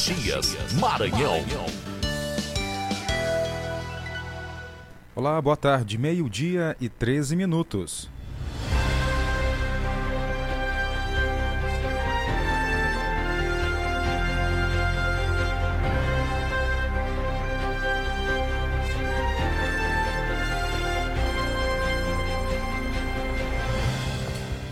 Caxias, 0.00 0.56
Maranhão. 0.80 1.44
Olá, 5.14 5.38
boa 5.42 5.58
tarde. 5.58 5.98
Meio-dia 5.98 6.74
e 6.80 6.88
13 6.88 7.36
minutos. 7.36 8.08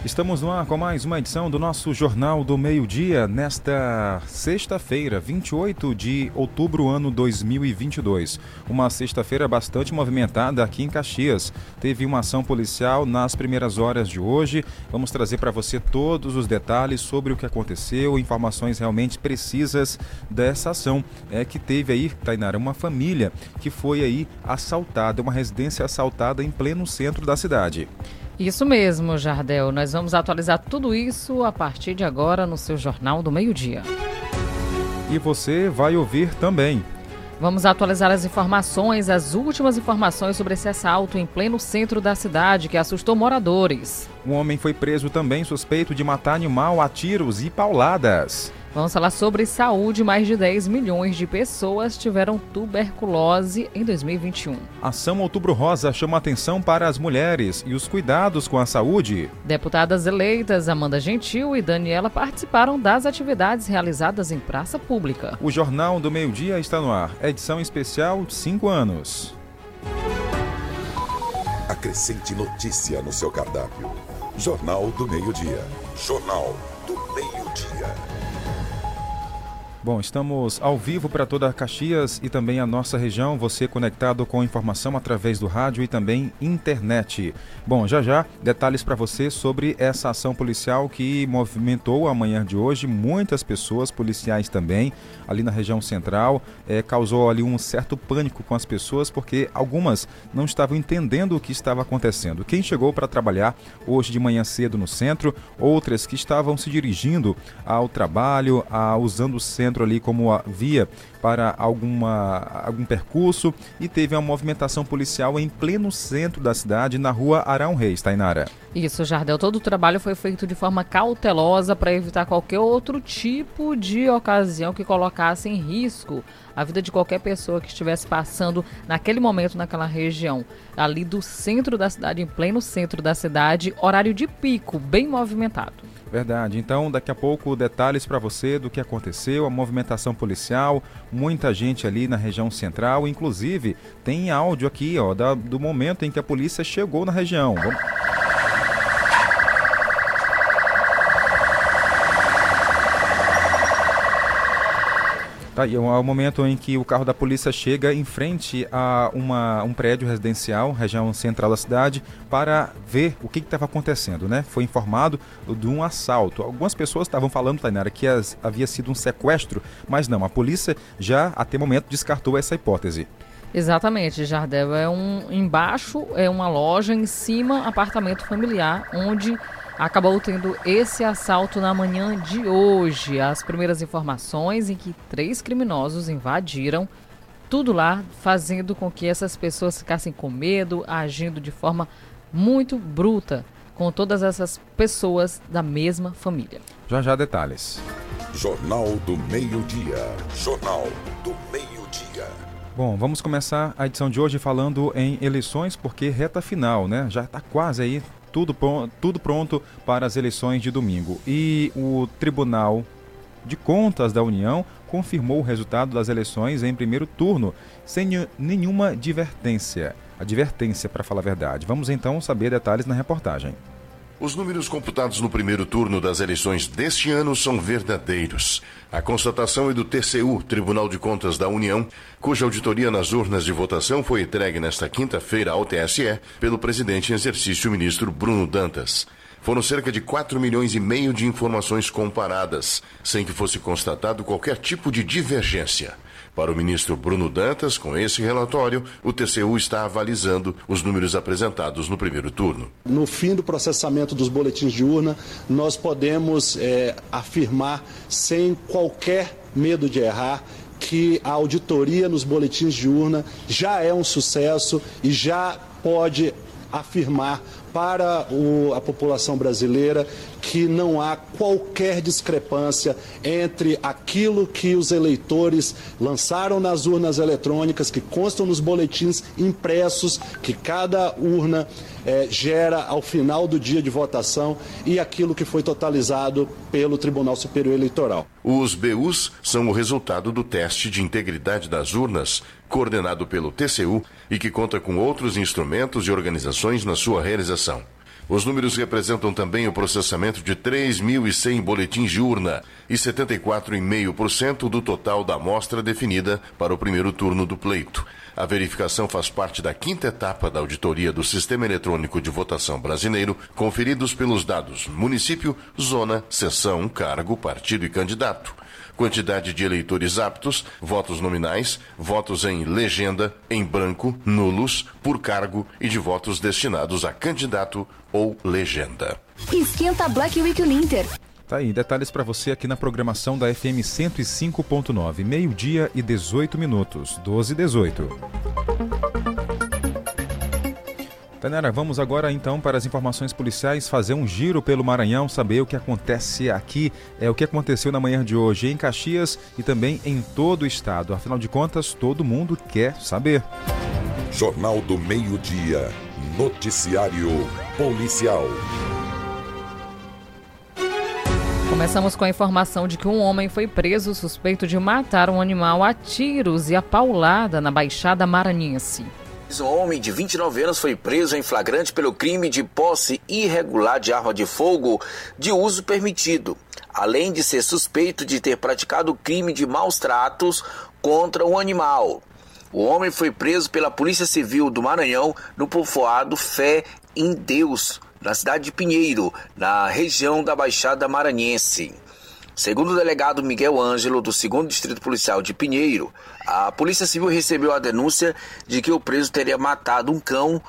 Estamos 0.08 0.40
no 0.40 0.50
ar 0.50 0.64
com 0.64 0.78
mais 0.78 1.04
uma 1.04 1.18
edição 1.18 1.50
do 1.50 1.58
nosso 1.58 1.92
Jornal 1.92 2.42
do 2.42 2.56
Meio-Dia, 2.56 3.28
nesta 3.28 4.22
sexta-feira, 4.26 5.20
28 5.20 5.94
de 5.94 6.32
outubro, 6.34 6.88
ano 6.88 7.10
2022. 7.10 8.40
Uma 8.70 8.88
sexta-feira 8.88 9.46
bastante 9.46 9.92
movimentada 9.92 10.64
aqui 10.64 10.82
em 10.82 10.88
Caxias. 10.88 11.52
Teve 11.78 12.06
uma 12.06 12.20
ação 12.20 12.42
policial 12.42 13.04
nas 13.04 13.34
primeiras 13.34 13.76
horas 13.76 14.08
de 14.08 14.18
hoje. 14.18 14.64
Vamos 14.90 15.10
trazer 15.10 15.36
para 15.36 15.50
você 15.50 15.78
todos 15.78 16.36
os 16.36 16.46
detalhes 16.46 17.02
sobre 17.02 17.34
o 17.34 17.36
que 17.36 17.44
aconteceu, 17.44 18.18
informações 18.18 18.78
realmente 18.78 19.18
precisas 19.18 19.98
dessa 20.30 20.70
ação. 20.70 21.04
É 21.30 21.44
que 21.44 21.58
teve 21.58 21.92
aí, 21.92 22.08
Tainara, 22.08 22.56
uma 22.56 22.72
família 22.72 23.30
que 23.60 23.68
foi 23.68 24.02
aí 24.02 24.26
assaltada, 24.42 25.20
uma 25.20 25.32
residência 25.32 25.84
assaltada 25.84 26.42
em 26.42 26.50
pleno 26.50 26.86
centro 26.86 27.26
da 27.26 27.36
cidade. 27.36 27.86
Isso 28.38 28.64
mesmo, 28.64 29.18
Jardel. 29.18 29.72
Nós 29.72 29.92
vamos 29.92 30.14
atualizar 30.14 30.60
tudo 30.60 30.94
isso 30.94 31.42
a 31.42 31.50
partir 31.50 31.94
de 31.94 32.04
agora 32.04 32.46
no 32.46 32.56
seu 32.56 32.76
Jornal 32.76 33.20
do 33.20 33.32
Meio-Dia. 33.32 33.82
E 35.10 35.18
você 35.18 35.68
vai 35.68 35.96
ouvir 35.96 36.32
também. 36.34 36.84
Vamos 37.40 37.66
atualizar 37.66 38.10
as 38.10 38.24
informações, 38.24 39.08
as 39.08 39.34
últimas 39.34 39.76
informações 39.76 40.36
sobre 40.36 40.54
esse 40.54 40.68
assalto 40.68 41.18
em 41.18 41.26
pleno 41.26 41.58
centro 41.58 42.00
da 42.00 42.14
cidade 42.14 42.68
que 42.68 42.76
assustou 42.76 43.16
moradores. 43.16 44.08
Um 44.24 44.32
homem 44.32 44.56
foi 44.56 44.72
preso 44.72 45.10
também 45.10 45.42
suspeito 45.42 45.94
de 45.94 46.04
matar 46.04 46.34
animal 46.34 46.80
a 46.80 46.88
tiros 46.88 47.42
e 47.42 47.50
pauladas. 47.50 48.52
Vamos 48.74 48.92
falar 48.92 49.10
sobre 49.10 49.46
saúde. 49.46 50.04
Mais 50.04 50.26
de 50.26 50.36
10 50.36 50.68
milhões 50.68 51.16
de 51.16 51.26
pessoas 51.26 51.96
tiveram 51.96 52.38
tuberculose 52.52 53.70
em 53.74 53.84
2021. 53.84 54.56
Ação 54.82 55.20
Outubro 55.20 55.52
Rosa 55.52 55.92
chama 55.92 56.16
atenção 56.16 56.60
para 56.60 56.86
as 56.86 56.98
mulheres 56.98 57.64
e 57.66 57.74
os 57.74 57.88
cuidados 57.88 58.46
com 58.46 58.58
a 58.58 58.66
saúde. 58.66 59.30
Deputadas 59.44 60.06
eleitas 60.06 60.68
Amanda 60.68 61.00
Gentil 61.00 61.56
e 61.56 61.62
Daniela 61.62 62.10
participaram 62.10 62.78
das 62.78 63.06
atividades 63.06 63.66
realizadas 63.66 64.30
em 64.30 64.38
praça 64.38 64.78
pública. 64.78 65.38
O 65.40 65.50
Jornal 65.50 65.98
do 65.98 66.10
Meio 66.10 66.30
Dia 66.30 66.58
está 66.58 66.80
no 66.80 66.92
ar. 66.92 67.10
Edição 67.22 67.60
especial 67.60 68.24
5 68.28 68.68
anos. 68.68 69.34
Acrescente 71.68 72.34
notícia 72.34 73.00
no 73.02 73.12
seu 73.12 73.30
cardápio. 73.30 73.90
Jornal 74.36 74.90
do 74.96 75.06
Meio 75.08 75.32
Dia. 75.32 75.64
Jornal 75.96 76.54
Bom, 79.80 80.00
estamos 80.00 80.60
ao 80.60 80.76
vivo 80.76 81.08
para 81.08 81.24
toda 81.24 81.48
a 81.48 81.52
Caxias 81.52 82.20
e 82.20 82.28
também 82.28 82.58
a 82.58 82.66
nossa 82.66 82.98
região, 82.98 83.38
você 83.38 83.68
conectado 83.68 84.26
com 84.26 84.42
informação 84.42 84.96
através 84.96 85.38
do 85.38 85.46
rádio 85.46 85.84
e 85.84 85.86
também 85.86 86.32
internet. 86.40 87.32
Bom, 87.64 87.86
já 87.86 88.02
já, 88.02 88.26
detalhes 88.42 88.82
para 88.82 88.96
você 88.96 89.30
sobre 89.30 89.76
essa 89.78 90.10
ação 90.10 90.34
policial 90.34 90.88
que 90.88 91.28
movimentou 91.28 92.08
a 92.08 92.14
manhã 92.14 92.44
de 92.44 92.56
hoje 92.56 92.88
muitas 92.88 93.44
pessoas, 93.44 93.88
policiais 93.88 94.48
também, 94.48 94.92
ali 95.28 95.44
na 95.44 95.52
região 95.52 95.80
central, 95.80 96.42
é, 96.68 96.82
causou 96.82 97.30
ali 97.30 97.44
um 97.44 97.56
certo 97.56 97.96
pânico 97.96 98.42
com 98.42 98.56
as 98.56 98.64
pessoas 98.64 99.10
porque 99.10 99.48
algumas 99.54 100.08
não 100.34 100.44
estavam 100.44 100.76
entendendo 100.76 101.36
o 101.36 101.40
que 101.40 101.52
estava 101.52 101.82
acontecendo. 101.82 102.44
Quem 102.44 102.64
chegou 102.64 102.92
para 102.92 103.06
trabalhar 103.06 103.56
hoje 103.86 104.10
de 104.10 104.18
manhã 104.18 104.42
cedo 104.42 104.76
no 104.76 104.88
centro, 104.88 105.32
outras 105.56 106.04
que 106.04 106.16
estavam 106.16 106.56
se 106.56 106.68
dirigindo 106.68 107.36
ao 107.64 107.88
trabalho, 107.88 108.66
a, 108.68 108.96
usando 108.96 109.36
o 109.36 109.40
centro 109.40 109.67
centro 109.68 109.84
ali 109.84 110.00
como 110.00 110.40
via 110.46 110.88
para 111.20 111.54
alguma, 111.58 112.38
algum 112.64 112.84
percurso 112.84 113.52
e 113.78 113.88
teve 113.88 114.14
uma 114.14 114.22
movimentação 114.22 114.84
policial 114.84 115.38
em 115.38 115.48
pleno 115.48 115.92
centro 115.92 116.42
da 116.42 116.54
cidade, 116.54 116.96
na 116.96 117.10
rua 117.10 117.42
Arão 117.46 117.74
Reis, 117.74 118.00
Tainara. 118.00 118.46
Isso, 118.74 119.04
Jardel. 119.04 119.38
Todo 119.38 119.56
o 119.56 119.60
trabalho 119.60 119.98
foi 119.98 120.14
feito 120.14 120.46
de 120.46 120.54
forma 120.54 120.84
cautelosa 120.84 121.74
para 121.74 121.92
evitar 121.92 122.26
qualquer 122.26 122.60
outro 122.60 123.00
tipo 123.00 123.76
de 123.76 124.08
ocasião 124.08 124.72
que 124.72 124.84
colocasse 124.84 125.48
em 125.48 125.56
risco 125.56 126.22
a 126.54 126.64
vida 126.64 126.82
de 126.82 126.90
qualquer 126.90 127.20
pessoa 127.20 127.60
que 127.60 127.68
estivesse 127.68 128.06
passando 128.06 128.64
naquele 128.86 129.20
momento 129.20 129.56
naquela 129.56 129.86
região. 129.86 130.44
Ali 130.76 131.04
do 131.04 131.22
centro 131.22 131.78
da 131.78 131.88
cidade, 131.88 132.22
em 132.22 132.26
pleno 132.26 132.60
centro 132.60 133.00
da 133.00 133.14
cidade, 133.14 133.74
horário 133.80 134.12
de 134.12 134.26
pico, 134.26 134.78
bem 134.78 135.06
movimentado. 135.06 135.72
Verdade. 136.10 136.58
Então, 136.58 136.90
daqui 136.90 137.10
a 137.10 137.14
pouco, 137.14 137.54
detalhes 137.54 138.06
para 138.06 138.18
você 138.18 138.58
do 138.58 138.70
que 138.70 138.80
aconteceu, 138.80 139.44
a 139.44 139.50
movimentação 139.50 140.14
policial, 140.14 140.82
muita 141.12 141.52
gente 141.52 141.86
ali 141.86 142.08
na 142.08 142.16
região 142.16 142.50
central. 142.50 143.06
Inclusive, 143.06 143.76
tem 144.02 144.30
áudio 144.30 144.66
aqui, 144.66 144.98
ó, 144.98 145.14
da, 145.14 145.34
do 145.34 145.60
momento 145.60 146.04
em 146.04 146.10
que 146.10 146.18
a 146.18 146.22
polícia 146.22 146.64
chegou 146.64 147.04
na 147.04 147.12
região. 147.12 147.54
Vamos... 147.54 147.78
Tá, 155.58 155.66
e 155.66 155.74
é 155.74 155.78
o 155.80 156.02
momento 156.04 156.46
em 156.46 156.56
que 156.56 156.78
o 156.78 156.84
carro 156.84 157.04
da 157.04 157.12
polícia 157.12 157.50
chega 157.50 157.92
em 157.92 158.04
frente 158.04 158.64
a 158.70 159.10
uma, 159.12 159.64
um 159.64 159.74
prédio 159.74 160.06
residencial, 160.06 160.70
região 160.70 161.12
central 161.12 161.50
da 161.50 161.56
cidade, 161.56 162.00
para 162.30 162.70
ver 162.86 163.16
o 163.20 163.28
que 163.28 163.40
estava 163.40 163.64
acontecendo, 163.64 164.28
né? 164.28 164.44
Foi 164.48 164.62
informado 164.62 165.18
de 165.48 165.66
um 165.66 165.82
assalto. 165.82 166.44
Algumas 166.44 166.76
pessoas 166.76 167.08
estavam 167.08 167.28
falando, 167.28 167.58
Tainara, 167.58 167.90
que 167.90 168.06
as, 168.06 168.38
havia 168.40 168.68
sido 168.68 168.92
um 168.92 168.94
sequestro, 168.94 169.60
mas 169.88 170.06
não, 170.06 170.24
a 170.24 170.28
polícia 170.28 170.76
já 170.96 171.32
até 171.34 171.58
momento 171.58 171.86
descartou 171.90 172.38
essa 172.38 172.54
hipótese. 172.54 173.08
Exatamente, 173.52 174.24
Jardel. 174.24 174.72
É 174.76 174.88
um 174.88 175.24
embaixo 175.28 176.06
é 176.14 176.30
uma 176.30 176.48
loja, 176.48 176.94
em 176.94 177.06
cima 177.06 177.66
apartamento 177.66 178.24
familiar, 178.24 178.88
onde 178.94 179.36
acabou 179.78 180.18
tendo 180.20 180.56
esse 180.64 181.04
assalto 181.04 181.60
na 181.60 181.72
manhã 181.72 182.18
de 182.20 182.46
hoje. 182.46 183.20
As 183.20 183.42
primeiras 183.42 183.80
informações 183.80 184.68
em 184.68 184.74
que 184.74 184.94
três 185.08 185.40
criminosos 185.40 186.08
invadiram 186.08 186.88
tudo 187.48 187.72
lá, 187.72 188.02
fazendo 188.20 188.74
com 188.74 188.90
que 188.90 189.06
essas 189.06 189.36
pessoas 189.36 189.78
ficassem 189.78 190.12
com 190.12 190.28
medo, 190.28 190.84
agindo 190.86 191.40
de 191.40 191.50
forma 191.50 191.88
muito 192.32 192.76
bruta 192.76 193.44
com 193.74 193.90
todas 193.92 194.22
essas 194.22 194.60
pessoas 194.76 195.40
da 195.48 195.62
mesma 195.62 196.12
família. 196.12 196.60
Já 196.88 197.00
já 197.00 197.14
detalhes. 197.14 197.80
Jornal 198.34 198.96
do 199.06 199.16
Meio-Dia. 199.16 200.14
Jornal 200.34 200.88
do 201.24 201.34
Meio-Dia. 201.50 202.26
Bom, 202.76 202.96
vamos 202.96 203.20
começar 203.20 203.74
a 203.78 203.86
edição 203.86 204.10
de 204.10 204.20
hoje 204.20 204.38
falando 204.38 204.92
em 204.94 205.18
eleições, 205.22 205.74
porque 205.74 206.10
reta 206.10 206.42
final, 206.42 206.86
né? 206.86 207.06
Já 207.08 207.24
está 207.24 207.40
quase 207.40 207.82
aí 207.82 208.02
tudo, 208.38 208.90
tudo 209.00 209.18
pronto 209.18 209.62
para 209.84 210.06
as 210.06 210.16
eleições 210.16 210.62
de 210.62 210.70
domingo. 210.70 211.20
E 211.26 211.72
o 211.74 212.08
Tribunal 212.20 212.84
de 213.44 213.56
Contas 213.56 214.12
da 214.12 214.22
União 214.22 214.64
confirmou 214.86 215.40
o 215.40 215.42
resultado 215.42 215.94
das 215.94 216.08
eleições 216.08 216.62
em 216.62 216.74
primeiro 216.74 217.06
turno, 217.06 217.54
sem 217.84 218.08
nenhuma 218.38 218.90
advertência. 218.90 219.96
Advertência, 220.18 220.88
para 220.88 221.04
falar 221.04 221.20
a 221.20 221.24
verdade. 221.24 221.66
Vamos 221.66 221.88
então 221.88 222.20
saber 222.20 222.50
detalhes 222.50 222.86
na 222.86 222.94
reportagem. 222.94 223.54
Os 224.20 224.34
números 224.34 224.68
computados 224.68 225.20
no 225.20 225.30
primeiro 225.30 225.64
turno 225.64 226.00
das 226.00 226.18
eleições 226.18 226.66
deste 226.66 227.08
ano 227.08 227.36
são 227.36 227.60
verdadeiros. 227.60 228.60
A 228.90 229.00
constatação 229.00 229.70
é 229.70 229.72
do 229.72 229.84
TCU, 229.84 230.42
Tribunal 230.42 230.88
de 230.88 230.98
Contas 230.98 231.38
da 231.38 231.46
União, 231.46 231.86
cuja 232.20 232.44
auditoria 232.44 232.90
nas 232.90 233.12
urnas 233.12 233.44
de 233.44 233.52
votação 233.52 234.02
foi 234.02 234.22
entregue 234.22 234.58
nesta 234.58 234.88
quinta-feira 234.88 235.52
ao 235.52 235.64
TSE 235.64 236.18
pelo 236.40 236.58
presidente 236.58 237.12
em 237.12 237.14
exercício, 237.14 237.70
ministro 237.70 238.10
Bruno 238.10 238.44
Dantas. 238.44 239.06
Foram 239.40 239.62
cerca 239.62 239.92
de 239.92 240.00
4 240.00 240.40
milhões 240.40 240.74
e 240.74 240.80
meio 240.80 241.14
de 241.14 241.24
informações 241.24 241.88
comparadas, 241.88 242.82
sem 243.04 243.24
que 243.24 243.32
fosse 243.32 243.60
constatado 243.60 244.24
qualquer 244.24 244.56
tipo 244.56 244.90
de 244.90 245.04
divergência. 245.04 245.94
Para 246.38 246.52
o 246.52 246.56
ministro 246.56 246.96
Bruno 246.96 247.28
Dantas, 247.28 247.76
com 247.76 247.98
esse 247.98 248.22
relatório, 248.22 248.84
o 249.02 249.12
TCU 249.12 249.56
está 249.56 249.84
avalizando 249.84 250.54
os 250.68 250.84
números 250.84 251.16
apresentados 251.16 251.88
no 251.88 251.98
primeiro 251.98 252.30
turno. 252.30 252.70
No 252.86 253.06
fim 253.06 253.34
do 253.34 253.42
processamento 253.42 254.14
dos 254.14 254.28
boletins 254.28 254.72
de 254.72 254.84
urna, 254.84 255.16
nós 255.50 255.76
podemos 255.76 256.56
é, 256.56 256.94
afirmar, 257.10 257.84
sem 258.08 258.56
qualquer 258.68 259.36
medo 259.52 259.90
de 259.90 259.98
errar, 259.98 260.44
que 260.78 261.20
a 261.24 261.30
auditoria 261.30 262.08
nos 262.08 262.22
boletins 262.22 262.72
de 262.72 262.88
urna 262.88 263.24
já 263.48 263.82
é 263.82 263.92
um 263.92 264.04
sucesso 264.04 264.80
e 265.02 265.10
já 265.10 265.58
pode 265.82 266.32
afirmar 266.70 267.42
para 267.72 268.26
o, 268.30 268.72
a 268.74 268.80
população 268.80 269.36
brasileira 269.36 270.06
que 270.40 270.66
não 270.66 271.00
há 271.00 271.16
qualquer 271.16 272.00
discrepância 272.00 272.96
entre 273.22 273.78
aquilo 273.82 274.46
que 274.46 274.74
os 274.74 274.92
eleitores 274.92 275.74
lançaram 276.00 276.60
nas 276.60 276.86
urnas 276.86 277.18
eletrônicas, 277.18 277.90
que 277.90 278.00
constam 278.00 278.46
nos 278.46 278.60
boletins 278.60 279.22
impressos, 279.36 280.18
que 280.42 280.52
cada 280.52 281.14
urna 281.18 281.66
é, 282.06 282.26
gera 282.30 282.84
ao 282.84 283.02
final 283.02 283.46
do 283.46 283.58
dia 283.58 283.82
de 283.82 283.90
votação 283.90 284.56
e 284.86 284.98
aquilo 284.98 285.34
que 285.34 285.44
foi 285.44 285.62
totalizado 285.62 286.48
pelo 286.70 286.96
Tribunal 286.96 287.36
Superior 287.36 287.74
Eleitoral. 287.74 288.26
Os 288.42 288.74
BUs 288.74 289.32
são 289.42 289.68
o 289.68 289.72
resultado 289.72 290.32
do 290.32 290.42
teste 290.42 290.88
de 290.88 291.02
integridade 291.02 291.68
das 291.68 291.94
urnas, 291.94 292.42
coordenado 292.68 293.26
pelo 293.26 293.52
TCU 293.52 294.02
e 294.30 294.38
que 294.38 294.50
conta 294.50 294.78
com 294.80 294.96
outros 294.96 295.36
instrumentos 295.36 296.06
e 296.06 296.12
organizações 296.12 296.84
na 296.84 296.94
sua 296.94 297.22
realização. 297.22 297.82
Os 298.28 298.44
números 298.44 298.76
representam 298.76 299.32
também 299.32 299.66
o 299.66 299.72
processamento 299.72 300.42
de 300.42 300.54
3.100 300.54 301.62
boletins 301.62 302.10
de 302.10 302.20
urna 302.20 302.62
e 302.88 302.92
74,5% 302.92 304.68
do 304.68 304.82
total 304.82 305.24
da 305.24 305.36
amostra 305.36 305.82
definida 305.82 306.38
para 306.58 306.74
o 306.74 306.76
primeiro 306.76 307.10
turno 307.10 307.46
do 307.46 307.56
pleito. 307.56 308.04
A 308.36 308.44
verificação 308.44 309.08
faz 309.08 309.30
parte 309.30 309.62
da 309.62 309.72
quinta 309.72 310.08
etapa 310.08 310.50
da 310.50 310.60
auditoria 310.60 311.10
do 311.10 311.24
Sistema 311.24 311.64
Eletrônico 311.64 312.20
de 312.20 312.28
Votação 312.28 312.78
Brasileiro, 312.78 313.34
conferidos 313.56 314.12
pelos 314.12 314.44
dados 314.44 314.86
município, 314.88 315.56
zona, 315.80 316.22
seção, 316.28 316.86
cargo, 316.86 317.34
partido 317.34 317.86
e 317.86 317.88
candidato 317.88 318.54
quantidade 318.98 319.54
de 319.54 319.64
eleitores 319.64 320.18
aptos, 320.18 320.64
votos 320.82 321.20
nominais, 321.20 321.78
votos 321.96 322.44
em 322.44 322.64
legenda, 322.64 323.32
em 323.48 323.64
branco, 323.64 324.18
nulos, 324.26 324.84
por 325.00 325.20
cargo 325.20 325.64
e 325.80 325.88
de 325.88 325.98
votos 325.98 326.40
destinados 326.40 327.04
a 327.04 327.12
candidato 327.12 327.86
ou 328.12 328.36
legenda. 328.44 329.16
Esquenta 329.52 330.08
Black 330.08 330.42
Week 330.42 330.60
Uninter. 330.60 331.06
Tá 331.46 331.58
aí, 331.58 331.72
detalhes 331.72 332.10
para 332.10 332.24
você 332.24 332.50
aqui 332.50 332.66
na 332.66 332.76
programação 332.76 333.38
da 333.38 333.54
FM 333.54 333.80
105.9, 333.80 335.24
meio-dia 335.24 335.90
e 335.94 336.02
18 336.02 336.58
minutos, 336.58 337.18
12 337.24 337.52
e 337.52 337.56
18. 337.56 339.47
Tanera, 341.40 341.70
vamos 341.70 342.00
agora 342.00 342.32
então 342.32 342.60
para 342.60 342.76
as 342.76 342.84
informações 342.84 343.32
policiais, 343.32 343.88
fazer 343.88 344.12
um 344.12 344.26
giro 344.26 344.60
pelo 344.60 344.82
Maranhão, 344.82 345.28
saber 345.28 345.60
o 345.60 345.66
que 345.66 345.76
acontece 345.76 346.50
aqui, 346.50 346.92
é 347.20 347.30
o 347.30 347.34
que 347.34 347.44
aconteceu 347.44 347.92
na 347.92 348.00
manhã 348.00 348.24
de 348.24 348.34
hoje 348.34 348.66
em 348.68 348.76
Caxias 348.76 349.38
e 349.56 349.62
também 349.62 350.00
em 350.04 350.20
todo 350.20 350.62
o 350.62 350.66
estado. 350.66 351.14
Afinal 351.14 351.38
de 351.38 351.48
contas, 351.48 351.94
todo 351.94 352.24
mundo 352.24 352.58
quer 352.68 352.96
saber. 353.00 353.44
Jornal 354.32 354.80
do 354.80 354.98
Meio-Dia. 354.98 355.90
Noticiário 356.36 357.30
Policial. 357.76 358.44
Começamos 361.70 362.16
com 362.16 362.24
a 362.24 362.28
informação 362.28 362.88
de 362.88 362.98
que 362.98 363.06
um 363.06 363.20
homem 363.20 363.48
foi 363.48 363.68
preso 363.68 364.14
suspeito 364.14 364.66
de 364.66 364.76
matar 364.78 365.30
um 365.30 365.40
animal 365.40 365.84
a 365.84 365.94
tiros 365.94 366.70
e 366.70 366.74
a 366.74 366.82
paulada 366.82 367.60
na 367.60 367.70
Baixada 367.70 368.26
Maranhense. 368.26 369.04
Um 369.50 369.64
homem 369.64 370.00
de 370.00 370.12
29 370.12 370.62
anos 370.62 370.78
foi 370.78 370.94
preso 370.94 371.34
em 371.34 371.42
flagrante 371.42 371.92
pelo 371.92 372.12
crime 372.12 372.50
de 372.50 372.62
posse 372.62 373.20
irregular 373.26 373.98
de 373.98 374.12
arma 374.12 374.32
de 374.32 374.44
fogo 374.44 375.00
de 375.38 375.50
uso 375.50 375.82
permitido, 375.82 376.56
além 376.92 377.32
de 377.32 377.42
ser 377.42 377.62
suspeito 377.62 378.26
de 378.26 378.40
ter 378.40 378.56
praticado 378.58 379.14
crime 379.14 379.52
de 379.52 379.66
maus 379.66 379.98
tratos 379.98 380.62
contra 381.00 381.44
um 381.46 381.58
animal. 381.58 382.22
O 382.70 382.84
homem 382.84 383.10
foi 383.10 383.30
preso 383.30 383.70
pela 383.70 383.90
Polícia 383.90 384.26
Civil 384.26 384.70
do 384.70 384.82
Maranhão 384.82 385.34
no 385.56 385.66
povoado 385.66 386.36
Fé 386.36 386.84
em 387.16 387.32
Deus, 387.32 388.00
na 388.20 388.34
cidade 388.34 388.64
de 388.64 388.72
Pinheiro, 388.72 389.32
na 389.56 389.88
região 389.88 390.44
da 390.44 390.54
Baixada 390.54 391.08
Maranhense. 391.08 391.94
Segundo 392.58 392.90
o 392.90 392.96
delegado 392.96 393.40
Miguel 393.40 393.80
Ângelo, 393.80 394.20
do 394.20 394.32
2 394.32 394.66
Distrito 394.66 395.00
Policial 395.00 395.40
de 395.40 395.54
Pinheiro, 395.54 396.12
a 396.44 396.72
Polícia 396.72 397.06
Civil 397.06 397.28
recebeu 397.28 397.72
a 397.72 397.78
denúncia 397.78 398.34
de 398.66 398.82
que 398.82 398.90
o 398.90 398.98
preso 398.98 399.30
teria 399.30 399.56
matado 399.56 400.10
um 400.10 400.18
cão 400.18 400.60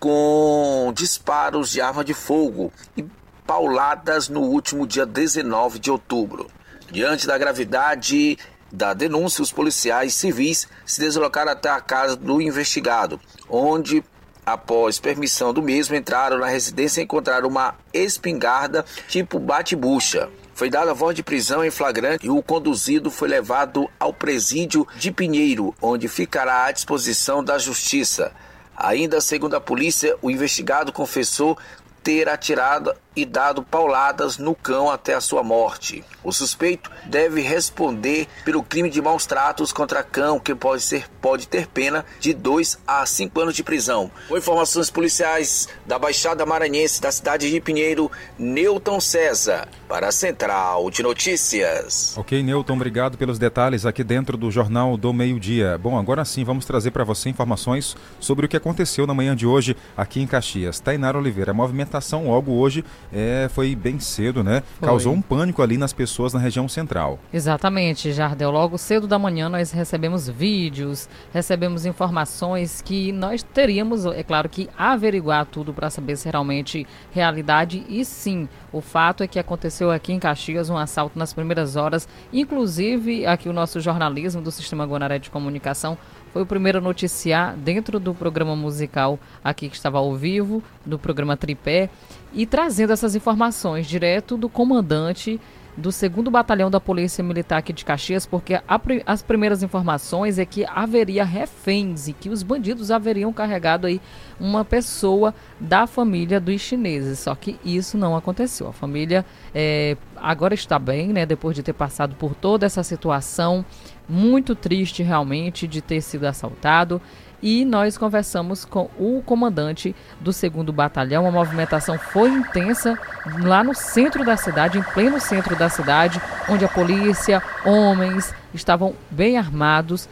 com 0.00 0.90
disparos 0.96 1.70
de 1.70 1.82
arma 1.82 2.02
de 2.02 2.14
fogo 2.14 2.72
e 2.96 3.04
pauladas 3.46 4.30
no 4.30 4.40
último 4.40 4.86
dia 4.86 5.04
19 5.04 5.78
de 5.78 5.90
outubro. 5.90 6.50
Diante 6.90 7.26
da 7.26 7.36
gravidade 7.36 8.38
da 8.72 8.94
denúncia, 8.94 9.42
os 9.42 9.52
policiais 9.52 10.14
civis 10.14 10.66
se 10.86 10.98
deslocaram 10.98 11.52
até 11.52 11.68
a 11.68 11.78
casa 11.78 12.16
do 12.16 12.40
investigado, 12.40 13.20
onde, 13.50 14.02
após 14.46 14.98
permissão 14.98 15.52
do 15.52 15.60
mesmo, 15.60 15.94
entraram 15.94 16.38
na 16.38 16.46
residência 16.46 17.02
e 17.02 17.04
encontraram 17.04 17.50
uma 17.50 17.74
espingarda 17.92 18.82
tipo 19.08 19.38
bate-bucha. 19.38 20.30
Foi 20.54 20.70
dada 20.70 20.94
voz 20.94 21.16
de 21.16 21.22
prisão 21.22 21.64
em 21.64 21.70
flagrante 21.70 22.26
e 22.26 22.30
o 22.30 22.40
conduzido 22.40 23.10
foi 23.10 23.28
levado 23.28 23.90
ao 23.98 24.12
presídio 24.12 24.86
de 24.96 25.10
Pinheiro, 25.10 25.74
onde 25.82 26.06
ficará 26.06 26.66
à 26.66 26.72
disposição 26.72 27.42
da 27.42 27.58
justiça. 27.58 28.32
Ainda 28.76 29.20
segundo 29.20 29.54
a 29.54 29.60
polícia, 29.60 30.16
o 30.22 30.30
investigado 30.30 30.92
confessou 30.92 31.58
ter 32.04 32.28
atirado 32.28 32.94
e 33.16 33.24
dado 33.24 33.62
pauladas 33.62 34.38
no 34.38 34.54
cão 34.54 34.90
até 34.90 35.14
a 35.14 35.20
sua 35.20 35.42
morte. 35.42 36.04
O 36.22 36.32
suspeito 36.32 36.90
deve 37.04 37.40
responder 37.40 38.26
pelo 38.44 38.62
crime 38.62 38.90
de 38.90 39.00
maus 39.00 39.26
tratos 39.26 39.72
contra 39.72 40.02
cão, 40.02 40.40
que 40.40 40.54
pode, 40.54 40.82
ser, 40.82 41.08
pode 41.20 41.46
ter 41.46 41.66
pena 41.66 42.04
de 42.18 42.32
2 42.32 42.78
a 42.86 43.04
5 43.04 43.40
anos 43.40 43.54
de 43.54 43.62
prisão. 43.62 44.10
Com 44.28 44.36
informações 44.36 44.90
policiais 44.90 45.68
da 45.86 45.98
Baixada 45.98 46.46
Maranhense 46.46 47.00
da 47.00 47.12
cidade 47.12 47.50
de 47.50 47.60
Pinheiro, 47.60 48.10
Newton 48.38 49.00
César, 49.00 49.68
para 49.88 50.08
a 50.08 50.12
Central 50.12 50.90
de 50.90 51.02
Notícias. 51.02 52.16
Ok, 52.16 52.42
Newton, 52.42 52.74
obrigado 52.74 53.18
pelos 53.18 53.38
detalhes 53.38 53.84
aqui 53.86 54.02
dentro 54.02 54.36
do 54.36 54.50
Jornal 54.50 54.96
do 54.96 55.12
Meio-Dia. 55.12 55.78
Bom, 55.78 55.98
agora 55.98 56.24
sim 56.24 56.44
vamos 56.44 56.64
trazer 56.64 56.90
para 56.90 57.04
você 57.04 57.28
informações 57.28 57.96
sobre 58.18 58.46
o 58.46 58.48
que 58.48 58.56
aconteceu 58.56 59.06
na 59.06 59.14
manhã 59.14 59.36
de 59.36 59.46
hoje 59.46 59.76
aqui 59.96 60.20
em 60.20 60.26
Caxias. 60.26 60.80
Tainara 60.80 61.18
Oliveira, 61.18 61.52
movimentação 61.52 62.28
logo 62.28 62.52
hoje 62.52 62.84
é, 63.14 63.48
foi 63.48 63.76
bem 63.76 64.00
cedo, 64.00 64.42
né? 64.42 64.62
Foi. 64.78 64.88
Causou 64.88 65.12
um 65.12 65.22
pânico 65.22 65.62
ali 65.62 65.78
nas 65.78 65.92
pessoas 65.92 66.34
na 66.34 66.40
região 66.40 66.68
central. 66.68 67.20
Exatamente, 67.32 68.12
Jardel. 68.12 68.50
Logo 68.50 68.76
cedo 68.76 69.06
da 69.06 69.18
manhã 69.18 69.48
nós 69.48 69.70
recebemos 69.70 70.28
vídeos, 70.28 71.08
recebemos 71.32 71.86
informações 71.86 72.82
que 72.82 73.12
nós 73.12 73.42
teríamos, 73.42 74.04
é 74.04 74.24
claro 74.24 74.48
que 74.48 74.68
averiguar 74.76 75.46
tudo 75.46 75.72
para 75.72 75.90
saber 75.90 76.16
se 76.16 76.28
realmente 76.28 76.86
realidade 77.12 77.84
e 77.88 78.04
sim, 78.04 78.48
o 78.72 78.80
fato 78.80 79.22
é 79.22 79.28
que 79.28 79.38
aconteceu 79.38 79.92
aqui 79.92 80.12
em 80.12 80.18
Caxias 80.18 80.68
um 80.68 80.76
assalto 80.76 81.16
nas 81.16 81.32
primeiras 81.32 81.76
horas, 81.76 82.08
inclusive 82.32 83.24
aqui 83.26 83.48
o 83.48 83.52
nosso 83.52 83.80
jornalismo 83.80 84.42
do 84.42 84.50
Sistema 84.50 84.84
Guanaré 84.84 85.20
de 85.20 85.30
Comunicação 85.30 85.96
foi 86.34 86.42
o 86.42 86.46
primeiro 86.46 86.78
a 86.78 86.80
noticiar 86.80 87.54
dentro 87.54 88.00
do 88.00 88.12
programa 88.12 88.56
musical 88.56 89.20
aqui 89.44 89.68
que 89.68 89.76
estava 89.76 89.98
ao 89.98 90.16
vivo, 90.16 90.64
do 90.84 90.98
programa 90.98 91.36
Tripé, 91.36 91.88
e 92.34 92.44
trazendo 92.46 92.92
essas 92.92 93.14
informações 93.14 93.86
direto 93.86 94.36
do 94.36 94.48
comandante 94.48 95.40
do 95.76 95.90
2 95.90 96.28
Batalhão 96.30 96.70
da 96.70 96.80
Polícia 96.80 97.22
Militar 97.22 97.58
aqui 97.58 97.72
de 97.72 97.84
Caxias, 97.84 98.24
porque 98.24 98.54
a, 98.54 98.62
as 99.06 99.22
primeiras 99.22 99.62
informações 99.62 100.38
é 100.38 100.44
que 100.44 100.64
haveria 100.68 101.24
reféns 101.24 102.06
e 102.06 102.12
que 102.12 102.28
os 102.28 102.42
bandidos 102.42 102.90
haveriam 102.90 103.32
carregado 103.32 103.86
aí 103.86 104.00
uma 104.38 104.64
pessoa 104.64 105.34
da 105.58 105.86
família 105.86 106.40
dos 106.40 106.60
chineses. 106.60 107.18
Só 107.18 107.34
que 107.34 107.58
isso 107.64 107.98
não 107.98 108.16
aconteceu. 108.16 108.68
A 108.68 108.72
família 108.72 109.24
é, 109.52 109.96
agora 110.16 110.54
está 110.54 110.78
bem, 110.78 111.08
né? 111.08 111.26
Depois 111.26 111.56
de 111.56 111.62
ter 111.62 111.72
passado 111.72 112.14
por 112.14 112.34
toda 112.34 112.66
essa 112.66 112.82
situação 112.84 113.64
muito 114.08 114.54
triste 114.54 115.02
realmente 115.02 115.66
de 115.66 115.80
ter 115.80 116.00
sido 116.00 116.24
assaltado 116.24 117.00
e 117.44 117.62
nós 117.62 117.98
conversamos 117.98 118.64
com 118.64 118.88
o 118.98 119.22
comandante 119.24 119.94
do 120.18 120.32
2 120.32 120.70
Batalhão. 120.74 121.26
A 121.26 121.30
movimentação 121.30 121.98
foi 121.98 122.30
intensa 122.30 122.98
lá 123.42 123.62
no 123.62 123.74
centro 123.74 124.24
da 124.24 124.34
cidade, 124.34 124.78
em 124.78 124.82
pleno 124.82 125.20
centro 125.20 125.54
da 125.54 125.68
cidade, 125.68 126.18
onde 126.48 126.64
a 126.64 126.68
polícia, 126.68 127.42
homens 127.62 128.34
estavam 128.54 128.94
bem 129.10 129.36
armados. 129.36 130.08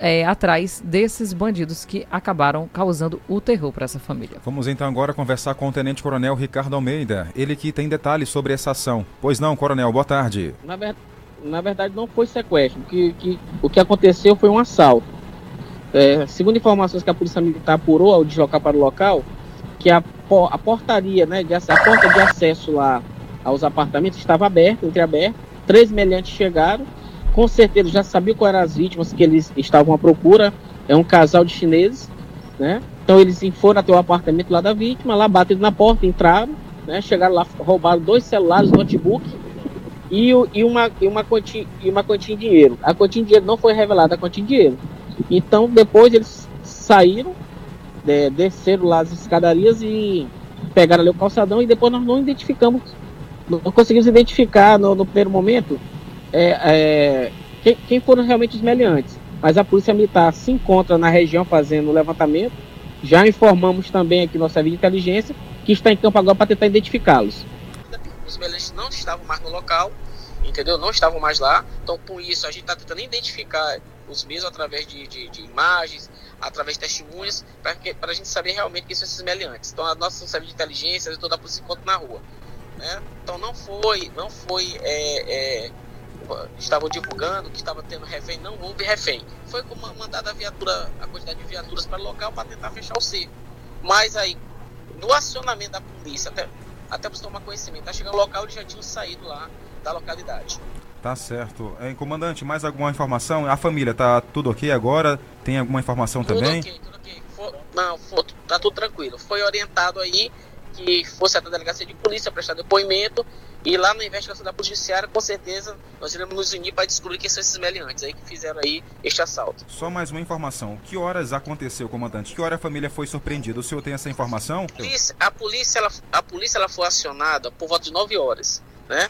É, 0.00 0.24
atrás 0.24 0.80
desses 0.84 1.32
bandidos 1.32 1.84
que 1.84 2.06
acabaram 2.08 2.68
causando 2.72 3.20
o 3.28 3.40
terror 3.40 3.72
para 3.72 3.84
essa 3.84 3.98
família. 3.98 4.38
Vamos 4.44 4.68
então 4.68 4.86
agora 4.86 5.12
conversar 5.12 5.54
com 5.56 5.68
o 5.68 5.72
Tenente 5.72 6.04
Coronel 6.04 6.36
Ricardo 6.36 6.76
Almeida, 6.76 7.26
ele 7.34 7.56
que 7.56 7.72
tem 7.72 7.88
detalhes 7.88 8.28
sobre 8.28 8.52
essa 8.52 8.70
ação. 8.70 9.04
Pois 9.20 9.40
não, 9.40 9.56
Coronel, 9.56 9.90
boa 9.90 10.04
tarde. 10.04 10.54
Na, 10.62 10.76
ver... 10.76 10.94
Na 11.42 11.60
verdade, 11.60 11.96
não 11.96 12.06
foi 12.06 12.28
sequestro, 12.28 12.80
que, 12.82 13.12
que, 13.14 13.40
o 13.60 13.68
que 13.68 13.80
aconteceu 13.80 14.36
foi 14.36 14.48
um 14.48 14.58
assalto. 14.58 15.17
É, 15.92 16.26
segundo 16.26 16.56
informações 16.56 17.02
que 17.02 17.10
a 17.10 17.14
Polícia 17.14 17.40
Militar 17.40 17.74
apurou 17.74 18.12
ao 18.12 18.24
deslocar 18.24 18.60
para 18.60 18.76
o 18.76 18.80
local, 18.80 19.22
que 19.78 19.90
a, 19.90 20.02
a 20.50 20.58
portaria, 20.58 21.24
né, 21.24 21.42
de, 21.42 21.54
a 21.54 21.60
porta 21.60 22.08
de 22.08 22.20
acesso 22.20 22.72
lá 22.72 23.02
aos 23.44 23.64
apartamentos 23.64 24.18
estava 24.18 24.46
aberta, 24.46 24.84
entreaberta. 24.84 25.38
Três 25.66 25.90
meliantes 25.90 26.32
chegaram, 26.32 26.84
com 27.34 27.46
certeza 27.46 27.88
já 27.88 28.02
sabiam 28.02 28.36
quais 28.36 28.54
eram 28.54 28.64
as 28.64 28.76
vítimas 28.76 29.12
que 29.12 29.22
eles 29.22 29.52
estavam 29.56 29.94
à 29.94 29.98
procura. 29.98 30.52
É 30.86 30.96
um 30.96 31.04
casal 31.04 31.44
de 31.44 31.52
chineses, 31.52 32.10
né? 32.58 32.80
Então 33.04 33.20
eles 33.20 33.42
foram 33.54 33.80
até 33.80 33.92
o 33.92 33.98
apartamento 33.98 34.50
lá 34.50 34.60
da 34.60 34.72
vítima, 34.72 35.14
lá 35.14 35.28
bateram 35.28 35.60
na 35.60 35.72
porta, 35.72 36.06
entraram, 36.06 36.54
né, 36.86 37.00
chegaram 37.00 37.34
lá, 37.34 37.46
roubaram 37.58 38.00
dois 38.00 38.24
celulares, 38.24 38.70
notebook 38.70 39.24
e, 40.10 40.30
e, 40.52 40.64
uma, 40.64 40.90
e, 41.00 41.06
uma 41.06 41.22
quantia, 41.22 41.66
e 41.82 41.90
uma 41.90 42.02
quantia 42.02 42.36
de 42.36 42.46
dinheiro. 42.46 42.78
A 42.82 42.94
quantia 42.94 43.22
de 43.22 43.28
dinheiro 43.28 43.46
não 43.46 43.56
foi 43.56 43.72
revelada 43.72 44.14
a 44.14 44.18
quantia 44.18 44.42
de 44.42 44.48
dinheiro. 44.48 44.78
Então 45.30 45.68
depois 45.68 46.12
eles 46.12 46.48
saíram, 46.62 47.34
é, 48.06 48.30
desceram 48.30 48.86
lá 48.86 49.00
as 49.00 49.12
escadarias 49.12 49.82
e 49.82 50.26
pegaram 50.74 51.02
ali 51.02 51.10
o 51.10 51.14
calçadão 51.14 51.62
e 51.62 51.66
depois 51.66 51.92
nós 51.92 52.04
não 52.04 52.18
identificamos, 52.18 52.82
não 53.48 53.60
conseguimos 53.72 54.06
identificar 54.06 54.78
no, 54.78 54.94
no 54.94 55.04
primeiro 55.04 55.30
momento 55.30 55.78
é, 56.32 56.50
é, 56.50 57.32
quem, 57.62 57.76
quem, 57.86 58.00
foram 58.00 58.24
realmente 58.24 58.56
os 58.56 58.62
meliantes. 58.62 59.18
Mas 59.40 59.56
a 59.56 59.64
Polícia 59.64 59.94
Militar 59.94 60.32
se 60.32 60.50
encontra 60.50 60.98
na 60.98 61.08
região 61.08 61.44
fazendo 61.44 61.90
o 61.90 61.92
levantamento. 61.92 62.52
Já 63.02 63.26
informamos 63.26 63.90
também 63.90 64.22
aqui 64.22 64.36
nossa 64.36 64.54
serviço 64.54 64.76
de 64.76 64.78
inteligência 64.78 65.36
que 65.64 65.72
está 65.72 65.92
em 65.92 65.96
campo 65.96 66.18
agora 66.18 66.34
para 66.34 66.46
tentar 66.46 66.66
identificá-los. 66.66 67.44
Os 68.26 68.36
meliantes 68.36 68.72
não 68.76 68.88
estavam 68.88 69.24
mais 69.26 69.40
no 69.40 69.50
local, 69.50 69.92
entendeu? 70.44 70.76
Não 70.76 70.90
estavam 70.90 71.20
mais 71.20 71.38
lá. 71.38 71.64
Então, 71.82 71.98
com 72.06 72.20
isso, 72.20 72.46
a 72.46 72.50
gente 72.50 72.62
está 72.62 72.74
tentando 72.74 73.00
identificar 73.00 73.78
os 74.08 74.24
mesmos 74.24 74.48
através 74.48 74.86
de, 74.86 75.06
de, 75.06 75.28
de 75.28 75.42
imagens, 75.42 76.10
através 76.40 76.76
de 76.76 76.80
testemunhas, 76.80 77.44
para 77.62 77.76
a 78.10 78.14
gente 78.14 78.28
saber 78.28 78.52
realmente 78.52 78.86
quem 78.86 78.96
são 78.96 79.04
esses 79.04 79.22
meliantes. 79.22 79.72
Então, 79.72 79.84
a 79.84 79.94
nossa 79.94 80.26
serviço 80.26 80.54
de 80.54 80.62
inteligência, 80.62 81.16
toda 81.18 81.34
a 81.34 81.38
polícia 81.38 81.60
encontra 81.60 81.84
na 81.84 81.96
rua. 81.96 82.20
Né? 82.76 83.02
Então, 83.22 83.38
não 83.38 83.54
foi, 83.54 84.10
não 84.14 84.30
foi 84.30 84.78
é, 84.82 85.66
é, 85.66 85.72
estavam 86.58 86.88
divulgando 86.88 87.50
que 87.50 87.56
estava 87.56 87.82
tendo 87.82 88.04
refém, 88.04 88.38
não 88.38 88.58
houve 88.60 88.84
refém. 88.84 89.24
Foi 89.46 89.62
mandada 89.98 90.30
a 90.30 90.32
viatura, 90.32 90.90
a 91.00 91.06
quantidade 91.06 91.38
de 91.38 91.44
viaturas 91.44 91.86
para 91.86 91.98
o 91.98 92.02
local 92.02 92.32
para 92.32 92.48
tentar 92.48 92.70
fechar 92.70 92.96
o 92.96 93.00
cerco. 93.00 93.32
Mas 93.82 94.16
aí, 94.16 94.36
no 95.00 95.12
acionamento 95.12 95.72
da 95.72 95.80
polícia, 95.80 96.30
até, 96.30 96.48
até 96.90 97.08
para 97.08 97.18
tomar 97.18 97.40
conhecimento, 97.40 97.84
tá 97.84 97.92
chegando 97.92 98.14
ao 98.14 98.20
local, 98.20 98.42
eles 98.42 98.54
já 98.54 98.64
tinham 98.64 98.82
saído 98.82 99.26
lá 99.26 99.48
da 99.82 99.92
localidade. 99.92 100.60
Tá 101.02 101.14
certo. 101.14 101.76
É, 101.80 101.94
comandante, 101.94 102.44
mais 102.44 102.64
alguma 102.64 102.90
informação? 102.90 103.46
A 103.46 103.56
família 103.56 103.94
tá 103.94 104.20
tudo 104.20 104.50
ok 104.50 104.70
agora? 104.70 105.18
Tem 105.44 105.58
alguma 105.58 105.80
informação 105.80 106.24
tudo 106.24 106.40
também? 106.40 106.60
Ok, 106.60 106.80
tudo 106.82 106.96
ok. 106.96 107.22
For, 107.36 107.54
não, 107.74 107.98
for, 107.98 108.24
tá 108.46 108.58
tudo 108.58 108.74
tranquilo. 108.74 109.18
Foi 109.18 109.42
orientado 109.42 110.00
aí 110.00 110.30
que 110.74 111.04
fosse 111.04 111.38
até 111.38 111.48
a 111.48 111.50
delegacia 111.50 111.86
de 111.86 111.94
polícia 111.94 112.30
prestar 112.30 112.54
depoimento 112.54 113.24
e 113.64 113.76
lá 113.76 113.92
na 113.94 114.04
investigação 114.04 114.44
da 114.44 114.52
Judiciária, 114.52 115.08
com 115.08 115.20
certeza, 115.20 115.76
nós 116.00 116.14
iremos 116.14 116.34
nos 116.34 116.52
unir 116.52 116.72
para 116.72 116.86
descobrir 116.86 117.18
quem 117.18 117.28
são 117.28 117.40
esses 117.40 117.58
meliantes 117.58 118.04
aí 118.04 118.12
que 118.12 118.24
fizeram 118.24 118.60
aí 118.64 118.84
este 119.02 119.20
assalto. 119.20 119.64
Só 119.68 119.90
mais 119.90 120.10
uma 120.10 120.20
informação. 120.20 120.78
Que 120.84 120.96
horas 120.96 121.32
aconteceu, 121.32 121.88
comandante? 121.88 122.34
Que 122.34 122.40
hora 122.40 122.54
a 122.54 122.58
família 122.58 122.88
foi 122.88 123.06
surpreendida? 123.06 123.58
O 123.58 123.62
senhor 123.62 123.82
tem 123.82 123.94
essa 123.94 124.08
informação? 124.08 124.64
A 124.64 124.72
polícia, 124.72 125.16
a 125.18 125.30
polícia, 125.30 125.78
ela, 125.80 125.90
a 126.12 126.22
polícia 126.22 126.58
ela 126.58 126.68
foi 126.68 126.86
acionada 126.86 127.50
por 127.50 127.68
volta 127.68 127.84
de 127.84 127.92
9 127.92 128.16
horas, 128.16 128.62
né? 128.88 129.08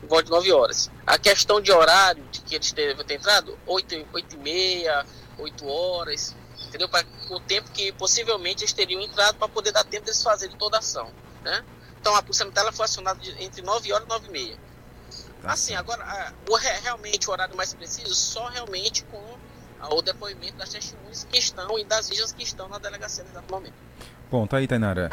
Por 0.00 0.08
volta 0.08 0.24
de 0.24 0.30
9 0.30 0.52
horas. 0.52 0.90
A 1.06 1.18
questão 1.18 1.60
de 1.60 1.72
horário 1.72 2.22
de 2.30 2.40
que 2.42 2.54
eles 2.54 2.72
devem 2.72 3.04
ter 3.04 3.14
entrado, 3.14 3.58
8, 3.66 4.06
8 4.12 4.36
e 4.36 4.38
meia, 4.38 5.06
8 5.38 5.66
horas, 5.66 6.34
entendeu? 6.66 6.88
Para 6.88 7.06
o 7.30 7.40
tempo 7.40 7.70
que 7.70 7.92
possivelmente 7.92 8.62
eles 8.62 8.72
teriam 8.72 9.00
entrado 9.00 9.36
para 9.36 9.48
poder 9.48 9.72
dar 9.72 9.84
tempo 9.84 10.04
deles 10.04 10.22
fazerem 10.22 10.56
toda 10.56 10.76
a 10.76 10.80
ação, 10.80 11.10
né? 11.42 11.64
Então 12.00 12.14
a 12.14 12.22
Polícia 12.22 12.44
Militar 12.44 12.72
foi 12.72 12.84
acionada 12.84 13.18
de, 13.18 13.30
entre 13.42 13.62
9 13.62 13.92
horas 13.92 14.06
e 14.06 14.08
9 14.08 14.26
e 14.28 14.30
meia. 14.30 14.58
Tá. 15.42 15.52
Assim, 15.52 15.74
agora, 15.74 16.04
a, 16.04 16.32
o, 16.50 16.56
realmente 16.56 17.28
o 17.28 17.32
horário 17.32 17.56
mais 17.56 17.72
preciso, 17.74 18.14
só 18.14 18.46
realmente 18.48 19.04
com 19.04 19.38
a, 19.80 19.94
o 19.94 20.02
depoimento 20.02 20.56
das 20.56 20.70
testemunhas 20.70 21.24
que 21.24 21.38
estão 21.38 21.78
e 21.78 21.84
das 21.84 22.08
vítimas 22.08 22.32
que 22.32 22.42
estão 22.42 22.68
na 22.68 22.78
delegacia 22.78 23.24
nesse 23.24 23.50
momento. 23.50 23.74
Bom, 24.30 24.46
tá 24.46 24.56
aí, 24.56 24.66
Tainara. 24.66 25.10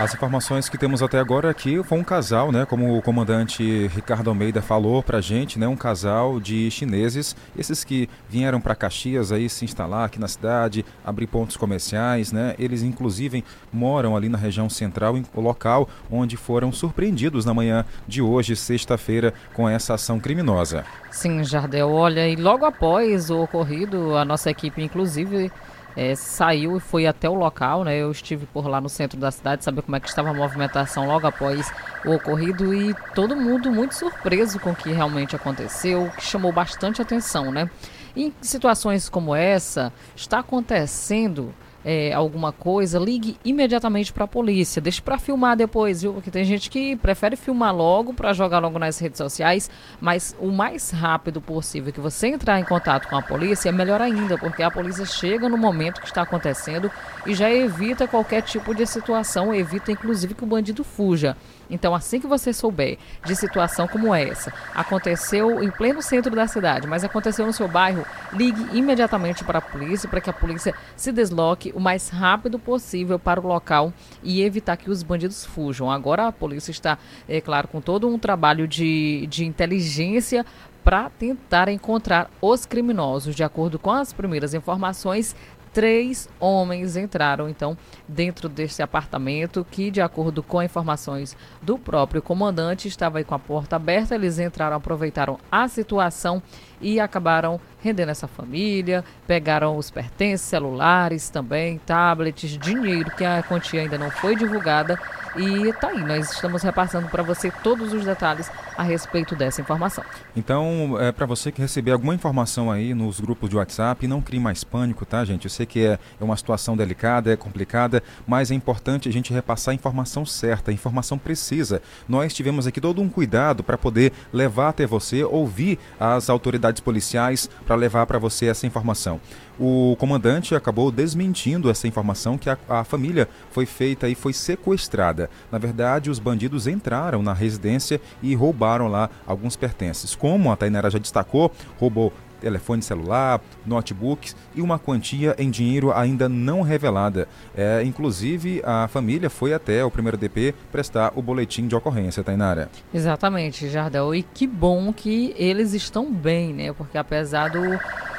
As 0.00 0.14
informações 0.14 0.66
que 0.68 0.78
temos 0.78 1.02
até 1.02 1.18
agora 1.18 1.50
aqui 1.50 1.82
foi 1.82 1.98
um 1.98 2.04
casal, 2.04 2.50
né? 2.50 2.64
Como 2.64 2.96
o 2.96 3.02
comandante 3.02 3.86
Ricardo 3.88 4.30
Almeida 4.30 4.62
falou 4.62 5.02
pra 5.02 5.20
gente, 5.20 5.58
né? 5.58 5.68
Um 5.68 5.76
casal 5.76 6.40
de 6.40 6.70
chineses, 6.70 7.36
esses 7.56 7.84
que 7.84 8.08
vieram 8.28 8.62
para 8.62 8.74
Caxias 8.74 9.30
aí 9.30 9.46
se 9.48 9.64
instalar 9.64 10.06
aqui 10.06 10.18
na 10.18 10.26
cidade, 10.26 10.86
abrir 11.04 11.26
pontos 11.26 11.56
comerciais, 11.56 12.32
né? 12.32 12.54
Eles 12.58 12.82
inclusive 12.82 13.44
moram 13.70 14.16
ali 14.16 14.30
na 14.30 14.38
região 14.38 14.70
central, 14.70 15.18
em 15.18 15.24
local 15.34 15.86
onde 16.10 16.34
foram 16.34 16.72
surpreendidos 16.72 17.44
na 17.44 17.52
manhã 17.52 17.84
de 18.08 18.22
hoje, 18.22 18.56
sexta-feira, 18.56 19.34
com 19.52 19.68
essa 19.68 19.94
ação 19.94 20.18
criminosa. 20.18 20.84
Sim, 21.10 21.44
Jardel, 21.44 21.90
olha, 21.90 22.26
e 22.26 22.36
logo 22.36 22.64
após 22.64 23.28
o 23.28 23.42
ocorrido, 23.42 24.16
a 24.16 24.24
nossa 24.24 24.50
equipe 24.50 24.82
inclusive 24.82 25.52
é, 25.96 26.14
saiu 26.14 26.76
e 26.76 26.80
foi 26.80 27.06
até 27.06 27.28
o 27.28 27.34
local, 27.34 27.84
né? 27.84 27.96
Eu 27.96 28.10
estive 28.10 28.46
por 28.46 28.66
lá 28.66 28.80
no 28.80 28.88
centro 28.88 29.18
da 29.18 29.30
cidade, 29.30 29.64
saber 29.64 29.82
como 29.82 29.96
é 29.96 30.00
que 30.00 30.08
estava 30.08 30.30
a 30.30 30.34
movimentação 30.34 31.06
logo 31.06 31.26
após 31.26 31.72
o 32.04 32.12
ocorrido 32.12 32.74
e 32.74 32.94
todo 33.14 33.36
mundo 33.36 33.70
muito 33.70 33.94
surpreso 33.94 34.58
com 34.58 34.70
o 34.70 34.76
que 34.76 34.90
realmente 34.90 35.34
aconteceu, 35.34 36.10
que 36.16 36.24
chamou 36.24 36.52
bastante 36.52 37.02
atenção, 37.02 37.50
né? 37.50 37.70
Em 38.14 38.32
situações 38.40 39.08
como 39.08 39.34
essa, 39.34 39.92
está 40.16 40.40
acontecendo 40.40 41.54
é, 41.84 42.12
alguma 42.12 42.52
coisa, 42.52 42.98
ligue 42.98 43.36
imediatamente 43.44 44.12
para 44.12 44.24
a 44.24 44.28
polícia. 44.28 44.80
Deixe 44.80 45.00
para 45.00 45.18
filmar 45.18 45.56
depois, 45.56 46.02
viu? 46.02 46.12
Porque 46.12 46.30
tem 46.30 46.44
gente 46.44 46.68
que 46.70 46.96
prefere 46.96 47.36
filmar 47.36 47.74
logo 47.74 48.12
para 48.12 48.32
jogar 48.32 48.58
logo 48.58 48.78
nas 48.78 48.98
redes 48.98 49.18
sociais, 49.18 49.70
mas 50.00 50.36
o 50.38 50.50
mais 50.50 50.90
rápido 50.90 51.40
possível 51.40 51.92
que 51.92 52.00
você 52.00 52.28
entrar 52.28 52.60
em 52.60 52.64
contato 52.64 53.08
com 53.08 53.16
a 53.16 53.22
polícia 53.22 53.68
é 53.68 53.72
melhor 53.72 54.00
ainda, 54.00 54.36
porque 54.36 54.62
a 54.62 54.70
polícia 54.70 55.04
chega 55.04 55.48
no 55.48 55.56
momento 55.56 56.00
que 56.00 56.06
está 56.06 56.22
acontecendo 56.22 56.90
e 57.26 57.34
já 57.34 57.50
evita 57.50 58.06
qualquer 58.06 58.42
tipo 58.42 58.74
de 58.74 58.86
situação, 58.86 59.54
evita 59.54 59.92
inclusive 59.92 60.34
que 60.34 60.44
o 60.44 60.46
bandido 60.46 60.84
fuja. 60.84 61.36
Então, 61.70 61.94
assim 61.94 62.20
que 62.20 62.26
você 62.26 62.52
souber 62.52 62.98
de 63.24 63.36
situação 63.36 63.86
como 63.86 64.14
essa, 64.14 64.52
aconteceu 64.74 65.62
em 65.62 65.70
pleno 65.70 66.02
centro 66.02 66.34
da 66.34 66.46
cidade, 66.46 66.86
mas 66.86 67.04
aconteceu 67.04 67.46
no 67.46 67.52
seu 67.52 67.68
bairro, 67.68 68.04
ligue 68.32 68.76
imediatamente 68.76 69.44
para 69.44 69.58
a 69.58 69.62
polícia, 69.62 70.08
para 70.08 70.20
que 70.20 70.28
a 70.28 70.32
polícia 70.32 70.74
se 70.96 71.12
desloque 71.12 71.72
o 71.74 71.80
mais 71.80 72.08
rápido 72.08 72.58
possível 72.58 73.18
para 73.18 73.40
o 73.40 73.46
local 73.46 73.92
e 74.22 74.42
evitar 74.42 74.76
que 74.76 74.90
os 74.90 75.02
bandidos 75.02 75.44
fujam. 75.44 75.90
Agora 75.90 76.26
a 76.26 76.32
polícia 76.32 76.70
está, 76.70 76.98
é 77.28 77.40
claro, 77.40 77.68
com 77.68 77.80
todo 77.80 78.08
um 78.08 78.18
trabalho 78.18 78.66
de, 78.66 79.26
de 79.28 79.44
inteligência 79.44 80.44
para 80.82 81.10
tentar 81.10 81.68
encontrar 81.68 82.30
os 82.40 82.64
criminosos. 82.64 83.34
De 83.34 83.44
acordo 83.44 83.78
com 83.78 83.90
as 83.90 84.12
primeiras 84.12 84.54
informações, 84.54 85.36
três 85.72 86.28
homens 86.38 86.96
entraram 86.96 87.48
então 87.48 87.76
dentro 88.06 88.48
desse 88.48 88.82
apartamento 88.82 89.66
que, 89.70 89.90
de 89.90 90.00
acordo 90.00 90.42
com 90.42 90.62
informações 90.62 91.36
do 91.62 91.78
próprio 91.78 92.22
comandante, 92.22 92.88
estava 92.88 93.18
aí 93.18 93.24
com 93.24 93.34
a 93.34 93.38
porta 93.38 93.76
aberta. 93.76 94.14
Eles 94.14 94.38
entraram, 94.38 94.76
aproveitaram 94.76 95.38
a 95.50 95.68
situação 95.68 96.42
e 96.80 96.98
acabaram 96.98 97.60
rendendo 97.82 98.10
essa 98.10 98.26
família, 98.26 99.04
pegaram 99.26 99.76
os 99.76 99.90
pertences, 99.90 100.46
celulares 100.46 101.30
também, 101.30 101.78
tablets, 101.78 102.58
dinheiro, 102.58 103.10
que 103.10 103.24
a 103.24 103.42
quantia 103.42 103.80
ainda 103.80 103.98
não 103.98 104.10
foi 104.10 104.34
divulgada. 104.34 104.98
E 105.36 105.72
tá 105.74 105.88
aí, 105.88 106.02
nós 106.02 106.32
estamos 106.32 106.62
repassando 106.62 107.08
para 107.08 107.22
você 107.22 107.52
todos 107.62 107.92
os 107.92 108.04
detalhes 108.04 108.50
a 108.76 108.82
respeito 108.82 109.36
dessa 109.36 109.60
informação. 109.60 110.02
Então, 110.34 110.96
é 110.98 111.12
para 111.12 111.26
você 111.26 111.52
que 111.52 111.60
receber 111.60 111.92
alguma 111.92 112.14
informação 112.14 112.70
aí 112.70 112.94
nos 112.94 113.20
grupos 113.20 113.48
de 113.48 113.56
WhatsApp, 113.56 114.06
não 114.06 114.20
crie 114.20 114.40
mais 114.40 114.64
pânico, 114.64 115.06
tá, 115.06 115.24
gente? 115.24 115.44
Eu 115.44 115.50
sei 115.50 115.66
que 115.66 115.86
é, 115.86 115.98
é 116.20 116.24
uma 116.24 116.36
situação 116.36 116.76
delicada, 116.76 117.32
é 117.32 117.36
complicada, 117.36 118.02
mas 118.26 118.50
é 118.50 118.54
importante 118.54 119.08
a 119.08 119.12
gente 119.12 119.32
repassar 119.32 119.72
a 119.72 119.74
informação 119.74 120.26
certa, 120.26 120.70
a 120.70 120.74
informação 120.74 121.16
precisa. 121.16 121.80
Nós 122.08 122.34
tivemos 122.34 122.66
aqui 122.66 122.80
todo 122.80 123.00
um 123.00 123.08
cuidado 123.08 123.62
para 123.62 123.78
poder 123.78 124.12
levar 124.32 124.70
até 124.70 124.86
você, 124.86 125.22
ouvir 125.22 125.78
as 125.98 126.28
autoridades 126.28 126.80
policiais 126.80 127.48
para 127.66 127.76
levar 127.76 128.06
para 128.06 128.18
você 128.18 128.46
essa 128.46 128.66
informação. 128.66 129.20
O 129.62 129.94
comandante 129.98 130.54
acabou 130.54 130.90
desmentindo 130.90 131.68
essa 131.68 131.86
informação 131.86 132.38
que 132.38 132.48
a, 132.48 132.56
a, 132.66 132.82
família 132.82 133.28
foi 133.50 133.66
feita 133.66 134.08
e 134.08 134.14
foi 134.14 134.32
sequestrada. 134.32 135.28
Na 135.52 135.58
verdade, 135.58 136.08
os 136.08 136.18
bandidos 136.18 136.66
entraram 136.66 137.22
na 137.22 137.34
residência 137.34 138.00
e 138.22 138.34
roubaram 138.34 138.88
lá 138.88 139.10
alguns 139.26 139.56
pertences. 139.56 140.14
Como 140.14 140.50
a 140.50 140.56
Tainara 140.56 140.88
já 140.88 140.98
destacou, 140.98 141.52
roubou 141.78 142.10
telefone 142.40 142.82
celular, 142.82 143.40
notebooks 143.64 144.34
e 144.54 144.62
uma 144.62 144.78
quantia 144.78 145.34
em 145.38 145.50
dinheiro 145.50 145.92
ainda 145.92 146.28
não 146.28 146.62
revelada. 146.62 147.28
É, 147.56 147.82
inclusive, 147.84 148.62
a 148.64 148.88
família 148.88 149.30
foi 149.30 149.54
até 149.54 149.84
o 149.84 149.90
primeiro 149.90 150.16
DP 150.16 150.54
prestar 150.72 151.12
o 151.14 151.22
boletim 151.22 151.66
de 151.66 151.74
ocorrência, 151.74 152.24
Tainara. 152.24 152.70
Exatamente, 152.92 153.68
Jardel. 153.68 154.14
E 154.14 154.22
que 154.22 154.46
bom 154.46 154.92
que 154.92 155.34
eles 155.36 155.74
estão 155.74 156.12
bem, 156.12 156.52
né? 156.52 156.72
Porque 156.72 156.98
apesar 156.98 157.50
do 157.50 157.78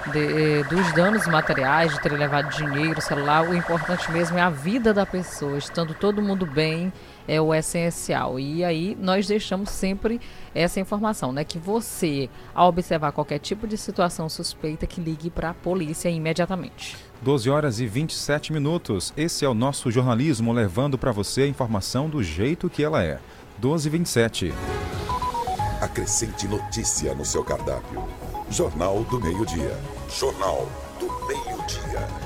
de, 0.09 0.63
dos 0.63 0.91
danos 0.93 1.27
materiais, 1.27 1.93
de 1.93 2.01
ter 2.01 2.11
levado 2.11 2.49
dinheiro, 2.49 2.99
celular, 3.01 3.47
o 3.47 3.55
importante 3.55 4.11
mesmo 4.11 4.37
é 4.37 4.41
a 4.41 4.49
vida 4.49 4.93
da 4.93 5.05
pessoa, 5.05 5.57
estando 5.57 5.93
todo 5.93 6.21
mundo 6.21 6.45
bem 6.45 6.91
é 7.27 7.39
o 7.41 7.53
essencial. 7.53 8.39
E 8.39 8.63
aí 8.63 8.97
nós 8.99 9.27
deixamos 9.27 9.69
sempre 9.69 10.19
essa 10.53 10.79
informação, 10.79 11.31
né? 11.31 11.43
Que 11.43 11.57
você, 11.57 12.29
ao 12.53 12.69
observar 12.69 13.11
qualquer 13.11 13.39
tipo 13.39 13.67
de 13.67 13.77
situação 13.77 14.27
suspeita, 14.29 14.87
que 14.87 15.01
ligue 15.01 15.29
para 15.29 15.51
a 15.51 15.53
polícia 15.53 16.09
imediatamente. 16.09 16.97
12 17.21 17.49
horas 17.49 17.79
e 17.79 17.85
27 17.85 18.51
minutos. 18.51 19.13
Esse 19.15 19.45
é 19.45 19.49
o 19.49 19.53
nosso 19.53 19.91
jornalismo 19.91 20.51
levando 20.51 20.97
para 20.97 21.11
você 21.11 21.43
a 21.43 21.47
informação 21.47 22.09
do 22.09 22.23
jeito 22.23 22.69
que 22.69 22.83
ela 22.83 23.03
é. 23.03 23.19
12 23.59 23.87
e 23.87 23.91
27. 23.91 24.53
Acrescente 25.79 26.47
notícia 26.47 27.13
no 27.13 27.25
seu 27.25 27.43
cardápio. 27.43 28.03
Jornal 28.49 29.03
do 29.03 29.19
Meio-Dia. 29.19 29.77
Jornal 30.09 30.67
do 30.99 31.07
Meio-Dia. 31.27 32.20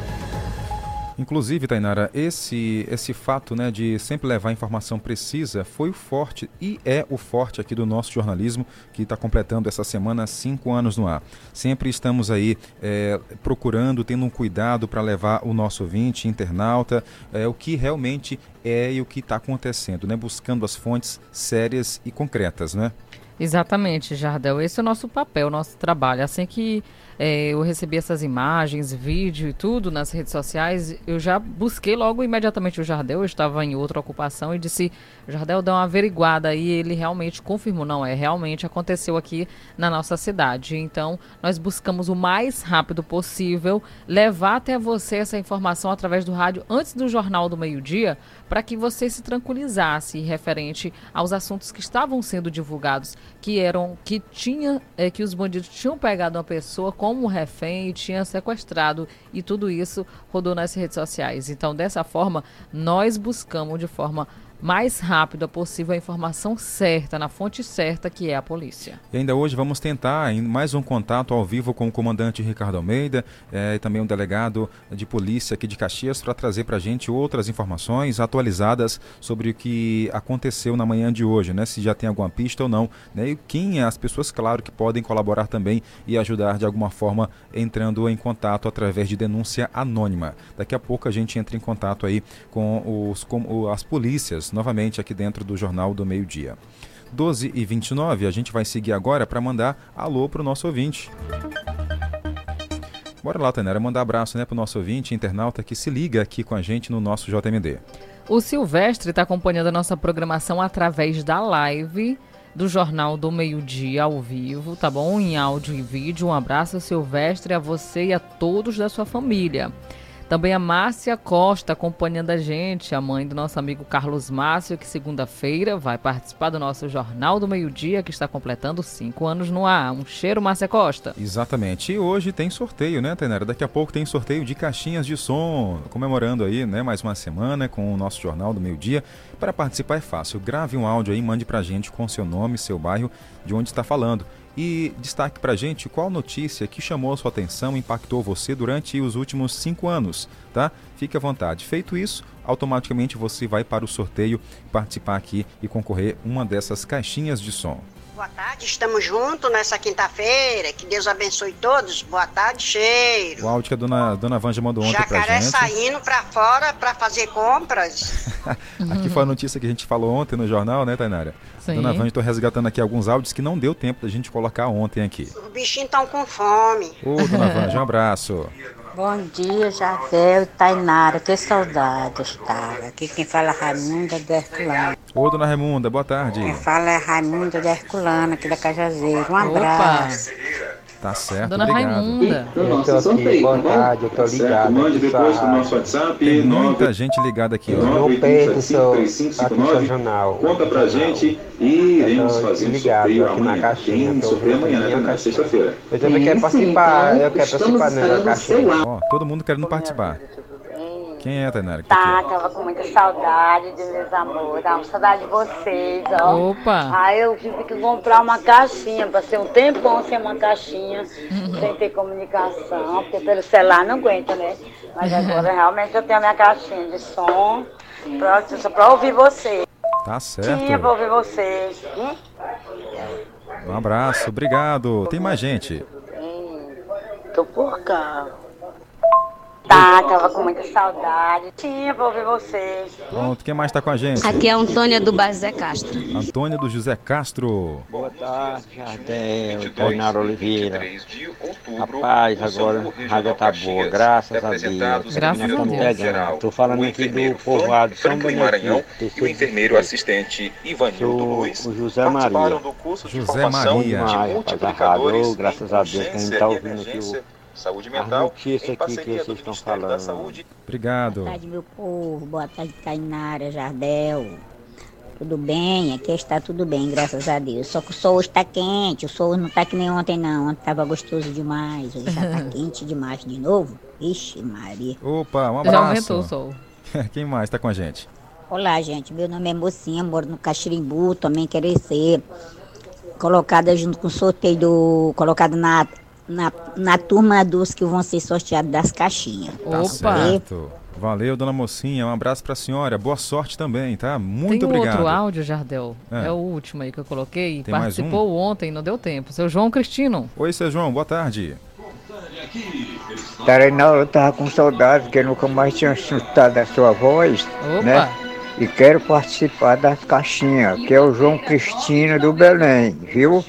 Inclusive, 1.18 1.66
Tainara, 1.66 2.10
esse, 2.14 2.86
esse 2.92 3.14
fato 3.14 3.56
né, 3.56 3.72
de 3.72 3.98
sempre 4.00 4.28
levar 4.28 4.52
informação 4.52 5.00
precisa 5.00 5.64
foi 5.64 5.90
o 5.90 5.94
forte 5.94 6.50
e 6.60 6.80
é 6.84 7.06
o 7.10 7.18
forte 7.18 7.62
aqui 7.62 7.74
do 7.74 7.86
nosso 7.86 8.12
jornalismo, 8.12 8.66
que 8.92 9.04
está 9.04 9.16
completando 9.16 9.70
essa 9.70 9.84
semana 9.84 10.28
cinco 10.28 10.74
anos 10.74 10.98
no 10.98 11.08
ar. 11.08 11.24
Sempre 11.54 11.90
estamos 11.90 12.30
aí 12.30 12.58
é, 12.82 13.20
procurando, 13.42 14.04
tendo 14.04 14.26
um 14.26 14.30
cuidado 14.30 14.90
para 14.90 15.02
levar 15.02 15.42
o 15.44 15.54
nosso 15.54 15.84
ouvinte, 15.84 16.28
internauta, 16.28 17.02
é, 17.32 17.48
o 17.48 17.54
que 17.54 17.76
realmente 17.76 18.38
é 18.64 18.92
e 18.92 19.00
o 19.00 19.06
que 19.06 19.22
está 19.22 19.38
acontecendo, 19.38 20.06
né? 20.06 20.18
buscando 20.18 20.66
as 20.66 20.76
fontes 20.76 21.22
sérias 21.32 22.02
e 22.04 22.12
concretas. 22.12 22.76
Né? 22.76 22.92
Exatamente, 23.40 24.16
Jardel. 24.16 24.62
Esse 24.62 24.80
é 24.80 24.82
o 24.82 24.86
nosso 24.86 25.10
papel, 25.10 25.48
o 25.48 25.52
nosso 25.52 25.78
trabalho. 25.78 26.24
Assim 26.24 26.46
que 26.46 26.82
é, 27.18 27.50
eu 27.50 27.62
recebi 27.62 27.98
essas 27.98 28.24
imagens, 28.24 28.94
vídeo 28.94 29.50
e 29.50 29.54
tudo 29.54 29.90
nas 29.90 30.12
redes 30.12 30.32
sociais, 30.32 31.00
eu 31.08 31.18
já 31.18 31.40
busquei 31.40 31.96
logo 31.96 32.24
imediatamente 32.24 32.82
o 32.82 32.84
Jardel, 32.84 33.20
eu 33.20 33.26
estava 33.26 33.64
em 33.64 33.76
outra 33.76 34.00
ocupação 34.00 34.54
e 34.54 34.60
disse, 34.60 34.92
Jardel, 35.28 35.62
dá 35.62 35.74
uma 35.74 35.84
averiguada 35.84 36.50
aí, 36.50 36.68
ele 36.68 36.94
realmente 36.94 37.42
confirmou, 37.42 37.86
não, 37.86 38.06
é, 38.06 38.14
realmente 38.14 38.66
aconteceu 38.66 39.16
aqui 39.16 39.48
na 39.78 39.90
nossa 39.90 40.18
cidade. 40.18 40.76
Então, 40.76 41.18
nós 41.42 41.58
buscamos 41.58 42.10
o 42.10 42.16
mais 42.16 42.62
rápido 42.62 43.02
possível 43.02 43.82
levar 44.08 44.58
até 44.58 44.78
você 44.78 45.18
essa 45.18 45.38
informação 45.38 45.92
através 45.92 46.26
do 46.26 46.34
rádio 46.34 46.66
antes 46.70 46.94
do 46.94 47.08
Jornal 47.08 47.48
do 47.48 47.58
Meio-Dia, 47.58 48.18
para 48.50 48.62
que 48.62 48.76
você 48.76 49.10
se 49.10 49.24
tranquilizasse 49.24 50.20
referente 50.20 50.92
aos 51.14 51.32
assuntos 51.32 51.72
que 51.72 51.80
estavam 51.80 52.22
sendo 52.22 52.52
divulgados, 52.52 53.16
que 53.42 53.60
eram, 53.60 53.98
que 54.04 54.20
tinha, 54.32 54.82
é, 54.98 55.10
que 55.10 55.24
os 55.24 55.34
bandidos 55.34 55.70
tinham 55.70 55.98
pegado 55.98 56.38
uma 56.38 56.44
pessoa 56.44 56.92
como 56.92 57.28
refém 57.28 57.90
e 57.90 57.94
tinha 57.94 58.26
sequestrado 58.26 59.08
e 59.34 59.42
tudo 59.42 59.70
isso 59.70 60.06
rodou 60.32 60.56
nas 60.56 60.74
redes 60.74 60.96
sociais. 60.96 61.50
Então, 61.50 61.76
dessa 61.76 62.04
forma, 62.04 62.44
nós 62.72 63.18
buscamos 63.18 63.80
de 63.80 63.88
forma 63.88 64.28
mais 64.62 65.00
rápida 65.00 65.48
possível 65.48 65.94
a 65.94 65.98
informação 65.98 66.58
certa, 66.58 67.20
na 67.20 67.30
fonte 67.30 67.64
certa, 67.64 68.10
que 68.10 68.30
é 68.30 68.36
a 68.36 68.42
polícia. 68.42 69.00
E 69.12 69.18
ainda 69.18 69.36
hoje 69.36 69.56
vamos 69.56 69.80
tentar 69.80 70.34
mais 70.36 70.74
um 70.74 70.82
contato 70.82 71.34
ao 71.34 71.46
vivo 71.46 71.74
com 71.74 71.88
o 71.88 71.92
comandante 71.92 72.42
Ricardo 72.42 72.78
Almeida 72.78 73.24
é, 73.52 73.76
e 73.76 73.80
também 73.80 74.02
um 74.02 74.06
delegado 74.06 74.70
de 74.92 75.06
polícia 75.06 75.54
aqui 75.54 75.68
de 75.68 75.76
Caxias 75.76 76.22
para 76.22 76.34
trazer 76.34 76.64
para 76.64 76.78
a 76.78 76.80
gente 76.80 77.12
outras 77.12 77.50
informações 77.50 78.20
atualizadas 78.20 79.00
sobre 79.20 79.50
o 79.50 79.54
que 79.54 80.10
aconteceu 80.14 80.76
na 80.76 80.86
manhã 80.86 81.12
de 81.12 81.24
hoje, 81.24 81.54
né? 81.54 81.66
Se 81.66 81.82
já 81.82 81.94
tem 81.94 82.08
alguma 82.08 82.30
pista 82.30 82.64
ou 82.64 82.70
não, 82.70 82.90
né? 83.14 83.30
E 83.30 83.36
quem 83.48 83.80
é 83.80 83.84
as 83.84 83.98
pessoas, 83.98 84.32
claro, 84.32 84.64
que 84.64 84.72
podem 84.72 85.04
colaborar 85.04 85.48
também 85.48 85.82
e 86.08 86.18
ajudar 86.18 86.58
de 86.58 86.66
alguma 86.66 86.90
forma 86.90 87.30
entrando 87.54 88.10
em 88.10 88.18
contato 88.18 88.68
através 88.68 89.10
de 89.10 89.16
denúncia 89.16 89.70
anônima. 89.74 90.36
Daqui 90.58 90.74
a 90.74 90.80
pouco 90.80 91.08
a 91.08 91.12
gente 91.12 91.38
entra 91.38 91.56
em 91.56 91.60
contato 91.60 92.06
aí 92.06 92.24
com, 92.52 93.10
os, 93.12 93.24
com 93.24 93.70
as 93.70 93.84
polícias 93.84 94.45
novamente 94.54 95.00
aqui 95.00 95.14
dentro 95.14 95.44
do 95.44 95.56
Jornal 95.56 95.94
do 95.94 96.06
Meio 96.06 96.26
Dia. 96.26 96.58
12 97.12 97.52
e 97.54 97.66
29 97.66 98.28
a 98.28 98.32
gente 98.32 98.52
vai 98.52 98.66
seguir 98.66 98.92
agora 98.92 99.26
para 99.26 99.40
mandar 99.40 99.92
alô 99.96 100.28
para 100.28 100.42
o 100.42 100.44
nosso 100.44 100.68
ouvinte. 100.68 101.10
Bora 103.24 103.42
lá, 103.42 103.52
Tainara, 103.52 103.80
mandar 103.80 104.02
abraço 104.02 104.38
né, 104.38 104.46
para 104.46 104.54
o 104.54 104.56
nosso 104.56 104.78
ouvinte, 104.78 105.16
internauta 105.16 105.64
que 105.64 105.76
se 105.76 105.90
liga 105.90 106.22
aqui 106.22 106.44
com 106.44 106.54
a 106.54 106.62
gente 106.62 106.92
no 106.92 107.02
nosso 107.02 107.32
JMD. 107.32 107.80
O 108.30 108.40
Silvestre 108.40 109.10
está 109.10 109.24
acompanhando 109.24 109.68
a 109.68 109.72
nossa 109.72 109.98
programação 109.98 110.62
através 110.62 111.24
da 111.24 111.40
live 111.40 112.20
do 112.56 112.68
Jornal 112.68 113.18
do 113.18 113.32
Meio 113.32 113.62
Dia 113.62 114.04
ao 114.04 114.22
vivo, 114.22 114.76
tá 114.76 114.90
bom? 114.90 115.20
Em 115.20 115.38
áudio 115.38 115.76
e 115.76 115.82
vídeo. 115.82 116.28
Um 116.28 116.34
abraço, 116.34 116.80
Silvestre, 116.80 117.54
a 117.54 117.60
você 117.60 118.06
e 118.06 118.14
a 118.14 118.20
todos 118.20 118.78
da 118.78 118.88
sua 118.88 119.06
família. 119.06 119.72
Também 120.28 120.56
a 120.56 120.60
Márcia 120.60 121.16
Costa 121.16 121.74
acompanhando 121.74 122.32
a 122.32 122.38
gente, 122.38 122.96
a 122.96 123.00
mãe 123.00 123.28
do 123.28 123.36
nosso 123.36 123.60
amigo 123.60 123.86
Carlos 123.86 124.32
Márcio, 124.32 124.76
que 124.76 124.88
segunda-feira 124.88 125.78
vai 125.78 126.00
participar 126.00 126.50
do 126.50 126.58
nosso 126.58 126.90
Jornal 126.90 127.40
do 127.40 127.48
Meio-Dia, 127.48 128.02
que 128.02 128.10
está 128.10 128.28
completando 128.28 128.82
cinco 128.82 129.28
anos 129.28 129.52
no 129.52 129.68
ar. 129.68 129.92
Um 129.92 130.04
cheiro, 130.04 130.42
Márcia 130.42 130.68
Costa. 130.68 131.14
Exatamente. 131.16 131.94
E 131.94 132.00
hoje 132.00 132.32
tem 132.32 132.50
sorteio, 132.50 133.04
né, 133.04 133.14
Tainara? 133.16 133.46
Daqui 133.46 133.64
a 133.64 133.68
pouco 133.68 133.94
tem 133.94 134.04
sorteio 134.04 134.44
de 134.44 134.56
caixinhas 134.56 135.06
de 135.06 135.16
som, 135.16 135.80
comemorando 135.92 136.44
aí, 136.44 136.66
né, 136.66 136.82
mais 136.82 137.04
uma 137.04 137.14
semana 137.14 137.70
com 137.70 137.94
o 137.94 137.98
nosso 137.98 138.20
Jornal 138.20 138.52
do 138.52 138.60
Meio-Dia. 138.60 139.04
Para 139.40 139.54
participar 139.54 139.98
é 139.98 140.02
fácil. 140.02 140.40
Grave 140.40 140.76
um 140.76 140.88
áudio 140.88 141.14
aí, 141.14 141.22
mande 141.22 141.46
pra 141.46 141.62
gente 141.62 141.92
com 141.92 142.08
seu 142.08 142.26
nome, 142.26 142.58
seu 142.58 142.80
bairro, 142.80 143.12
de 143.46 143.54
onde 143.54 143.70
está 143.70 143.84
falando. 143.84 144.26
E 144.58 144.94
destaque 145.00 145.40
para 145.40 145.56
gente 145.56 145.90
qual 145.90 146.10
notícia 146.10 146.66
que 146.66 146.82
chamou 146.82 147.12
a 147.12 147.18
sua 147.18 147.30
atenção, 147.30 147.76
impactou 147.76 148.24
você 148.24 148.56
durante 148.56 149.02
os 149.02 149.16
últimos 149.16 149.54
cinco 149.54 149.88
anos, 149.88 150.30
tá? 150.54 150.72
Fique 150.96 151.18
à 151.18 151.20
vontade. 151.20 151.66
Feito 151.66 151.98
isso, 151.98 152.24
automaticamente 152.44 153.18
você 153.18 153.48
vai 153.48 153.66
para 153.66 153.84
o 153.84 153.88
sorteio, 153.88 154.40
participar 154.72 155.18
aqui 155.18 155.46
e 155.62 155.68
concorrer 155.68 156.16
uma 156.24 156.46
dessas 156.46 156.86
caixinhas 156.86 157.42
de 157.42 157.52
som. 157.52 157.82
Boa 158.16 158.30
tarde, 158.30 158.64
estamos 158.66 159.04
juntos 159.04 159.52
nessa 159.52 159.78
quinta-feira. 159.78 160.72
Que 160.72 160.86
Deus 160.86 161.06
abençoe 161.06 161.52
todos. 161.52 162.02
Boa 162.02 162.26
tarde, 162.26 162.64
cheiro. 162.64 163.44
O 163.44 163.50
áudio 163.50 163.68
que 163.68 163.74
a 163.74 163.78
dona, 163.78 164.16
dona 164.16 164.40
Vanja 164.40 164.62
mandou 164.62 164.86
ontem 164.86 164.94
Jacaré 164.94 165.26
pra 165.26 165.42
gente. 165.42 165.52
saindo 165.52 166.00
pra 166.00 166.24
fora 166.24 166.72
pra 166.72 166.96
fazer 166.96 167.28
compras. 167.28 168.30
aqui 168.90 169.10
foi 169.10 169.24
a 169.24 169.26
notícia 169.26 169.60
que 169.60 169.66
a 169.66 169.70
gente 169.70 169.86
falou 169.86 170.14
ontem 170.14 170.38
no 170.38 170.48
jornal, 170.48 170.86
né, 170.86 170.96
Tainara? 170.96 171.36
Sim. 171.60 171.76
Dona 171.76 171.92
Vanja, 171.92 172.08
estou 172.08 172.24
resgatando 172.24 172.70
aqui 172.70 172.80
alguns 172.80 173.10
áudios 173.10 173.34
que 173.34 173.42
não 173.42 173.60
deu 173.60 173.76
tempo 173.76 174.06
da 174.06 174.10
gente 174.10 174.32
colocar 174.32 174.68
ontem 174.70 175.04
aqui. 175.04 175.24
Os 175.36 175.52
bichinhos 175.52 175.88
estão 175.88 176.08
com 176.08 176.26
fome. 176.26 176.94
Ô, 177.04 177.18
dona 177.18 177.50
Vanja, 177.50 177.78
um 177.78 177.84
abraço. 177.84 178.50
Bom 178.96 179.18
dia, 179.34 179.70
Jardel 179.72 180.44
e 180.44 180.46
Tainara. 180.46 181.20
Que 181.20 181.36
saudade 181.36 182.22
estava. 182.22 182.88
Aqui 182.88 183.10
quem 183.10 183.26
fala 183.26 183.50
é 183.50 183.52
Raimunda 183.52 184.18
de 184.18 184.32
Herculano. 184.32 184.98
Ô, 185.14 185.30
dona 185.30 185.46
Raimunda, 185.46 185.90
boa 185.90 186.06
tarde. 186.06 186.40
Quem 186.40 186.56
fala 186.56 186.92
é 186.92 186.98
Raimunda 186.98 187.60
de 187.60 187.68
Herculano, 187.68 188.36
aqui 188.36 188.48
da 188.48 188.56
Cajazeiro. 188.56 189.26
Um 189.30 189.36
abraço. 189.36 190.30
Opa. 190.32 190.85
Tá 191.02 191.14
certo, 191.14 191.50
Dona 191.50 191.66
obrigado. 191.66 191.94
Raimunda. 191.94 192.48
Eu 192.56 192.84
tô 192.84 193.10
aqui, 193.12 193.42
boa 193.42 193.60
tarde, 193.60 194.04
eu 194.04 194.10
tô 194.10 194.26
ligado. 194.26 194.72
Mande 194.72 195.00
depois 195.00 195.42
nosso 195.42 195.76
WhatsApp. 195.76 196.18
Tem 196.18 196.42
muita 196.42 196.94
gente 196.94 197.22
ligada 197.22 197.56
aqui. 197.56 197.76
Ó. 197.76 198.10
Eu 198.10 198.20
peito 198.20 198.62
seu, 198.62 198.94
aqui 198.94 199.08
seu 199.08 199.86
jornal. 199.86 200.36
Conta 200.36 200.66
pra 200.66 200.88
gente 200.88 201.40
e 201.60 202.00
iremos 202.00 202.40
fazer 202.40 202.68
um 202.68 202.80
sorteio 202.80 203.28
amanhã. 203.28 203.56
Na 203.56 203.62
caixinha, 203.62 204.12
Tem 204.12 204.22
sorteio 204.22 204.56
amanhã, 204.56 205.00
na 205.02 205.18
sexta-feira. 205.18 205.74
Eu 205.92 206.00
também 206.00 206.24
quero 206.24 206.42
participar, 206.42 207.22
eu 207.22 207.32
quero 207.32 207.50
participar 207.50 207.92
na 207.92 208.22
caixinha. 208.24 208.84
Ó, 208.86 209.00
todo 209.10 209.26
mundo 209.26 209.44
querendo 209.44 209.68
participar. 209.68 210.20
Quem 211.26 211.44
é, 211.44 211.50
Tainara? 211.50 211.82
Tá, 211.82 212.22
tava 212.22 212.52
com 212.52 212.62
muita 212.62 212.84
saudade 212.84 213.72
de 213.72 213.84
meus 213.86 214.14
amores, 214.14 214.64
tava 214.64 214.78
com 214.78 214.84
saudade 214.84 215.24
de 215.24 215.28
vocês, 215.28 216.04
ó. 216.22 216.52
Opa! 216.52 216.92
Aí 216.96 217.20
eu 217.20 217.36
tive 217.36 217.64
que 217.64 217.74
comprar 217.80 218.22
uma 218.22 218.38
caixinha, 218.38 219.08
passei 219.08 219.40
um 219.40 219.48
tempão 219.48 220.04
sem 220.04 220.20
uma 220.20 220.36
caixinha, 220.36 221.04
sem 221.60 221.76
ter 221.78 221.90
comunicação, 221.90 223.04
porque 223.06 223.26
pelo 223.26 223.42
celular 223.42 223.84
não 223.86 223.96
aguenta, 223.96 224.36
né? 224.36 224.56
Mas 224.96 225.12
agora 225.12 225.50
realmente 225.52 225.96
eu 225.96 226.04
tenho 226.04 226.18
a 226.18 226.22
minha 226.22 226.36
caixinha 226.36 226.92
de 226.92 227.00
som, 227.00 227.66
pra, 228.20 228.44
só 228.44 228.70
pra 228.70 228.90
ouvir 228.90 229.12
vocês. 229.12 229.66
Tá 230.06 230.20
certo. 230.20 230.64
Tinha 230.64 230.78
pra 230.78 230.92
ouvir 230.92 231.10
vocês. 231.10 231.84
Hum? 231.98 232.16
Um 233.66 233.76
abraço, 233.76 234.30
obrigado. 234.30 235.08
Tem 235.08 235.20
mais 235.20 235.40
gente. 235.40 235.84
Hum, 236.20 236.76
tô 237.34 237.44
por 237.44 237.80
cá. 237.80 238.28
Tá, 239.68 240.04
tava 240.04 240.30
com 240.30 240.44
muita 240.44 240.64
saudade. 240.72 241.52
Tinha 241.58 241.94
pra 241.94 242.08
ouvir 242.08 242.24
vocês. 242.24 242.92
Pronto, 243.10 243.44
quem 243.44 243.54
mais 243.54 243.72
tá 243.72 243.82
com 243.82 243.90
a 243.90 243.98
gente? 243.98 244.26
Aqui 244.26 244.48
é 244.48 244.52
a 244.52 244.58
Antônia 244.58 245.00
do 245.00 245.12
José 245.12 245.52
Castro. 245.52 246.00
Antônia 246.16 246.58
do 246.58 246.70
José 246.70 246.96
Castro. 246.96 247.84
Boa 247.90 248.10
tarde, 248.10 248.66
Jardel, 248.76 249.74
Tainara 249.74 250.20
Oliveira. 250.20 250.82
Rapaz, 251.78 252.42
agora 252.42 252.94
a 252.98 253.08
rádio 253.08 253.36
tá 253.36 253.52
boa, 253.52 253.88
graças 253.88 254.44
a 254.44 254.50
Deus. 254.50 255.16
Graças 255.16 255.42
a 255.42 255.94
Deus. 255.94 256.40
Tô 256.40 256.52
falando 256.52 256.84
aqui 256.84 257.08
do 257.08 257.36
povoado 257.36 257.96
São 257.96 258.18
Maranhão 258.18 258.84
e 259.00 259.22
o 259.22 259.28
enfermeiro 259.28 259.78
assistente 259.78 260.52
Ivanildo 260.64 261.26
Luiz 261.26 261.66
o 261.66 261.74
José 261.76 262.08
Maria. 262.10 262.62
José 263.08 263.50
Maria. 263.50 263.98
Demais, 264.06 264.46
rapaz, 264.62 265.36
graças 265.36 265.74
a 265.74 265.84
Deus, 265.84 266.08
que 266.08 266.16
a 266.16 266.20
gente 266.20 266.38
tá 266.38 266.48
ouvindo 266.48 266.82
aqui 266.82 266.98
o 267.00 267.35
saúde 267.56 267.90
mental, 267.90 268.24
notícias 268.24 268.64
em 268.64 268.66
aqui 268.74 268.78
parceria 268.78 269.20
que 269.20 269.26
vocês 269.26 269.40
estão 269.40 269.54
da 269.76 269.82
falando. 269.82 270.00
Saúde. 270.00 270.46
Obrigado. 270.64 271.22
Boa 271.22 271.32
tarde, 271.32 271.48
meu 271.48 271.64
povo. 271.64 272.26
Boa 272.26 272.48
tarde, 272.48 272.74
Tainara, 272.84 273.52
Jardel. 273.52 274.38
Tudo 275.18 275.38
bem? 275.38 275.94
Aqui 275.94 276.12
está 276.12 276.42
tudo 276.42 276.66
bem, 276.66 276.92
graças 276.92 277.30
a 277.30 277.40
Deus. 277.40 277.68
Só 277.68 277.80
que 277.80 277.92
o 277.92 277.94
sol 277.94 278.16
hoje 278.16 278.28
está 278.28 278.44
quente. 278.44 279.06
O 279.06 279.10
sol 279.10 279.38
não 279.38 279.48
está 279.48 279.66
que 279.66 279.76
nem 279.76 279.90
ontem, 279.90 280.18
não. 280.18 280.50
Ontem 280.50 280.60
estava 280.60 280.84
gostoso 280.84 281.32
demais. 281.32 281.96
Hoje 281.96 282.12
já 282.12 282.26
está 282.26 282.42
quente 282.52 282.84
demais 282.84 283.24
de 283.24 283.40
novo. 283.40 283.80
Ixi, 284.02 284.42
Maria. 284.42 284.98
Opa, 285.02 285.52
um 285.52 285.64
Já 285.64 285.70
abraço. 285.70 285.84
aumentou 285.84 286.20
o 286.20 286.24
sol. 286.24 286.56
Quem 287.14 287.24
mais 287.24 287.46
está 287.46 287.58
com 287.58 287.70
a 287.70 287.74
gente? 287.74 288.10
Olá, 288.50 288.82
gente. 288.82 289.14
Meu 289.14 289.30
nome 289.30 289.50
é 289.50 289.54
Mocinha, 289.54 290.04
moro 290.04 290.28
no 290.28 290.38
Caxirimbu. 290.38 291.16
Também 291.16 291.48
quero 291.48 291.68
ser 291.80 292.22
colocada 293.18 293.76
junto 293.78 293.98
com 293.98 294.08
o 294.08 294.12
sorteio 294.12 294.58
do. 294.58 295.14
colocada 295.16 295.56
na, 295.56 295.88
na, 296.28 296.52
na 296.76 296.98
turma 296.98 297.44
dos 297.44 297.74
que 297.74 297.86
vão 297.86 298.02
ser 298.04 298.20
sorteados 298.20 298.72
das 298.72 298.92
caixinhas. 298.92 299.54
Tá 299.70 299.84
certo. 299.86 300.72
Valeu, 300.98 301.36
dona 301.36 301.52
mocinha. 301.52 302.08
Um 302.08 302.10
abraço 302.10 302.44
pra 302.44 302.56
senhora. 302.56 302.98
Boa 302.98 303.18
sorte 303.18 303.58
também, 303.58 303.98
tá? 303.98 304.18
Muito 304.18 304.62
Tem 304.62 304.70
obrigado. 304.70 304.94
outro 305.00 305.08
áudio, 305.08 305.44
Jardel. 305.44 305.96
É. 306.10 306.28
É. 306.28 306.32
o 306.32 306.36
último 306.36 306.84
aí 306.84 306.92
que 306.92 306.98
eu 306.98 307.06
coloquei. 307.06 307.64
Tem 307.64 307.72
mais 307.72 308.00
um? 308.00 308.04
Participou 308.04 308.36
ontem, 308.36 308.72
não 308.72 308.82
deu 308.82 308.98
tempo. 308.98 309.34
Seu 309.34 309.50
João 309.50 309.70
Cristino. 309.70 310.30
Oi, 310.38 310.54
seu 310.54 310.72
João, 310.72 310.92
boa 310.94 311.06
tarde. 311.06 311.58
Tarenal, 313.46 313.96
eu 313.98 314.08
tava 314.08 314.32
com 314.36 314.48
saudade, 314.50 315.04
porque 315.06 315.20
eu 315.20 315.26
nunca 315.26 315.48
mais 315.48 315.78
tinha 315.78 315.92
escutado 315.94 316.58
a 316.58 316.66
sua 316.66 316.92
voz, 316.94 317.46
Opa. 317.78 317.84
né? 317.84 318.10
E 318.58 318.68
quero 318.68 319.02
participar 319.02 319.76
das 319.76 320.00
caixinhas, 320.06 320.80
que 320.80 320.94
é 320.94 321.02
o 321.02 321.14
João 321.14 321.38
Cristina 321.38 322.18
do 322.18 322.32
Belém, 322.32 322.92
viu? 322.92 323.44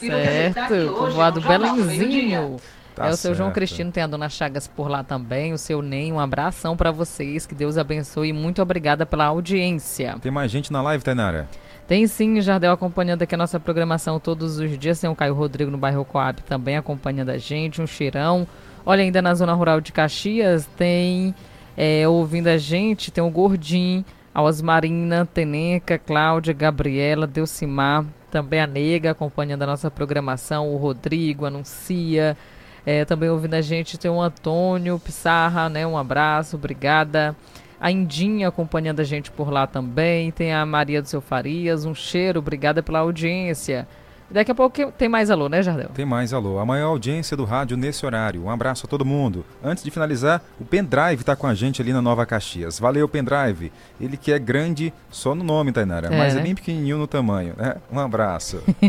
Certo, 0.00 0.94
povoado 0.96 1.40
Belenzinho. 1.40 2.56
Tá 2.94 3.08
é 3.08 3.10
o 3.10 3.16
seu 3.16 3.34
João 3.34 3.48
certo. 3.48 3.54
Cristino, 3.56 3.90
tem 3.90 4.04
a 4.04 4.06
dona 4.06 4.28
Chagas 4.28 4.68
por 4.68 4.88
lá 4.88 5.02
também, 5.02 5.52
o 5.52 5.58
seu 5.58 5.82
Ney, 5.82 6.12
um 6.12 6.20
abração 6.20 6.76
pra 6.76 6.92
vocês, 6.92 7.44
que 7.44 7.54
Deus 7.54 7.76
abençoe 7.76 8.28
e 8.28 8.32
muito 8.32 8.62
obrigada 8.62 9.04
pela 9.04 9.26
audiência. 9.26 10.16
Tem 10.22 10.30
mais 10.30 10.50
gente 10.50 10.72
na 10.72 10.80
live, 10.80 11.02
Tainara? 11.02 11.48
Tem 11.88 12.06
sim, 12.06 12.40
Jardel 12.40 12.72
acompanhando 12.72 13.22
aqui 13.22 13.34
a 13.34 13.38
nossa 13.38 13.58
programação 13.58 14.20
todos 14.20 14.58
os 14.58 14.78
dias. 14.78 15.00
Tem 15.00 15.10
o 15.10 15.14
Caio 15.14 15.34
Rodrigo 15.34 15.70
no 15.70 15.76
bairro 15.76 16.04
Coab 16.04 16.40
também 16.42 16.76
acompanhando 16.76 17.30
a 17.30 17.36
gente, 17.36 17.82
um 17.82 17.86
cheirão. 17.86 18.46
Olha, 18.86 19.02
ainda 19.02 19.20
na 19.20 19.34
zona 19.34 19.52
rural 19.54 19.80
de 19.80 19.92
Caxias, 19.92 20.66
tem 20.76 21.34
é, 21.76 22.06
ouvindo 22.06 22.46
a 22.46 22.56
gente, 22.56 23.10
tem 23.10 23.22
o 23.22 23.28
Gordinho, 23.28 24.04
a 24.34 24.42
Osmarina, 24.42 25.26
Teneca, 25.26 25.98
Cláudia, 25.98 26.54
Gabriela, 26.54 27.26
Delcimar, 27.26 28.04
também 28.34 28.60
a 28.60 28.66
Nega 28.66 29.12
acompanhando 29.12 29.62
a 29.62 29.66
nossa 29.66 29.88
programação, 29.88 30.74
o 30.74 30.76
Rodrigo, 30.76 31.46
anuncia. 31.46 32.36
É, 32.84 33.04
também 33.04 33.30
ouvindo 33.30 33.54
a 33.54 33.60
gente 33.60 33.96
tem 33.96 34.10
o 34.10 34.20
Antônio 34.20 34.98
Pissarra, 34.98 35.68
né? 35.68 35.86
Um 35.86 35.96
abraço, 35.96 36.56
obrigada. 36.56 37.36
A 37.80 37.92
Indinha 37.92 38.48
acompanhando 38.48 38.98
a 38.98 39.04
gente 39.04 39.30
por 39.30 39.50
lá 39.50 39.68
também. 39.68 40.32
Tem 40.32 40.52
a 40.52 40.66
Maria 40.66 41.00
do 41.00 41.06
Seu 41.06 41.20
Farias, 41.20 41.84
um 41.84 41.94
cheiro, 41.94 42.40
obrigada 42.40 42.82
pela 42.82 42.98
audiência. 42.98 43.86
Daqui 44.30 44.50
a 44.50 44.54
pouco 44.54 44.90
tem 44.92 45.08
mais 45.08 45.30
alô, 45.30 45.48
né, 45.48 45.62
Jardel? 45.62 45.90
Tem 45.94 46.04
mais 46.04 46.32
alô. 46.32 46.58
A 46.58 46.64
maior 46.66 46.88
audiência 46.88 47.36
do 47.36 47.44
rádio 47.44 47.76
nesse 47.76 48.04
horário. 48.04 48.44
Um 48.44 48.50
abraço 48.50 48.86
a 48.86 48.88
todo 48.88 49.04
mundo. 49.04 49.44
Antes 49.62 49.84
de 49.84 49.90
finalizar, 49.90 50.42
o 50.58 50.64
Pendrive 50.64 51.20
está 51.20 51.36
com 51.36 51.46
a 51.46 51.54
gente 51.54 51.80
ali 51.82 51.92
na 51.92 52.02
Nova 52.02 52.24
Caxias. 52.26 52.78
Valeu, 52.78 53.08
Pendrive. 53.08 53.70
Ele 54.00 54.16
que 54.16 54.32
é 54.32 54.38
grande 54.38 54.92
só 55.10 55.34
no 55.34 55.44
nome, 55.44 55.72
Tainara, 55.72 56.08
É, 56.08 56.18
mas 56.18 56.32
é 56.32 56.36
né? 56.36 56.42
bem 56.42 56.54
pequenininho 56.54 56.98
no 56.98 57.06
tamanho, 57.06 57.54
né? 57.56 57.76
Um 57.92 58.00
abraço. 58.00 58.62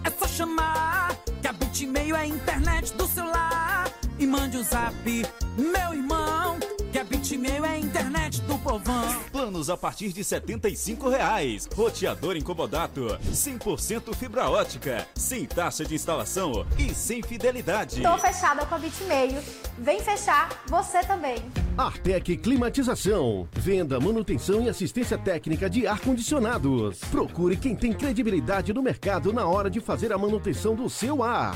é 0.03 0.09
só 0.09 0.27
chamar. 0.27 1.15
Que 1.41 1.47
a 1.47 1.53
Bitmail 1.53 2.15
é 2.15 2.21
a 2.21 2.27
internet 2.27 2.93
do 2.93 3.07
celular. 3.07 3.91
E 4.17 4.25
mande 4.25 4.57
o 4.57 4.63
zap, 4.63 4.93
meu 5.57 5.93
irmão. 5.93 6.57
Que 6.91 6.97
a 6.97 7.03
Bitmail 7.03 7.63
é 7.65 7.69
a 7.69 7.77
internet 7.77 8.41
do 8.41 8.57
povão. 8.57 9.15
Planos 9.31 9.69
a 9.69 9.77
partir 9.77 10.11
de 10.11 10.23
75 10.23 11.07
reais. 11.07 11.69
Roteador 11.75 12.35
incomodato. 12.35 13.05
100% 13.31 14.15
fibra 14.15 14.49
ótica. 14.49 15.07
Sem 15.13 15.45
taxa 15.45 15.85
de 15.85 15.93
instalação 15.93 16.65
e 16.79 16.93
sem 16.93 17.21
fidelidade. 17.21 18.01
Tô 18.01 18.17
fechada 18.17 18.65
com 18.65 18.73
a 18.73 18.79
Bitmail. 18.79 19.39
Vem 19.77 19.99
fechar 19.99 20.49
você 20.67 21.01
também. 21.01 21.37
Artec 21.77 22.35
Climatização. 22.37 23.47
Venda, 23.53 23.99
manutenção 23.99 24.63
e 24.63 24.69
assistência 24.69 25.17
técnica 25.17 25.69
de 25.69 25.85
ar-condicionados. 25.85 26.99
Procure 27.11 27.55
quem 27.55 27.75
tem 27.75 27.93
credibilidade 27.93 28.73
no 28.73 28.81
mercado 28.81 29.31
na 29.31 29.45
hora 29.45 29.69
de 29.69 29.79
fazer 29.79 30.11
a 30.11 30.17
manutenção 30.17 30.75
do 30.75 30.89
seu 30.89 31.21
ar. 31.21 31.55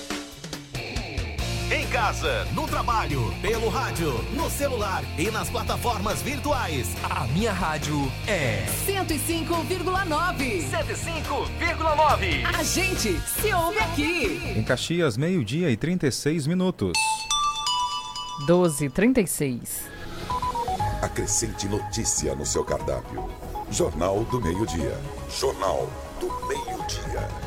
Casa, 2.01 2.45
no 2.55 2.67
trabalho, 2.67 3.31
pelo 3.43 3.69
rádio, 3.69 4.11
no 4.33 4.49
celular 4.49 5.03
e 5.19 5.29
nas 5.29 5.51
plataformas 5.51 6.19
virtuais. 6.23 6.95
A 7.07 7.27
minha 7.27 7.53
rádio 7.53 8.11
é 8.25 8.65
105,9. 8.87 10.63
105,9. 10.67 12.43
A 12.57 12.63
gente 12.63 13.21
se 13.21 13.53
ouve 13.53 13.77
aqui. 13.77 14.41
Em 14.57 14.63
Caxias, 14.63 15.15
meio-dia 15.15 15.69
e 15.69 15.77
36 15.77 16.47
minutos. 16.47 16.93
12h36. 18.47 19.83
Acrescente 21.03 21.67
notícia 21.67 22.33
no 22.33 22.47
seu 22.47 22.63
cardápio. 22.63 23.29
Jornal 23.69 24.23
do 24.23 24.41
Meio-Dia. 24.41 24.99
Jornal 25.29 25.87
do 26.19 26.47
Meio-Dia. 26.47 27.40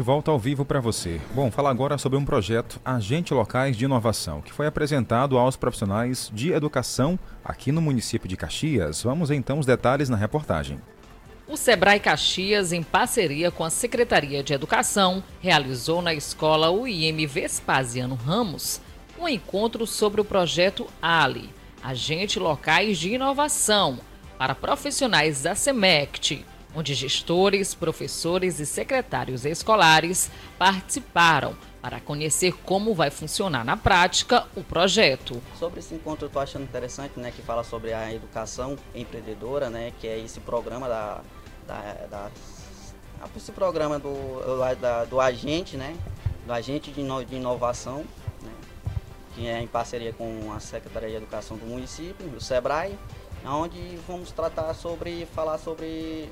De 0.00 0.04
volta 0.04 0.30
ao 0.30 0.38
vivo 0.38 0.64
para 0.64 0.80
você. 0.80 1.20
Bom, 1.34 1.50
fala 1.50 1.68
agora 1.68 1.98
sobre 1.98 2.16
um 2.16 2.24
projeto 2.24 2.80
Agente 2.82 3.34
Locais 3.34 3.76
de 3.76 3.84
Inovação, 3.84 4.40
que 4.40 4.50
foi 4.50 4.66
apresentado 4.66 5.36
aos 5.36 5.56
profissionais 5.56 6.30
de 6.32 6.52
educação 6.52 7.18
aqui 7.44 7.70
no 7.70 7.82
município 7.82 8.26
de 8.26 8.34
Caxias. 8.34 9.02
Vamos 9.02 9.30
então 9.30 9.58
os 9.58 9.66
detalhes 9.66 10.08
na 10.08 10.16
reportagem. 10.16 10.80
O 11.46 11.54
Sebrae 11.54 12.00
Caxias, 12.00 12.72
em 12.72 12.82
parceria 12.82 13.50
com 13.50 13.62
a 13.62 13.68
Secretaria 13.68 14.42
de 14.42 14.54
Educação, 14.54 15.22
realizou 15.38 16.00
na 16.00 16.14
escola 16.14 16.70
UIM 16.70 17.26
Vespasiano 17.26 18.14
Ramos 18.14 18.80
um 19.18 19.28
encontro 19.28 19.86
sobre 19.86 20.22
o 20.22 20.24
projeto 20.24 20.86
Ali, 21.02 21.50
agentes 21.84 22.36
locais 22.36 22.98
de 22.98 23.10
inovação, 23.10 23.98
para 24.38 24.54
profissionais 24.54 25.42
da 25.42 25.54
SEMECT, 25.54 26.42
onde 26.74 26.94
gestores, 26.94 27.74
professores 27.74 28.60
e 28.60 28.66
secretários 28.66 29.44
escolares 29.44 30.30
participaram 30.58 31.56
para 31.82 31.98
conhecer 32.00 32.52
como 32.64 32.94
vai 32.94 33.10
funcionar 33.10 33.64
na 33.64 33.76
prática 33.76 34.46
o 34.54 34.62
projeto. 34.62 35.40
Sobre 35.58 35.80
esse 35.80 35.94
encontro 35.94 36.26
eu 36.26 36.28
estou 36.28 36.42
achando 36.42 36.62
interessante, 36.62 37.18
né, 37.18 37.32
que 37.34 37.42
fala 37.42 37.64
sobre 37.64 37.92
a 37.92 38.12
educação 38.12 38.76
empreendedora, 38.94 39.70
né, 39.70 39.92
que 39.98 40.06
é 40.06 40.18
esse 40.18 40.40
programa 40.40 40.88
da, 40.88 41.20
da, 41.66 41.92
da 42.10 42.30
esse 43.36 43.52
programa 43.52 43.98
do, 43.98 44.74
da, 44.80 45.04
do 45.04 45.20
agente, 45.20 45.76
né, 45.76 45.96
do 46.46 46.52
agente 46.52 46.90
de, 46.90 47.02
de 47.24 47.36
inovação, 47.36 48.04
né, 48.42 48.52
que 49.34 49.46
é 49.46 49.60
em 49.60 49.66
parceria 49.66 50.12
com 50.12 50.52
a 50.54 50.60
Secretaria 50.60 51.10
de 51.10 51.16
Educação 51.16 51.56
do 51.56 51.66
município, 51.66 52.26
o 52.34 52.40
SEBRAE, 52.40 52.98
onde 53.44 53.98
vamos 54.06 54.30
tratar 54.32 54.74
sobre, 54.74 55.26
falar 55.34 55.58
sobre 55.58 56.30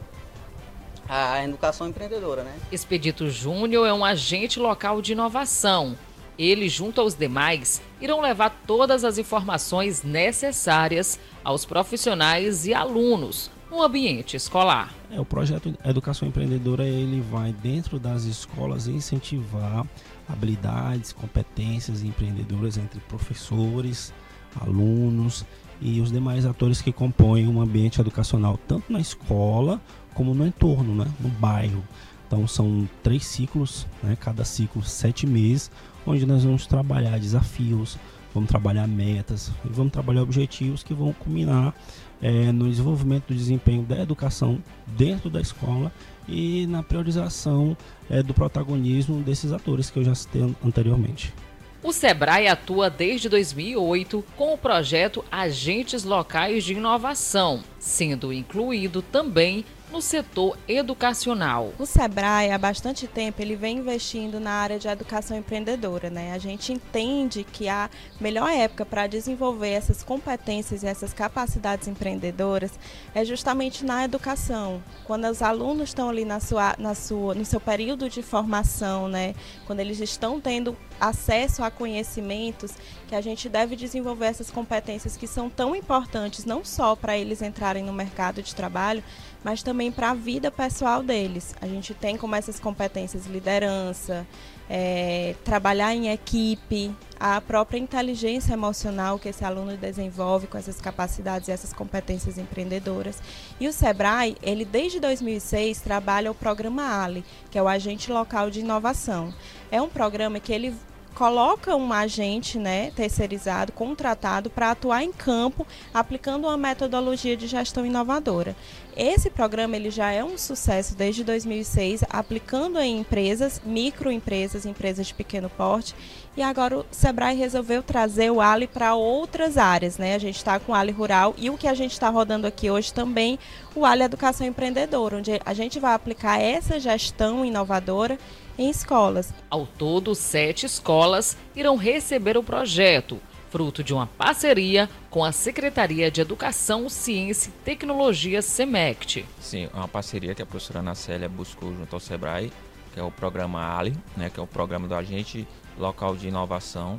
a 1.08 1.42
educação 1.42 1.88
empreendedora, 1.88 2.42
né? 2.42 2.54
Expedito 2.70 3.30
Júnior 3.30 3.86
é 3.88 3.92
um 3.92 4.04
agente 4.04 4.60
local 4.60 5.00
de 5.00 5.12
inovação. 5.12 5.96
Ele, 6.38 6.68
junto 6.68 7.00
aos 7.00 7.14
demais, 7.14 7.82
irão 8.00 8.20
levar 8.20 8.50
todas 8.66 9.04
as 9.04 9.18
informações 9.18 10.02
necessárias 10.02 11.18
aos 11.42 11.64
profissionais 11.64 12.66
e 12.66 12.72
alunos 12.72 13.50
no 13.70 13.82
ambiente 13.82 14.36
escolar. 14.36 14.94
É, 15.10 15.20
o 15.20 15.24
projeto 15.24 15.74
Educação 15.84 16.28
Empreendedora 16.28 16.86
ele 16.86 17.20
vai 17.20 17.52
dentro 17.52 17.98
das 17.98 18.24
escolas 18.24 18.86
incentivar 18.86 19.84
habilidades, 20.28 21.12
competências 21.12 22.02
empreendedoras 22.02 22.78
entre 22.78 23.00
professores, 23.00 24.12
alunos 24.60 25.44
e 25.80 26.00
os 26.00 26.10
demais 26.10 26.44
atores 26.46 26.80
que 26.80 26.92
compõem 26.92 27.48
um 27.48 27.60
ambiente 27.60 28.00
educacional, 28.00 28.58
tanto 28.66 28.92
na 28.92 29.00
escola 29.00 29.80
como 30.18 30.34
no 30.34 30.44
entorno, 30.44 30.96
né, 30.96 31.06
no 31.20 31.28
bairro. 31.28 31.80
Então 32.26 32.44
são 32.48 32.88
três 33.04 33.24
ciclos, 33.24 33.86
né, 34.02 34.18
cada 34.20 34.44
ciclo 34.44 34.82
sete 34.82 35.28
meses, 35.28 35.70
onde 36.04 36.26
nós 36.26 36.42
vamos 36.42 36.66
trabalhar 36.66 37.20
desafios, 37.20 37.96
vamos 38.34 38.48
trabalhar 38.48 38.88
metas 38.88 39.52
e 39.64 39.68
vamos 39.68 39.92
trabalhar 39.92 40.22
objetivos 40.22 40.82
que 40.82 40.92
vão 40.92 41.12
culminar 41.12 41.72
é, 42.20 42.50
no 42.50 42.68
desenvolvimento 42.68 43.28
do 43.28 43.34
desempenho 43.34 43.84
da 43.84 44.02
educação 44.02 44.58
dentro 44.88 45.30
da 45.30 45.40
escola 45.40 45.92
e 46.26 46.66
na 46.66 46.82
priorização 46.82 47.76
é, 48.10 48.20
do 48.20 48.34
protagonismo 48.34 49.22
desses 49.22 49.52
atores 49.52 49.88
que 49.88 50.00
eu 50.00 50.04
já 50.04 50.16
citei 50.16 50.42
anteriormente. 50.64 51.32
O 51.80 51.92
Sebrae 51.92 52.48
atua 52.48 52.90
desde 52.90 53.28
2008 53.28 54.24
com 54.36 54.52
o 54.52 54.58
projeto 54.58 55.24
Agentes 55.30 56.02
Locais 56.02 56.64
de 56.64 56.72
Inovação, 56.72 57.62
sendo 57.78 58.32
incluído 58.32 59.00
também 59.00 59.64
no 59.90 60.02
setor 60.02 60.56
educacional. 60.68 61.72
O 61.78 61.86
Sebrae, 61.86 62.50
há 62.50 62.58
bastante 62.58 63.06
tempo, 63.06 63.40
ele 63.40 63.56
vem 63.56 63.78
investindo 63.78 64.38
na 64.38 64.50
área 64.50 64.78
de 64.78 64.88
educação 64.88 65.36
empreendedora. 65.36 66.10
Né? 66.10 66.32
A 66.32 66.38
gente 66.38 66.72
entende 66.72 67.44
que 67.44 67.68
a 67.68 67.88
melhor 68.20 68.50
época 68.50 68.84
para 68.84 69.06
desenvolver 69.06 69.70
essas 69.70 70.02
competências 70.02 70.82
e 70.82 70.86
essas 70.86 71.12
capacidades 71.12 71.88
empreendedoras 71.88 72.72
é 73.14 73.24
justamente 73.24 73.84
na 73.84 74.04
educação. 74.04 74.82
Quando 75.04 75.26
os 75.26 75.42
alunos 75.42 75.88
estão 75.88 76.08
ali 76.08 76.24
na 76.24 76.40
sua, 76.40 76.74
na 76.78 76.94
sua, 76.94 77.34
no 77.34 77.44
seu 77.44 77.60
período 77.60 78.08
de 78.08 78.22
formação, 78.22 79.08
né? 79.08 79.34
quando 79.66 79.80
eles 79.80 80.00
estão 80.00 80.40
tendo 80.40 80.76
acesso 81.00 81.62
a 81.62 81.70
conhecimentos, 81.70 82.72
que 83.06 83.14
a 83.14 83.20
gente 83.20 83.48
deve 83.48 83.76
desenvolver 83.76 84.26
essas 84.26 84.50
competências 84.50 85.16
que 85.16 85.26
são 85.26 85.48
tão 85.48 85.74
importantes, 85.74 86.44
não 86.44 86.64
só 86.64 86.94
para 86.94 87.16
eles 87.16 87.42
entrarem 87.42 87.84
no 87.84 87.92
mercado 87.92 88.42
de 88.42 88.54
trabalho, 88.54 89.02
mas 89.42 89.62
também 89.62 89.90
para 89.90 90.10
a 90.10 90.14
vida 90.14 90.50
pessoal 90.50 91.02
deles. 91.02 91.54
A 91.60 91.66
gente 91.66 91.94
tem 91.94 92.16
como 92.16 92.34
essas 92.34 92.58
competências 92.60 93.26
liderança, 93.26 94.26
é, 94.68 95.34
trabalhar 95.44 95.94
em 95.94 96.10
equipe, 96.10 96.94
a 97.18 97.40
própria 97.40 97.78
inteligência 97.78 98.52
emocional 98.52 99.18
que 99.18 99.28
esse 99.28 99.44
aluno 99.44 99.76
desenvolve 99.76 100.46
com 100.46 100.58
essas 100.58 100.80
capacidades 100.80 101.48
e 101.48 101.52
essas 101.52 101.72
competências 101.72 102.38
empreendedoras. 102.38 103.20
E 103.58 103.66
o 103.66 103.72
Sebrae, 103.72 104.36
ele 104.42 104.64
desde 104.64 105.00
2006 105.00 105.80
trabalha 105.80 106.30
o 106.30 106.34
programa 106.34 107.02
Ali, 107.02 107.24
que 107.50 107.58
é 107.58 107.62
o 107.62 107.68
agente 107.68 108.12
local 108.12 108.50
de 108.50 108.60
inovação. 108.60 109.32
É 109.70 109.80
um 109.80 109.88
programa 109.88 110.38
que 110.38 110.52
ele 110.52 110.74
coloca 111.18 111.74
um 111.74 111.92
agente 111.92 112.60
né, 112.60 112.92
terceirizado, 112.92 113.72
contratado, 113.72 114.48
para 114.48 114.70
atuar 114.70 115.02
em 115.02 115.12
campo, 115.12 115.66
aplicando 115.92 116.46
uma 116.46 116.56
metodologia 116.56 117.36
de 117.36 117.48
gestão 117.48 117.84
inovadora. 117.84 118.54
Esse 118.96 119.28
programa 119.28 119.74
ele 119.74 119.90
já 119.90 120.12
é 120.12 120.22
um 120.22 120.38
sucesso 120.38 120.94
desde 120.94 121.24
2006, 121.24 122.04
aplicando 122.08 122.78
em 122.78 123.00
empresas, 123.00 123.60
microempresas, 123.64 124.64
empresas 124.64 125.08
de 125.08 125.14
pequeno 125.14 125.50
porte, 125.50 125.92
e 126.36 126.42
agora 126.42 126.78
o 126.78 126.86
Sebrae 126.88 127.36
resolveu 127.36 127.82
trazer 127.82 128.30
o 128.30 128.40
Ali 128.40 128.68
para 128.68 128.94
outras 128.94 129.58
áreas. 129.58 129.98
Né? 129.98 130.14
A 130.14 130.18
gente 130.18 130.36
está 130.36 130.60
com 130.60 130.70
o 130.70 130.74
Ali 130.74 130.92
Rural 130.92 131.34
e 131.36 131.50
o 131.50 131.58
que 131.58 131.66
a 131.66 131.74
gente 131.74 131.94
está 131.94 132.08
rodando 132.10 132.46
aqui 132.46 132.70
hoje 132.70 132.92
também, 132.92 133.40
o 133.74 133.84
Ali 133.84 134.04
Educação 134.04 134.46
Empreendedora, 134.46 135.16
onde 135.16 135.40
a 135.44 135.52
gente 135.52 135.80
vai 135.80 135.94
aplicar 135.94 136.40
essa 136.40 136.78
gestão 136.78 137.44
inovadora 137.44 138.16
em 138.58 138.68
escolas. 138.68 139.32
Ao 139.48 139.66
todo, 139.66 140.14
sete 140.14 140.66
escolas 140.66 141.36
irão 141.54 141.76
receber 141.76 142.36
o 142.36 142.42
projeto, 142.42 143.20
fruto 143.48 143.82
de 143.82 143.94
uma 143.94 144.06
parceria 144.06 144.90
com 145.08 145.24
a 145.24 145.32
Secretaria 145.32 146.10
de 146.10 146.20
Educação, 146.20 146.88
Ciência 146.88 147.48
e 147.48 147.64
Tecnologia, 147.64 148.42
SEMECT. 148.42 149.24
Sim, 149.40 149.68
uma 149.72 149.88
parceria 149.88 150.34
que 150.34 150.42
a 150.42 150.46
professora 150.46 150.80
Ana 150.80 150.94
Célia 150.94 151.28
buscou 151.28 151.72
junto 151.72 151.94
ao 151.94 152.00
SEBRAE, 152.00 152.52
que 152.92 153.00
é 153.00 153.02
o 153.02 153.10
programa 153.10 153.78
Ali, 153.78 153.94
né, 154.16 154.28
que 154.28 154.40
é 154.40 154.42
o 154.42 154.46
programa 154.46 154.88
do 154.88 154.94
Agente 154.94 155.46
Local 155.78 156.16
de 156.16 156.28
Inovação. 156.28 156.96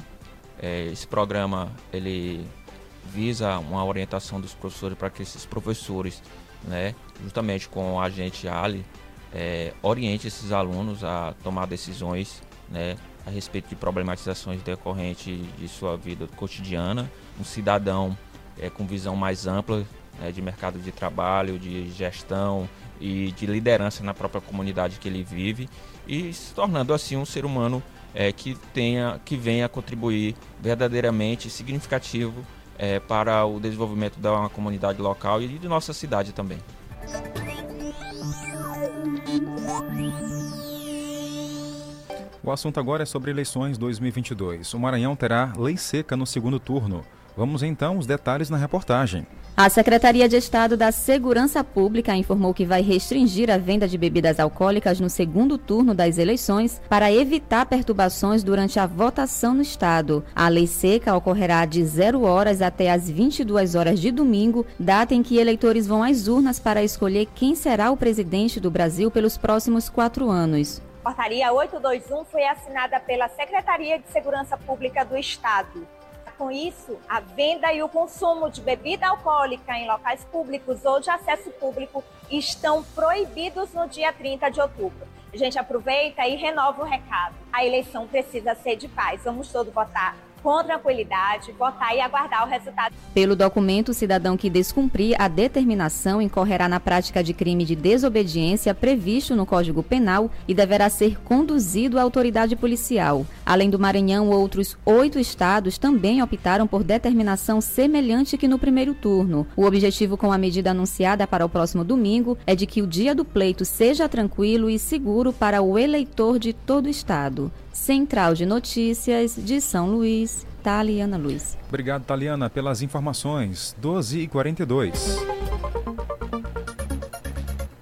É, 0.62 0.86
esse 0.86 1.06
programa 1.06 1.72
ele 1.92 2.46
visa 3.06 3.58
uma 3.60 3.84
orientação 3.84 4.40
dos 4.40 4.54
professores 4.54 4.98
para 4.98 5.10
que 5.10 5.22
esses 5.22 5.46
professores, 5.46 6.22
né, 6.64 6.94
justamente 7.24 7.68
com 7.68 7.94
o 7.94 8.00
agente 8.00 8.48
Ali, 8.48 8.86
é, 9.34 9.74
oriente 9.82 10.28
esses 10.28 10.52
alunos 10.52 11.04
a 11.04 11.34
tomar 11.44 11.66
decisões 11.68 12.42
né, 12.70 12.96
a 13.26 13.30
respeito 13.30 13.70
de 13.70 13.76
problematizações 13.76 14.62
decorrentes 14.62 15.40
de 15.58 15.68
sua 15.68 15.96
vida 15.96 16.28
cotidiana. 16.36 17.10
Um 17.40 17.44
cidadão 17.44 18.18
é, 18.60 18.70
com 18.70 18.86
visão 18.86 19.16
mais 19.16 19.48
ampla 19.48 19.86
né, 20.20 20.32
de 20.32 20.42
mercado 20.42 20.80
de 20.80 20.92
trabalho, 20.92 21.58
de 21.58 21.90
gestão 21.92 22.68
e 23.00 23.32
de 23.32 23.46
liderança 23.46 24.04
na 24.04 24.14
própria 24.14 24.42
comunidade 24.42 25.00
que 25.00 25.08
ele 25.08 25.24
vive 25.24 25.70
e 26.08 26.34
se 26.34 26.54
tornando 26.54 26.94
assim 26.94 27.16
um 27.16 27.26
ser 27.26 27.46
humano 27.46 27.82
é, 28.14 28.32
que 28.32 28.56
tenha 28.74 29.22
que 29.24 29.38
venha 29.38 29.70
contribuir 29.70 30.36
verdadeiramente 30.60 31.50
significativo 31.50 32.44
é, 32.78 33.00
para 33.00 33.46
o 33.46 33.60
desenvolvimento 33.60 34.20
da 34.20 34.50
comunidade 34.50 35.02
local 35.02 35.42
e 35.42 35.48
de 35.48 35.68
nossa 35.68 35.94
cidade 35.94 36.34
também. 36.34 36.58
O 42.42 42.52
assunto 42.52 42.80
agora 42.80 43.04
é 43.04 43.06
sobre 43.06 43.30
eleições 43.30 43.78
2022. 43.78 44.74
O 44.74 44.80
Maranhão 44.80 45.16
terá 45.16 45.54
lei 45.58 45.78
seca 45.78 46.18
no 46.18 46.26
segundo 46.26 46.60
turno. 46.60 47.06
Vamos 47.40 47.64
então 47.64 47.98
os 47.98 48.06
detalhes 48.06 48.50
na 48.50 48.58
reportagem. 48.58 49.26
A 49.56 49.70
Secretaria 49.70 50.28
de 50.28 50.36
Estado 50.36 50.76
da 50.76 50.92
Segurança 50.92 51.64
Pública 51.64 52.14
informou 52.14 52.54
que 52.54 52.66
vai 52.66 52.82
restringir 52.82 53.50
a 53.50 53.58
venda 53.58 53.88
de 53.88 53.98
bebidas 53.98 54.42
alcoólicas 54.42 55.00
no 55.00 55.10
segundo 55.10 55.58
turno 55.58 55.94
das 55.94 56.18
eleições 56.18 56.82
para 56.90 57.10
evitar 57.10 57.66
perturbações 57.66 58.44
durante 58.44 58.78
a 58.78 58.86
votação 58.86 59.54
no 59.54 59.62
Estado. 59.62 60.22
A 60.36 60.50
lei 60.50 60.68
seca 60.68 61.16
ocorrerá 61.16 61.64
de 61.64 61.82
0 61.82 62.24
horas 62.24 62.62
até 62.62 62.92
as 62.92 63.10
22 63.10 63.74
horas 63.74 64.02
de 64.02 64.12
domingo, 64.12 64.66
data 64.78 65.16
em 65.16 65.24
que 65.24 65.38
eleitores 65.38 65.88
vão 65.88 66.04
às 66.04 66.28
urnas 66.28 66.60
para 66.60 66.84
escolher 66.84 67.26
quem 67.34 67.56
será 67.56 67.90
o 67.90 67.96
presidente 67.96 68.60
do 68.60 68.70
Brasil 68.70 69.10
pelos 69.10 69.38
próximos 69.38 69.88
quatro 69.88 70.30
anos. 70.30 70.82
Portaria 71.02 71.54
821 71.54 72.26
foi 72.26 72.44
assinada 72.44 73.00
pela 73.00 73.30
Secretaria 73.30 73.98
de 73.98 74.10
Segurança 74.10 74.58
Pública 74.58 75.06
do 75.06 75.16
Estado 75.18 75.88
com 76.40 76.50
isso, 76.50 76.98
a 77.10 77.20
venda 77.20 77.72
e 77.74 77.84
o 77.84 77.90
consumo 77.90 78.50
de 78.50 78.62
bebida 78.62 79.10
alcoólica 79.10 79.78
em 79.78 79.86
locais 79.86 80.24
públicos 80.24 80.86
ou 80.86 81.02
de 81.02 81.10
acesso 81.10 81.52
público 81.52 82.02
estão 82.32 82.82
proibidos 82.96 83.74
no 83.74 83.86
dia 83.90 84.14
30 84.14 84.50
de 84.50 84.62
outubro. 84.62 85.06
A 85.34 85.36
gente 85.36 85.60
aproveita 85.60 86.26
e 86.26 86.38
renova 86.38 86.82
o 86.82 86.86
recado. 86.86 87.36
A 87.52 87.66
eleição 87.66 88.08
precisa 88.08 88.56
ser 88.56 88.78
de 88.78 88.88
paz. 88.88 89.22
Vamos 89.26 89.52
todos 89.52 89.74
votar 89.74 90.16
com 90.42 90.64
tranquilidade, 90.64 91.52
votar 91.54 91.96
e 91.96 92.02
aguardar 92.02 92.46
o 92.46 92.50
resultado. 92.50 92.96
Pelo 93.14 93.36
documento, 93.36 93.90
o 93.90 93.94
cidadão 93.94 94.38
que 94.38 94.50
descumprir 94.50 95.16
a 95.20 95.28
determinação 95.28 96.22
incorrerá 96.22 96.68
na 96.68 96.80
prática 96.80 97.24
de 97.24 97.34
crime 97.34 97.66
de 97.66 97.76
desobediência 97.76 98.74
previsto 98.74 99.36
no 99.36 99.46
Código 99.46 99.84
Penal 99.84 100.30
e 100.48 100.54
deverá 100.54 100.90
ser 100.90 101.20
conduzido 101.22 101.98
à 101.98 102.02
autoridade 102.02 102.56
policial. 102.56 103.26
Além 103.46 103.70
do 103.70 103.80
Maranhão, 103.80 104.30
outros 104.30 104.78
oito 104.86 105.20
estados 105.20 105.78
também 105.78 106.22
optaram 106.22 106.68
por 106.68 106.84
determinação 106.84 107.62
semelhante 107.62 108.38
que 108.38 108.48
no 108.48 108.60
primeiro 108.60 108.94
turno. 108.94 109.48
O 109.56 109.66
objetivo 109.66 110.18
com 110.18 110.32
a 110.32 110.38
medida 110.38 110.72
anunciada 110.72 111.28
para 111.28 111.46
o 111.46 111.50
próximo 111.50 111.84
domingo 111.84 112.38
é 112.46 112.56
de 112.56 112.66
que 112.66 112.82
o 112.82 112.88
dia 112.88 113.14
do 113.14 113.26
pleito 113.26 113.66
seja 113.66 114.10
tranquilo 114.10 114.70
e 114.70 114.78
seguro 114.80 115.32
para 115.32 115.62
o 115.62 115.78
eleitor 115.78 116.40
de 116.40 116.54
todo 116.54 116.86
o 116.86 116.90
estado. 116.90 117.52
Central 117.80 118.34
de 118.34 118.46
Notícias 118.46 119.36
de 119.38 119.62
São 119.62 119.90
Luís, 119.90 120.46
Taliana 120.62 121.18
Luiz. 121.18 121.58
Obrigado, 121.70 122.04
Taliana, 122.04 122.50
pelas 122.50 122.82
informações. 122.82 123.74
12 123.80 124.20
e 124.20 124.28
42 124.28 125.18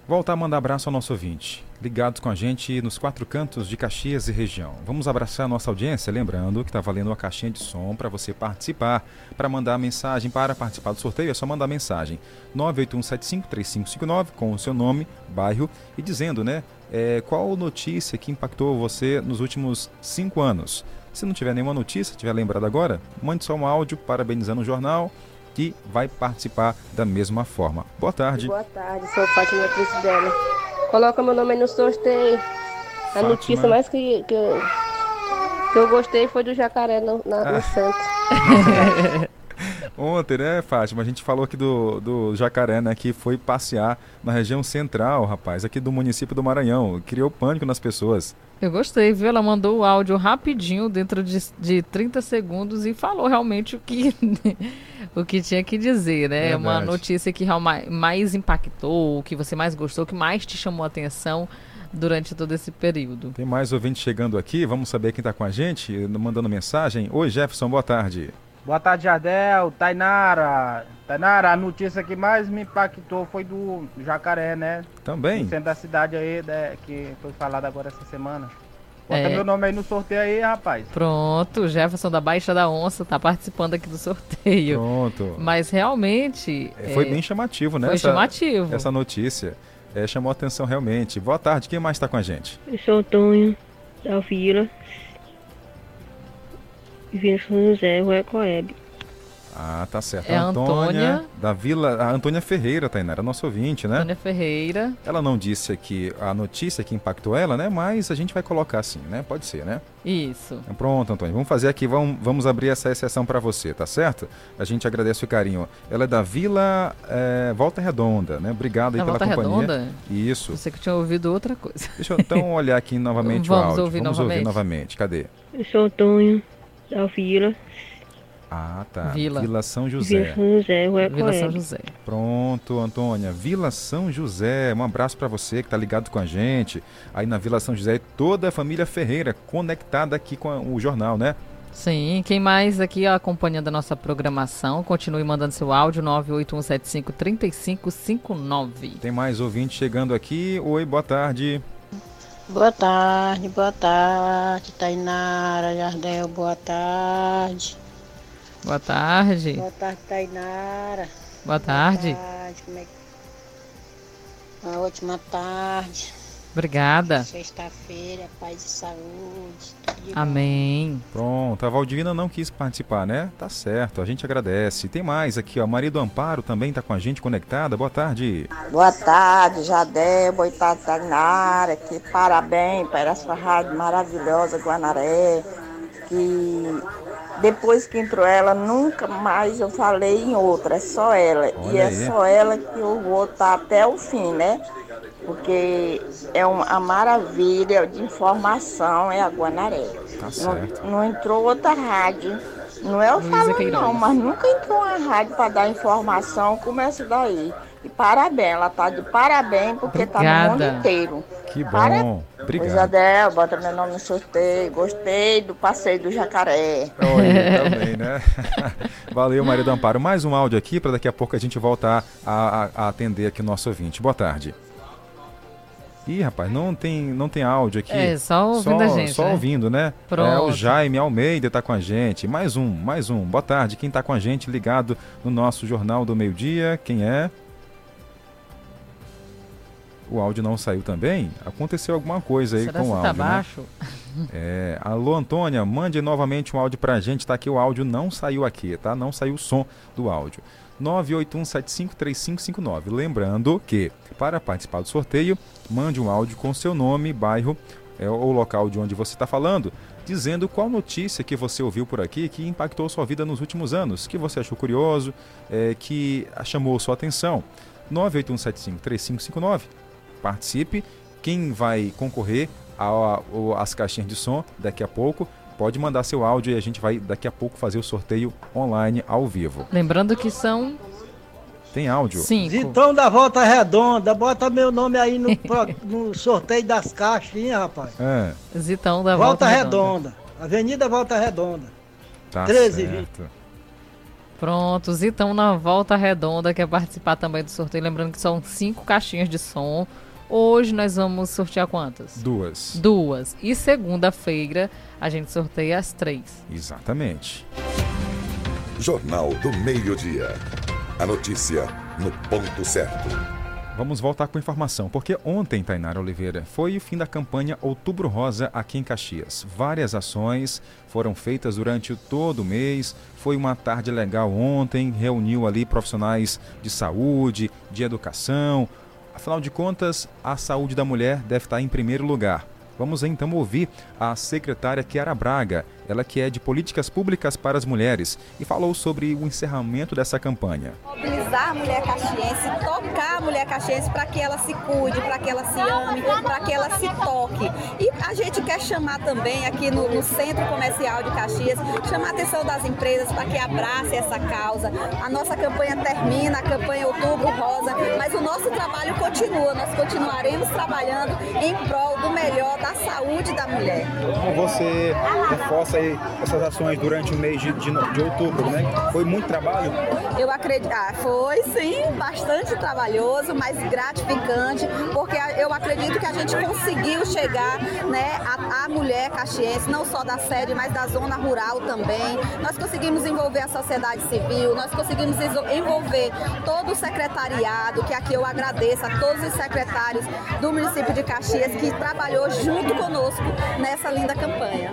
Voltar 0.07 0.31
a 0.31 0.35
mandar 0.37 0.59
abraço 0.59 0.87
ao 0.87 0.93
nosso 0.93 1.11
ouvinte, 1.11 1.65
ligados 1.81 2.21
com 2.21 2.29
a 2.29 2.35
gente 2.35 2.81
nos 2.81 2.97
quatro 2.97 3.25
cantos 3.25 3.67
de 3.67 3.75
Caxias 3.75 4.29
e 4.29 4.31
região. 4.31 4.75
Vamos 4.85 5.05
abraçar 5.05 5.45
a 5.45 5.49
nossa 5.49 5.69
audiência, 5.69 6.13
lembrando 6.13 6.63
que 6.63 6.69
está 6.69 6.79
valendo 6.79 7.07
uma 7.07 7.15
caixinha 7.17 7.51
de 7.51 7.59
som 7.59 7.93
para 7.93 8.07
você 8.07 8.33
participar. 8.33 9.05
Para 9.35 9.49
mandar 9.49 9.77
mensagem, 9.77 10.31
para 10.31 10.55
participar 10.55 10.93
do 10.93 11.01
sorteio, 11.01 11.29
é 11.29 11.33
só 11.33 11.45
mandar 11.45 11.67
mensagem 11.67 12.17
981753559 12.55 14.27
com 14.33 14.53
o 14.53 14.57
seu 14.57 14.73
nome, 14.73 15.05
bairro 15.27 15.69
e 15.97 16.01
dizendo, 16.01 16.41
né, 16.41 16.63
é, 16.89 17.21
qual 17.27 17.57
notícia 17.57 18.17
que 18.17 18.31
impactou 18.31 18.79
você 18.79 19.19
nos 19.19 19.41
últimos 19.41 19.89
cinco 20.01 20.39
anos. 20.39 20.85
Se 21.11 21.25
não 21.25 21.33
tiver 21.33 21.53
nenhuma 21.53 21.73
notícia, 21.73 22.15
tiver 22.15 22.31
lembrado 22.31 22.65
agora, 22.65 23.01
mande 23.21 23.43
só 23.43 23.53
um 23.55 23.67
áudio 23.67 23.97
parabenizando 23.97 24.61
o 24.61 24.65
jornal 24.65 25.11
que 25.57 25.73
vai 25.91 26.07
participar 26.07 26.75
da 26.93 27.03
mesma 27.03 27.43
forma. 27.43 27.83
Boa 27.97 28.13
tarde. 28.13 28.45
Boa 28.45 28.63
tarde, 28.63 29.07
sou 29.11 29.25
Fátima 29.29 29.67
Priscila. 29.69 30.31
Coloca 30.91 31.23
meu 31.23 31.33
nome 31.33 31.53
aí 31.53 31.59
no 31.59 31.67
sorteio. 31.67 32.35
A 32.37 33.07
Fátima. 33.13 33.29
notícia 33.29 33.67
mais 33.67 33.89
que, 33.89 34.23
que, 34.27 34.35
eu, 34.35 34.61
que 35.73 35.79
eu 35.79 35.89
gostei 35.89 36.27
foi 36.27 36.43
do 36.43 36.53
jacaré 36.53 37.01
no, 37.01 37.23
na, 37.25 37.39
no 37.53 37.57
Ah. 37.57 37.61
centro. 37.61 37.99
Ontem, 39.97 40.37
né, 40.37 40.61
Fátima, 40.61 41.01
a 41.01 41.05
gente 41.05 41.23
falou 41.23 41.43
aqui 41.45 41.57
do, 41.57 41.99
do 42.01 42.35
jacaré, 42.35 42.79
né, 42.79 42.93
que 42.93 43.11
foi 43.11 43.35
passear 43.35 43.97
na 44.23 44.31
região 44.31 44.61
central, 44.61 45.25
rapaz, 45.25 45.65
aqui 45.65 45.79
do 45.79 45.91
município 45.91 46.35
do 46.35 46.43
Maranhão. 46.43 47.01
Criou 47.03 47.31
pânico 47.31 47.65
nas 47.65 47.79
pessoas. 47.79 48.35
Eu 48.61 48.71
gostei, 48.71 49.13
viu? 49.13 49.27
Ela 49.27 49.41
mandou 49.41 49.79
o 49.79 49.83
áudio 49.83 50.17
rapidinho, 50.17 50.89
dentro 50.89 51.23
de, 51.23 51.37
de 51.59 51.81
30 51.83 52.21
segundos, 52.21 52.85
e 52.85 52.93
falou 52.93 53.27
realmente 53.27 53.75
o 53.75 53.79
que, 53.79 54.15
o 55.15 55.23
que 55.23 55.41
tinha 55.41 55.63
que 55.63 55.77
dizer, 55.77 56.29
né? 56.29 56.55
Uma 56.55 56.79
Verdade. 56.79 56.91
notícia 56.91 57.31
que 57.31 57.43
realmente 57.43 57.89
mais 57.89 58.33
impactou, 58.33 59.19
o 59.19 59.23
que 59.23 59.35
você 59.35 59.55
mais 59.55 59.75
gostou, 59.75 60.05
que 60.05 60.15
mais 60.15 60.45
te 60.45 60.57
chamou 60.57 60.83
a 60.83 60.87
atenção 60.87 61.47
durante 61.93 62.33
todo 62.33 62.51
esse 62.53 62.71
período. 62.71 63.31
Tem 63.31 63.45
mais 63.45 63.71
ouvinte 63.71 63.99
chegando 63.99 64.37
aqui, 64.37 64.65
vamos 64.65 64.89
saber 64.89 65.11
quem 65.11 65.21
está 65.21 65.31
com 65.31 65.43
a 65.43 65.51
gente, 65.51 65.93
mandando 66.07 66.49
mensagem. 66.49 67.09
Oi, 67.11 67.29
Jefferson, 67.29 67.69
boa 67.69 67.83
tarde. 67.83 68.33
Boa 68.67 68.79
tarde, 68.81 69.05
Jardel, 69.05 69.71
Tainara. 69.79 70.85
Tainara, 71.07 71.51
a 71.53 71.55
notícia 71.55 72.03
que 72.03 72.17
mais 72.17 72.49
me 72.49 72.63
impactou 72.63 73.25
foi 73.31 73.45
do 73.45 73.87
jacaré, 74.03 74.57
né? 74.57 74.83
Também? 75.05 75.43
No 75.43 75.49
centro 75.49 75.63
da 75.65 75.73
cidade 75.73 76.17
aí, 76.17 76.43
né, 76.45 76.73
que 76.85 77.13
foi 77.21 77.31
falado 77.31 77.63
agora 77.63 77.87
essa 77.87 78.03
semana. 78.05 78.49
Bota 79.07 79.21
É. 79.21 79.29
meu 79.29 79.45
nome 79.45 79.67
aí 79.67 79.71
no 79.71 79.83
sorteio 79.83 80.19
aí, 80.19 80.41
rapaz. 80.41 80.85
Pronto, 80.93 81.61
o 81.61 81.67
Jefferson 81.69 82.11
da 82.11 82.19
Baixa 82.19 82.53
da 82.53 82.69
Onça 82.69 83.03
está 83.03 83.17
participando 83.17 83.73
aqui 83.75 83.87
do 83.87 83.97
sorteio. 83.97 84.77
Pronto. 84.79 85.35
Mas 85.39 85.69
realmente. 85.69 86.73
É, 86.77 86.89
Foi 86.89 87.07
é, 87.07 87.09
bem 87.11 87.21
chamativo, 87.21 87.79
né? 87.79 87.87
Foi 87.87 87.95
essa- 87.95 88.09
chamativo. 88.09 88.75
Essa 88.75 88.91
notícia. 88.91 89.53
É, 89.95 90.05
chamou 90.05 90.29
a 90.29 90.33
atenção 90.33 90.65
realmente. 90.65 91.21
Boa 91.21 91.39
tarde, 91.39 91.69
quem 91.69 91.79
mais 91.79 91.95
está 91.95 92.05
com 92.09 92.17
a 92.17 92.21
gente? 92.21 92.59
Eu 92.67 92.77
sou 92.79 92.97
Antônio 92.97 93.55
da 94.03 94.19
Vila. 94.19 94.67
Vila 97.13 97.39
São 97.47 97.67
José, 97.67 98.01
Rua 98.01 98.23
Coeb. 98.23 98.75
Ah, 99.59 99.87
tá 99.91 99.99
certo. 100.03 100.29
É 100.29 100.37
a 100.37 100.43
Antônia. 100.43 101.25
da 101.41 101.51
Vila. 101.51 101.95
A 101.95 102.11
Antônia 102.11 102.39
Ferreira, 102.41 102.87
Tainara, 102.87 103.23
nossa 103.23 103.47
ouvinte, 103.47 103.87
né? 103.87 103.95
Antônia 103.95 104.15
Ferreira. 104.15 104.93
Ela 105.03 105.19
não 105.19 105.35
disse 105.35 105.71
aqui 105.71 106.13
a 106.21 106.31
notícia 106.31 106.83
que 106.83 106.93
impactou 106.93 107.35
ela, 107.35 107.57
né? 107.57 107.67
Mas 107.67 108.11
a 108.11 108.15
gente 108.15 108.35
vai 108.35 108.43
colocar 108.43 108.77
assim, 108.77 108.99
né? 109.09 109.25
Pode 109.27 109.47
ser, 109.47 109.65
né? 109.65 109.81
Isso. 110.05 110.59
Então, 110.63 110.75
Pronto, 110.75 111.11
Antônio. 111.11 111.33
Vamos 111.33 111.47
fazer 111.47 111.67
aqui, 111.69 111.87
vamos, 111.87 112.17
vamos 112.21 112.45
abrir 112.45 112.67
essa 112.67 112.91
exceção 112.91 113.25
para 113.25 113.39
você, 113.39 113.73
tá 113.73 113.87
certo? 113.87 114.27
A 114.59 114.63
gente 114.63 114.85
agradece 114.85 115.25
o 115.25 115.27
carinho. 115.27 115.67
Ela 115.89 116.03
é 116.03 116.07
da 116.07 116.21
Vila 116.21 116.95
é, 117.09 117.51
Volta 117.55 117.81
Redonda, 117.81 118.39
né? 118.39 118.51
Obrigado 118.51 118.93
aí 118.93 118.99
Da 118.99 119.05
pela 119.05 119.17
Volta 119.17 119.35
companhia. 119.35 119.61
Redonda? 119.61 119.87
Isso. 120.11 120.55
Você 120.55 120.69
que 120.69 120.79
tinha 120.79 120.93
ouvido 120.93 121.33
outra 121.33 121.55
coisa. 121.55 121.89
Deixa 121.95 122.13
eu 122.13 122.19
então 122.19 122.53
olhar 122.53 122.77
aqui 122.77 122.99
novamente 122.99 123.47
Vamos 123.49 123.63
o 123.65 123.67
áudio. 123.69 123.83
ouvir 123.85 124.03
vamos 124.03 124.19
novamente? 124.19 124.37
ouvir 124.37 124.45
novamente. 124.45 124.95
Cadê? 124.97 125.25
Eu 125.51 125.65
sou 125.65 125.85
Antônio 125.85 126.43
da 126.89 127.05
Vila. 127.05 127.53
Ah, 128.49 128.85
tá. 128.93 129.09
Vila. 129.09 129.61
São 129.61 129.85
Vila 129.87 130.01
José. 130.01 130.33
São 130.33 130.61
José, 130.61 130.89
Vila 131.09 131.33
São. 131.33 131.51
José. 131.51 131.79
Pronto, 132.05 132.79
Antônia. 132.79 133.29
Vila 133.31 133.69
São 133.71 134.09
José. 134.09 134.73
Um 134.73 134.83
abraço 134.83 135.17
para 135.17 135.27
você 135.27 135.61
que 135.61 135.67
tá 135.69 135.75
ligado 135.75 136.09
com 136.09 136.17
a 136.17 136.25
gente. 136.25 136.81
Aí 137.13 137.25
na 137.25 137.37
Vila 137.37 137.59
São 137.59 137.75
José, 137.75 137.99
toda 138.15 138.47
a 138.47 138.51
família 138.51 138.85
Ferreira 138.85 139.33
conectada 139.33 140.15
aqui 140.15 140.37
com 140.37 140.49
a- 140.49 140.61
o 140.61 140.79
jornal, 140.79 141.17
né? 141.17 141.35
Sim, 141.73 142.23
quem 142.25 142.39
mais 142.39 142.79
aqui 142.79 143.05
acompanhando 143.05 143.67
a 143.67 143.71
nossa 143.71 143.95
programação, 143.95 144.81
continue 144.81 145.23
mandando 145.25 145.53
seu 145.53 145.71
áudio 145.73 146.01
981753559. 146.01 148.97
Tem 149.01 149.11
mais 149.11 149.39
ouvinte 149.39 149.77
chegando 149.77 150.13
aqui. 150.13 150.59
Oi, 150.63 150.85
boa 150.85 151.03
tarde. 151.03 151.61
Boa 152.49 152.71
tarde, 152.71 153.49
boa 153.49 153.73
tarde, 153.73 154.71
Tainara, 154.79 155.75
Jardel, 155.75 156.29
boa 156.29 156.55
tarde. 156.55 157.75
Boa 158.63 158.79
tarde. 158.79 159.53
Boa 159.53 159.71
tarde, 159.71 159.99
Tainara. 160.07 161.09
Boa 161.43 161.59
tarde. 161.59 162.13
Boa 162.13 162.23
tarde, 162.23 162.63
como 162.63 162.77
é 162.77 162.85
que... 162.85 162.89
Uma 164.63 164.79
ótima 164.79 165.19
tarde. 165.29 166.16
Obrigada. 166.57 167.23
Sexta-feira, 167.23 168.23
paz 168.39 168.65
e 168.65 168.69
saúde. 168.69 169.75
Amém. 170.15 170.99
Pronto, 171.13 171.63
a 171.63 171.69
Valdivina 171.69 172.15
não 172.15 172.27
quis 172.27 172.49
participar, 172.49 173.05
né? 173.05 173.29
Tá 173.37 173.47
certo, 173.47 174.01
a 174.01 174.05
gente 174.05 174.25
agradece. 174.25 174.87
Tem 174.87 175.03
mais 175.03 175.37
aqui, 175.37 175.59
ó. 175.59 175.67
Maria 175.67 175.91
do 175.91 175.99
Amparo 175.99 176.41
também 176.41 176.73
tá 176.73 176.81
com 176.81 176.93
a 176.93 176.97
gente 176.97 177.21
conectada. 177.21 177.77
Boa 177.77 177.91
tarde. 177.91 178.49
Boa 178.71 178.91
tarde, 178.91 179.65
Jadé, 179.65 180.31
boa 180.31 180.49
tarde, 180.49 180.81
Tainara, 180.83 181.75
que 181.75 181.99
parabéns 182.11 182.87
para 182.89 183.11
essa 183.11 183.35
rádio 183.35 183.77
maravilhosa, 183.77 184.57
Guanaré, 184.57 185.43
que 186.09 186.81
depois 187.39 187.85
que 187.85 187.99
entrou 187.99 188.25
ela, 188.25 188.55
nunca 188.55 189.07
mais 189.07 189.59
eu 189.59 189.69
falei 189.69 190.23
em 190.23 190.35
outra, 190.35 190.77
é 190.77 190.79
só 190.79 191.13
ela. 191.13 191.49
e 191.49 191.53
Olha 191.55 191.81
é 191.83 191.85
aí. 191.85 192.05
só 192.07 192.25
ela 192.25 192.57
que 192.57 192.79
eu 192.79 192.99
vou 192.99 193.25
estar 193.25 193.53
até 193.53 193.85
o 193.85 193.95
fim, 193.95 194.31
né? 194.33 194.59
Porque 195.27 196.01
é 196.33 196.45
uma 196.45 196.79
maravilha 196.79 197.85
de 197.85 198.01
informação, 198.01 199.11
é 199.11 199.21
a 199.21 199.27
Guanaré. 199.27 199.85
Tá 200.17 200.25
Não, 200.27 200.31
certo. 200.31 200.87
não 200.87 201.03
entrou 201.03 201.43
outra 201.43 201.73
rádio. 201.73 202.39
Não 202.81 203.01
é 203.01 203.09
eu 203.09 203.15
Luísa 203.17 203.29
falando 203.29 203.55
Queiroz. 203.55 203.81
não, 203.83 203.93
mas 203.93 204.15
nunca 204.15 204.47
entrou 204.47 204.77
uma 204.77 204.97
rádio 204.97 205.35
para 205.35 205.49
dar 205.49 205.69
informação 205.69 206.55
como 206.57 206.79
essa 206.79 207.03
daí. 207.05 207.53
E 207.83 207.89
parabéns, 207.89 208.53
ela 208.53 208.69
tá 208.69 208.89
de 208.89 209.01
parabéns 209.03 209.77
porque 209.79 210.05
tá 210.05 210.19
no 210.19 210.25
Obrigada. 210.25 210.49
mundo 210.71 210.79
inteiro. 210.79 211.23
Que 211.51 211.63
bom. 211.63 211.69
Para- 211.71 212.43
Obrigado. 212.43 212.67
Isabel, 212.69 213.31
bota 213.31 213.57
meu 213.57 213.75
nome 213.75 213.93
no 213.93 213.99
sorteio. 213.99 214.71
Gostei 214.71 215.41
do 215.41 215.53
passeio 215.53 215.99
do 215.99 216.11
jacaré. 216.11 216.89
Oi, 216.99 217.69
também, 217.69 217.97
né? 217.97 218.21
Valeu, 219.11 219.43
Maria 219.43 219.63
do 219.63 219.71
Amparo. 219.71 219.99
Mais 219.99 220.23
um 220.23 220.33
áudio 220.33 220.57
aqui 220.57 220.79
para 220.79 220.91
daqui 220.91 221.07
a 221.07 221.13
pouco 221.13 221.35
a 221.35 221.39
gente 221.39 221.59
voltar 221.59 222.03
a, 222.25 222.63
a- 222.63 222.69
a 222.85 222.87
atender 222.87 223.27
aqui 223.27 223.41
o 223.41 223.45
nosso 223.45 223.67
ouvinte. 223.69 224.01
Boa 224.01 224.13
tarde. 224.13 224.55
Ih, 226.07 226.21
rapaz, 226.21 226.49
não 226.49 226.73
tem, 226.73 227.03
não 227.03 227.27
tem 227.27 227.43
áudio 227.43 227.79
aqui. 227.79 227.91
É, 227.91 228.17
só 228.17 228.47
ouvindo 228.47 228.81
a 228.81 228.87
gente, 228.87 229.11
Só 229.11 229.25
né? 229.25 229.31
ouvindo, 229.33 229.69
né? 229.69 229.93
Pronto. 230.07 230.29
É, 230.29 230.39
o 230.39 230.53
Jaime 230.53 230.97
Almeida 230.97 231.49
tá 231.49 231.61
com 231.61 231.73
a 231.73 231.81
gente. 231.81 232.25
Mais 232.27 232.55
um, 232.55 232.65
mais 232.65 233.09
um. 233.09 233.25
Boa 233.25 233.41
tarde. 233.41 233.75
Quem 233.75 233.91
tá 233.91 234.01
com 234.01 234.13
a 234.13 234.19
gente 234.19 234.49
ligado 234.49 234.97
no 235.23 235.29
nosso 235.29 235.67
Jornal 235.67 236.05
do 236.05 236.15
Meio 236.15 236.33
Dia? 236.33 236.79
Quem 236.81 237.03
é? 237.03 237.29
O 240.09 240.21
áudio 240.21 240.41
não 240.41 240.57
saiu 240.57 240.81
também? 240.81 241.29
Aconteceu 241.45 241.95
alguma 241.95 242.21
coisa 242.21 242.55
aí 242.55 242.63
Será 242.63 242.79
com 242.79 242.89
o 242.89 242.91
tá 242.91 243.09
áudio, 243.09 243.13
né? 243.13 243.29
baixo? 243.29 243.61
É, 244.33 244.79
alô, 244.81 245.13
Antônia, 245.13 245.63
mande 245.63 246.01
novamente 246.01 246.55
um 246.55 246.59
áudio 246.59 246.79
pra 246.79 246.99
gente, 246.99 247.27
tá? 247.27 247.37
Que 247.37 247.51
o 247.51 247.59
áudio 247.59 247.85
não 247.85 248.09
saiu 248.09 248.45
aqui, 248.45 248.75
tá? 248.75 248.95
Não 248.95 249.11
saiu 249.11 249.35
o 249.35 249.37
som 249.37 249.63
do 249.95 250.09
áudio. 250.09 250.41
981753559. 250.81 252.81
Lembrando 252.87 253.61
que, 253.67 253.91
para 254.17 254.39
participar 254.39 254.81
do 254.81 254.87
sorteio, 254.87 255.37
mande 255.69 255.99
um 256.01 256.09
áudio 256.09 256.35
com 256.37 256.53
seu 256.53 256.73
nome, 256.73 257.13
bairro 257.13 257.55
é, 257.99 258.09
ou 258.09 258.31
local 258.31 258.69
de 258.69 258.79
onde 258.79 258.95
você 258.95 259.13
está 259.13 259.27
falando. 259.27 259.71
dizendo 260.05 260.47
qual 260.47 260.69
notícia 260.69 261.21
que 261.21 261.35
você 261.35 261.61
ouviu 261.61 261.85
por 261.85 261.99
aqui 261.99 262.29
que 262.29 262.47
impactou 262.47 262.87
sua 262.87 263.05
vida 263.05 263.25
nos 263.25 263.41
últimos 263.41 263.73
anos, 263.73 264.07
que 264.07 264.17
você 264.17 264.39
achou 264.39 264.57
curioso, 264.57 265.13
é, 265.51 265.75
que 265.77 266.25
chamou 266.45 266.79
sua 266.79 266.93
atenção. 266.93 267.43
981753559. 267.91 269.63
Participe. 270.21 270.83
Quem 271.21 271.51
vai 271.51 271.93
concorrer 271.97 272.47
às 273.57 273.73
caixinhas 273.73 274.07
de 274.07 274.15
som 274.15 274.45
daqui 274.57 274.81
a 274.81 274.87
pouco 274.87 275.27
pode 275.57 275.77
mandar 275.79 276.03
seu 276.03 276.23
áudio 276.23 276.53
e 276.53 276.55
a 276.55 276.61
gente 276.61 276.79
vai 276.79 276.99
daqui 276.99 277.27
a 277.27 277.31
pouco 277.31 277.57
fazer 277.57 277.79
o 277.79 277.83
sorteio 277.83 278.31
online 278.55 279.03
ao 279.07 279.27
vivo. 279.27 279.67
Lembrando 279.71 280.15
que 280.15 280.29
são 280.29 280.77
tem 281.73 281.87
áudio. 281.87 282.21
Cinco. 282.21 282.49
Zitão 282.49 282.93
da 282.93 283.09
Volta 283.09 283.43
Redonda, 283.43 284.13
bota 284.13 284.49
meu 284.49 284.71
nome 284.71 284.97
aí 284.97 285.19
no, 285.19 285.29
no 285.83 286.13
sorteio 286.15 286.63
das 286.63 286.91
caixinhas, 286.93 287.59
rapaz. 287.59 287.91
É. 287.99 288.33
Zitão 288.57 289.03
da 289.03 289.15
Volta, 289.15 289.45
Volta 289.45 289.47
Redonda. 289.47 290.09
Redonda. 290.09 290.27
Avenida 290.39 290.89
Volta 290.89 291.19
Redonda. 291.19 291.65
Tá 292.31 292.45
13 292.45 292.85
certo. 292.87 293.23
Pronto, 294.39 294.93
Zitão 294.93 295.33
na 295.33 295.55
Volta 295.55 295.95
Redonda 295.95 296.53
quer 296.53 296.67
participar 296.67 297.15
também 297.15 297.43
do 297.43 297.49
sorteio. 297.49 297.83
Lembrando 297.83 298.11
que 298.11 298.19
são 298.19 298.41
cinco 298.43 298.85
caixinhas 298.85 299.27
de 299.27 299.39
som. 299.39 299.87
Hoje 300.29 300.73
nós 300.73 300.97
vamos 300.97 301.29
sortear 301.29 301.67
quantas? 301.67 302.17
Duas. 302.17 302.77
Duas. 302.81 303.35
E 303.41 303.55
segunda-feira 303.55 304.69
a 304.99 305.09
gente 305.09 305.31
sorteia 305.31 305.79
as 305.79 305.93
três. 305.93 306.23
Exatamente. 306.51 307.45
Jornal 308.79 309.33
do 309.35 309.51
Meio-Dia. 309.59 310.35
A 310.99 311.05
notícia 311.05 311.67
no 311.99 312.11
ponto 312.27 312.65
certo. 312.65 313.07
Vamos 313.77 313.99
voltar 313.99 314.27
com 314.27 314.39
informação, 314.39 314.89
porque 314.89 315.15
ontem, 315.23 315.61
Tainara 315.61 315.99
Oliveira, 315.99 316.43
foi 316.43 316.75
o 316.75 316.81
fim 316.81 316.97
da 316.97 317.05
campanha 317.05 317.55
Outubro 317.61 318.07
Rosa 318.07 318.49
aqui 318.51 318.79
em 318.79 318.83
Caxias. 318.83 319.45
Várias 319.55 319.93
ações 319.93 320.59
foram 320.87 321.13
feitas 321.13 321.57
durante 321.57 321.95
todo 321.95 322.39
o 322.39 322.45
mês. 322.45 322.95
Foi 323.17 323.35
uma 323.35 323.55
tarde 323.55 323.91
legal 323.91 324.33
ontem, 324.33 324.89
reuniu 324.89 325.45
ali 325.45 325.67
profissionais 325.67 326.39
de 326.63 326.69
saúde, 326.71 327.51
de 327.69 327.83
educação. 327.83 328.67
Afinal 329.13 329.39
de 329.39 329.51
contas, 329.51 330.09
a 330.23 330.35
saúde 330.35 330.73
da 330.73 330.83
mulher 330.83 331.19
deve 331.19 331.45
estar 331.45 331.61
em 331.61 331.67
primeiro 331.67 332.07
lugar. 332.07 332.43
Vamos 332.75 333.03
então 333.03 333.31
ouvir 333.33 333.69
a 333.99 334.15
secretária 334.15 334.83
Kiara 334.83 335.13
Braga, 335.13 335.63
ela 335.87 336.03
que 336.03 336.19
é 336.19 336.29
de 336.29 336.39
Políticas 336.39 336.89
Públicas 336.89 337.35
para 337.35 337.57
as 337.57 337.65
Mulheres, 337.65 338.17
e 338.39 338.45
falou 338.45 338.73
sobre 338.73 339.13
o 339.15 339.25
encerramento 339.25 339.95
dessa 339.95 340.19
campanha. 340.19 340.73
Mobilizar 340.83 341.49
a 341.49 341.53
mulher 341.53 341.81
caxiense, 341.81 342.49
tocar 342.63 343.17
a 343.17 343.21
mulher 343.21 343.45
caxiense 343.45 343.89
para 343.89 344.05
que 344.05 344.19
ela 344.19 344.37
se 344.37 344.53
cuide, 344.53 344.99
para 345.01 345.19
que 345.19 345.29
ela 345.29 345.43
se 345.45 345.59
ame, 345.59 346.01
para 346.01 346.39
que 346.39 346.53
ela 346.53 346.69
se 346.77 346.87
toque. 347.03 347.51
E 347.79 347.89
a 348.05 348.13
gente 348.13 348.41
quer 348.41 348.59
chamar 348.61 348.99
também 348.99 349.45
aqui 349.45 349.69
no, 349.69 349.89
no 349.89 350.01
Centro 350.01 350.45
Comercial 350.47 351.03
de 351.03 351.11
Caxias, 351.11 351.59
chamar 351.89 352.07
a 352.07 352.11
atenção 352.11 352.43
das 352.45 352.65
empresas 352.65 353.11
para 353.11 353.25
que 353.25 353.37
abracem 353.37 353.99
essa 353.99 354.19
causa. 354.19 354.71
A 355.03 355.09
nossa 355.09 355.35
campanha 355.35 355.75
termina, 355.77 356.39
a 356.39 356.41
campanha 356.41 356.87
Outubro 356.87 357.29
Rosa, 357.29 357.75
mas 357.97 358.13
o 358.13 358.21
nosso 358.21 358.49
trabalho 358.51 358.95
continua, 358.95 359.53
nós 359.53 359.73
continuaremos 359.75 360.47
trabalhando 360.49 361.17
em 361.41 361.55
prol 361.67 361.97
do 361.97 362.09
melhor 362.11 362.57
da 362.59 362.73
saúde 362.75 363.33
da 363.33 363.47
mulher. 363.47 363.85
Você 364.35 364.93
reforça 365.29 365.76
essas 366.21 366.41
ações 366.41 366.79
durante 366.79 367.13
o 367.13 367.17
mês 367.17 367.41
de, 367.41 367.51
de, 367.53 367.71
de 367.93 368.01
outubro, 368.01 368.49
né? 368.49 368.63
Foi 368.91 369.03
muito 369.03 369.27
trabalho? 369.27 369.71
Eu 370.17 370.31
acredito, 370.31 370.71
ah, 370.71 370.93
foi 370.95 371.43
sim, 371.43 371.83
bastante 371.97 372.55
trabalhoso, 372.55 373.33
mas 373.35 373.57
gratificante, 373.69 374.67
porque 374.93 375.17
eu 375.37 375.53
acredito 375.53 375.99
que 375.99 376.05
a 376.05 376.13
gente 376.13 376.35
conseguiu 376.35 377.05
chegar, 377.05 377.59
né, 377.85 378.19
a, 378.25 378.65
a 378.65 378.69
mulher 378.69 379.09
caxiense, 379.11 379.69
não 379.69 379.85
só 379.85 380.03
da 380.03 380.17
sede, 380.17 380.53
mas 380.55 380.73
da 380.73 380.87
zona 380.87 381.15
rural 381.15 381.61
também. 381.61 382.17
Nós 382.41 382.57
conseguimos 382.57 383.05
envolver 383.05 383.41
a 383.41 383.47
sociedade 383.47 384.01
civil, 384.03 384.55
nós 384.55 384.71
conseguimos 384.71 385.15
envolver 385.19 386.11
todo 386.43 386.71
o 386.71 386.75
secretariado, 386.75 387.83
que 387.83 387.93
aqui 387.93 388.13
eu 388.13 388.25
agradeço 388.25 388.85
a 388.85 388.99
todos 388.99 389.23
os 389.23 389.33
secretários 389.33 390.05
do 390.41 390.51
município 390.51 390.93
de 390.93 391.03
Caxias 391.03 391.51
que 391.53 391.71
trabalhou 391.71 392.29
junto 392.29 392.75
conosco 392.75 393.23
nessa 393.59 393.89
linda 393.91 394.13
campanha. 394.15 394.71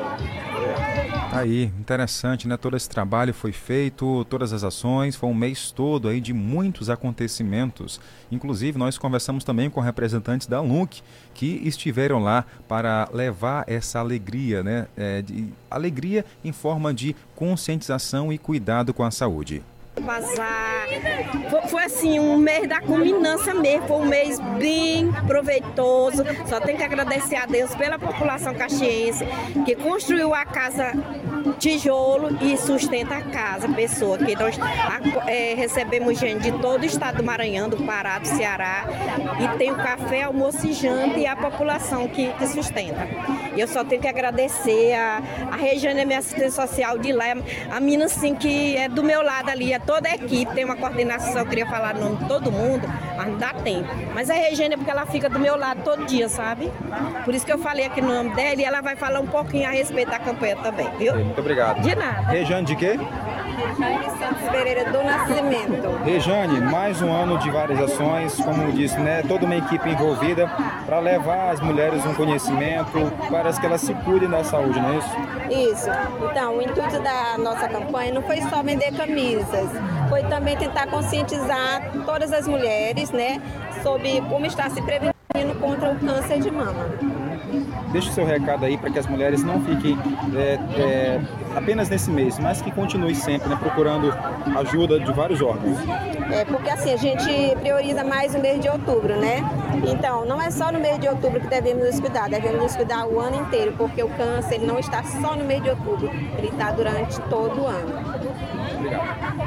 Aí, 1.35 1.65
interessante, 1.81 2.47
né? 2.47 2.57
Todo 2.57 2.77
esse 2.77 2.89
trabalho 2.89 3.35
foi 3.35 3.51
feito, 3.51 4.25
todas 4.31 4.53
as 4.53 4.63
ações, 4.63 5.17
foi 5.17 5.29
um 5.29 5.35
mês 5.35 5.73
todo 5.73 6.07
aí 6.07 6.21
de 6.21 6.33
muitos 6.33 6.89
acontecimentos. 6.89 8.01
Inclusive, 8.31 8.79
nós 8.79 8.97
conversamos 8.97 9.43
também 9.43 9.69
com 9.69 9.81
representantes 9.81 10.47
da 10.47 10.61
LUNC 10.61 11.03
que 11.35 11.61
estiveram 11.65 12.21
lá 12.23 12.45
para 12.69 13.09
levar 13.13 13.65
essa 13.67 13.99
alegria, 13.99 14.63
né? 14.63 14.87
É, 14.97 15.23
de, 15.23 15.53
alegria 15.69 16.25
em 16.45 16.53
forma 16.53 16.95
de 16.95 17.17
conscientização 17.35 18.33
e 18.33 18.39
cuidado 18.39 18.95
com 18.95 19.03
a 19.03 19.11
saúde. 19.11 19.61
Bazar. 20.01 20.87
Foi, 21.51 21.63
foi, 21.69 21.85
assim, 21.85 22.19
um 22.19 22.37
mês 22.37 22.69
da 22.69 22.81
culminância 22.81 23.55
mesmo. 23.55 23.87
Foi 23.87 23.97
um 23.99 24.07
mês 24.07 24.39
bem 24.59 25.13
proveitoso. 25.27 26.25
Só 26.47 26.61
tenho 26.61 26.77
que 26.77 26.85
agradecer 26.85 27.37
a 27.37 27.47
Deus 27.47 27.75
pela 27.75 27.99
população 27.99 28.55
caxiense 28.55 29.25
que 29.65 29.75
construiu 29.75 30.35
a 30.35 30.45
casa 30.45 30.93
tijolo 31.53 32.37
e 32.41 32.57
sustenta 32.57 33.17
a 33.17 33.23
casa, 33.23 33.69
pessoa. 33.69 34.19
Que 34.19 34.35
nós 34.35 34.59
é, 35.27 35.55
recebemos 35.55 36.19
gente 36.19 36.51
de 36.51 36.59
todo 36.59 36.83
o 36.83 36.85
estado 36.85 37.19
do 37.19 37.25
Maranhão, 37.25 37.69
do 37.69 37.77
Pará, 37.85 38.19
do 38.19 38.27
Ceará. 38.27 38.85
E 39.41 39.59
tem 39.59 39.71
o 39.71 39.77
café, 39.77 40.23
almoço 40.23 40.67
e 40.67 40.73
janta 40.73 41.19
e 41.19 41.27
a 41.27 41.37
população 41.37 42.09
que, 42.09 42.33
que 42.33 42.47
sustenta. 42.47 43.07
E 43.55 43.61
eu 43.61 43.69
só 43.69 43.85
tenho 43.85 44.01
que 44.01 44.09
agradecer 44.09 44.95
a, 44.95 45.23
a 45.53 45.57
Regiane, 45.57 46.05
minha 46.05 46.19
assistente 46.19 46.53
social 46.53 46.99
de 46.99 47.13
lá, 47.13 47.25
a 47.71 47.81
menina 47.81 48.07
assim 48.07 48.35
que 48.35 48.77
é 48.77 48.89
do 48.89 49.03
meu 49.03 49.23
lado 49.23 49.51
ali, 49.51 49.73
é 49.73 49.79
toda 49.79 50.09
a 50.09 50.15
equipe, 50.15 50.53
tem 50.55 50.65
uma 50.65 50.77
coordenação, 50.77 51.41
eu 51.41 51.47
queria 51.47 51.67
falar 51.67 51.97
o 51.97 52.01
nome 52.01 52.17
de 52.17 52.29
todo 52.29 52.51
mundo, 52.51 52.87
mas 53.17 53.29
não 53.29 53.39
dá 53.39 53.53
tempo. 53.55 53.89
Mas 54.15 54.31
a 54.31 54.35
Regiane 54.35 54.75
é 54.75 54.77
porque 54.77 54.91
ela 54.91 55.07
fica 55.07 55.29
do 55.29 55.39
meu 55.39 55.57
lado 55.57 55.83
todo 55.83 56.05
dia, 56.05 56.29
sabe? 56.29 56.71
Por 57.25 57.35
isso 57.35 57.45
que 57.45 57.53
eu 57.53 57.59
falei 57.59 57.87
aqui 57.87 58.01
no 58.01 58.13
nome 58.13 58.35
dela 58.35 58.61
e 58.61 58.65
ela 58.65 58.81
vai 58.81 58.97
falar 58.97 59.21
um 59.21 59.27
pouquinho 59.27 59.67
a 59.67 59.71
respeito 59.71 60.11
da 60.11 60.19
campanha 60.19 60.57
também, 60.57 60.89
viu? 60.99 61.15
Muito 61.35 61.41
obrigado. 61.41 61.81
De 61.83 61.97
nada. 61.97 62.31
Regiane 62.31 62.65
de 62.65 62.77
quê? 62.77 62.97
Rejane 62.97 64.05
Santos 64.19 64.49
Pereira 64.53 64.85
do 64.93 65.03
Nascimento. 65.03 66.05
Rejane, 66.05 66.61
mais 66.61 67.03
um 67.03 67.13
ano 67.13 67.39
de 67.39 67.51
várias 67.51 67.81
ações, 67.81 68.37
como 68.37 68.71
disse, 68.71 68.97
né? 69.01 69.21
Toda 69.27 69.45
uma 69.45 69.57
equipe 69.57 69.91
envolvida 69.91 70.49
para 70.87 71.01
levar 71.01 71.51
às 71.51 71.61
mulheres 71.61 72.07
um 72.07 72.15
conhecimento, 72.15 73.13
para 73.29 73.53
que 73.53 73.67
elas 73.67 73.81
se 73.81 73.93
cuidem 73.95 74.31
da 74.31 74.45
saúde, 74.45 74.79
não 74.79 74.91
é 74.91 74.99
isso? 74.99 75.73
Isso. 75.73 75.91
Então, 76.31 76.57
o 76.57 76.63
intuito 76.63 77.01
da 77.01 77.37
nossa 77.37 77.69
campanha 77.69 78.15
não 78.15 78.23
foi 78.23 78.41
só 78.43 78.63
vender 78.63 78.93
camisas, 78.93 79.71
foi 80.09 80.23
também 80.25 80.57
tentar 80.57 80.87
conscientizar 80.87 81.91
todas 82.07 82.33
as 82.33 82.47
mulheres, 82.47 83.11
né, 83.11 83.43
sobre 83.83 84.21
como 84.29 84.47
está 84.47 84.71
se 84.71 84.81
prevenindo 84.83 85.15
contra 85.61 85.91
o 85.91 85.99
câncer 85.99 86.39
de 86.39 86.51
mama. 86.51 87.24
Deixe 87.95 88.11
o 88.11 88.13
seu 88.13 88.27
recado 88.27 88.65
aí 88.65 88.77
para 88.77 88.91
que 88.91 88.99
as 88.99 89.07
mulheres 89.07 89.45
não 89.45 89.61
fiquem 89.61 89.97
é, 90.35 90.59
é, 90.81 91.21
apenas 91.55 91.89
nesse 91.89 92.11
mês, 92.11 92.41
mas 92.41 92.61
que 92.61 92.73
continuem 92.73 93.15
sempre 93.15 93.49
né, 93.49 93.55
procurando 93.55 94.13
ajuda 94.59 94.99
de 94.99 95.13
vários 95.13 95.41
órgãos. 95.41 95.79
É 96.33 96.45
porque 96.45 96.71
assim, 96.71 96.93
a 96.93 96.97
gente 96.97 97.55
prioriza 97.61 98.03
mais 98.03 98.35
o 98.35 98.41
mês 98.41 98.61
de 98.61 98.69
outubro, 98.69 99.15
né? 99.15 99.49
Então, 99.87 100.25
não 100.25 100.43
é 100.43 100.51
só 100.51 100.73
no 100.73 100.81
mês 100.81 100.99
de 100.99 101.07
outubro 101.09 101.41
que 101.41 101.47
devemos 101.47 101.85
nos 101.85 102.01
cuidar, 102.01 102.29
devemos 102.29 102.61
nos 102.61 102.75
cuidar 102.75 103.07
o 103.07 103.21
ano 103.21 103.37
inteiro, 103.43 103.73
porque 103.79 104.03
o 104.03 104.09
câncer 104.09 104.57
ele 104.57 104.67
não 104.67 104.81
está 104.81 105.05
só 105.05 105.37
no 105.37 105.45
mês 105.45 105.63
de 105.63 105.71
outubro, 105.71 106.11
ele 106.37 106.49
está 106.49 106.73
durante 106.73 107.21
todo 107.31 107.63
o 107.63 107.67
ano. 107.69 107.95
Obrigado. 108.77 109.44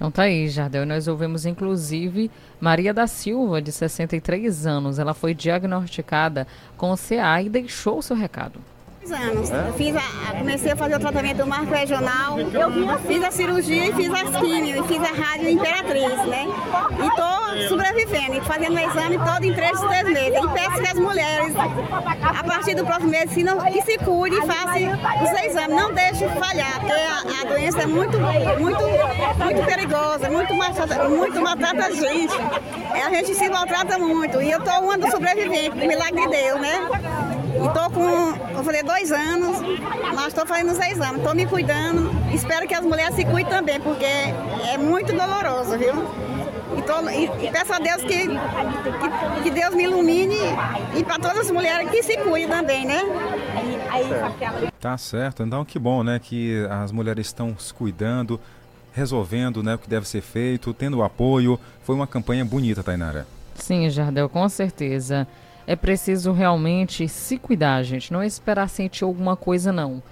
Então 0.00 0.10
tá 0.10 0.22
aí, 0.22 0.48
Jardel. 0.48 0.86
Nós 0.86 1.06
ouvimos 1.06 1.44
inclusive 1.44 2.30
Maria 2.58 2.94
da 2.94 3.06
Silva, 3.06 3.60
de 3.60 3.70
63 3.70 4.66
anos. 4.66 4.98
Ela 4.98 5.12
foi 5.12 5.34
diagnosticada 5.34 6.46
com 6.74 6.96
CA 6.96 7.42
e 7.42 7.50
deixou 7.50 8.00
seu 8.00 8.16
recado 8.16 8.58
anos. 9.10 9.50
É? 9.50 9.72
Fiz 9.76 9.94
a, 9.96 10.38
comecei 10.38 10.72
a 10.72 10.76
fazer 10.76 10.96
o 10.96 11.00
tratamento 11.00 11.38
do 11.38 11.46
marco 11.46 11.72
regional, 11.72 12.36
fiz 13.06 13.22
a 13.22 13.30
cirurgia 13.30 13.88
e 13.88 13.92
fiz 13.92 14.12
as 14.12 14.36
químio, 14.36 14.84
e 14.84 14.88
fiz 14.88 15.02
a 15.02 15.12
rádio 15.12 15.48
Imperatriz, 15.48 16.26
né? 16.26 16.46
E 16.98 17.06
estou 17.06 17.68
sobrevivendo, 17.68 18.44
fazendo 18.44 18.74
o 18.74 18.78
exame 18.78 19.18
todo 19.18 19.44
em 19.44 19.54
três, 19.54 19.80
três 19.80 20.04
meses. 20.04 20.38
E 20.38 20.48
peço 20.48 20.80
que 20.80 20.86
as 20.86 20.94
mulheres, 20.94 21.54
a 21.56 22.44
partir 22.44 22.74
do 22.74 22.84
próximo 22.84 23.10
mês, 23.10 23.32
que, 23.32 23.42
não, 23.42 23.58
que 23.60 23.82
se 23.82 23.98
cuide 23.98 24.36
e 24.36 24.46
façam 24.46 24.70
os 25.22 25.44
exames. 25.44 25.76
Não 25.76 25.92
deixe 25.92 26.28
falhar, 26.28 26.80
porque 26.80 26.92
a, 26.92 27.42
a, 27.42 27.44
doença 27.44 27.82
é 27.82 27.86
muito, 27.86 28.18
muito, 28.18 28.82
muito 29.44 29.66
perigosa, 29.66 30.30
muito, 30.30 30.54
muito 30.54 31.42
maltrata 31.42 31.86
a 31.86 31.90
gente. 31.90 32.34
É, 32.94 33.02
a 33.02 33.10
gente 33.10 33.34
se 33.34 33.48
maltrata 33.48 33.98
muito. 33.98 34.40
E 34.40 34.50
eu 34.50 34.58
estou 34.58 34.84
um 34.84 34.90
ano 34.90 35.10
sobrevivente, 35.10 35.76
milagre 35.76 36.22
de 36.22 36.28
Deus, 36.28 36.60
né? 36.60 37.39
E 37.56 37.74
tô 37.74 37.90
com, 37.90 38.32
vou 38.54 38.64
fazer 38.64 38.82
dois 38.84 39.10
anos, 39.10 39.58
mas 40.14 40.28
estou 40.28 40.46
fazendo 40.46 40.74
seis 40.74 41.00
anos. 41.00 41.18
Estou 41.18 41.34
me 41.34 41.46
cuidando. 41.46 42.10
Espero 42.32 42.66
que 42.66 42.74
as 42.74 42.84
mulheres 42.84 43.14
se 43.14 43.24
cuidem 43.24 43.52
também, 43.52 43.80
porque 43.80 44.04
é 44.04 44.78
muito 44.78 45.12
doloroso, 45.12 45.76
viu? 45.76 45.94
E, 46.76 46.82
tô, 46.82 47.00
e, 47.08 47.46
e 47.46 47.50
peço 47.50 47.72
a 47.72 47.78
Deus 47.78 48.02
que, 48.02 48.28
que, 48.28 49.42
que 49.42 49.50
Deus 49.50 49.74
me 49.74 49.84
ilumine 49.84 50.36
e 50.96 51.02
para 51.02 51.18
todas 51.18 51.38
as 51.38 51.50
mulheres 51.50 51.90
que 51.90 52.02
se 52.02 52.16
cuidem 52.18 52.48
também, 52.48 52.86
né? 52.86 53.02
Tá 54.80 54.96
certo. 54.96 55.42
Então 55.42 55.64
que 55.64 55.78
bom, 55.78 56.04
né, 56.04 56.20
que 56.22 56.64
as 56.70 56.92
mulheres 56.92 57.26
estão 57.26 57.58
se 57.58 57.74
cuidando, 57.74 58.40
resolvendo, 58.92 59.62
né, 59.62 59.74
o 59.74 59.78
que 59.78 59.88
deve 59.90 60.06
ser 60.06 60.20
feito, 60.20 60.72
tendo 60.72 60.98
o 60.98 61.02
apoio. 61.02 61.58
Foi 61.82 61.94
uma 61.94 62.06
campanha 62.06 62.44
bonita, 62.44 62.82
Tainara. 62.82 63.26
Sim, 63.56 63.90
Jardel, 63.90 64.28
com 64.28 64.48
certeza. 64.48 65.26
É 65.70 65.76
preciso 65.76 66.32
realmente 66.32 67.06
se 67.06 67.38
cuidar, 67.38 67.84
gente. 67.84 68.12
Não 68.12 68.24
esperar 68.24 68.68
sentir 68.68 69.04
alguma 69.04 69.36
coisa, 69.36 69.72
não. 69.72 70.02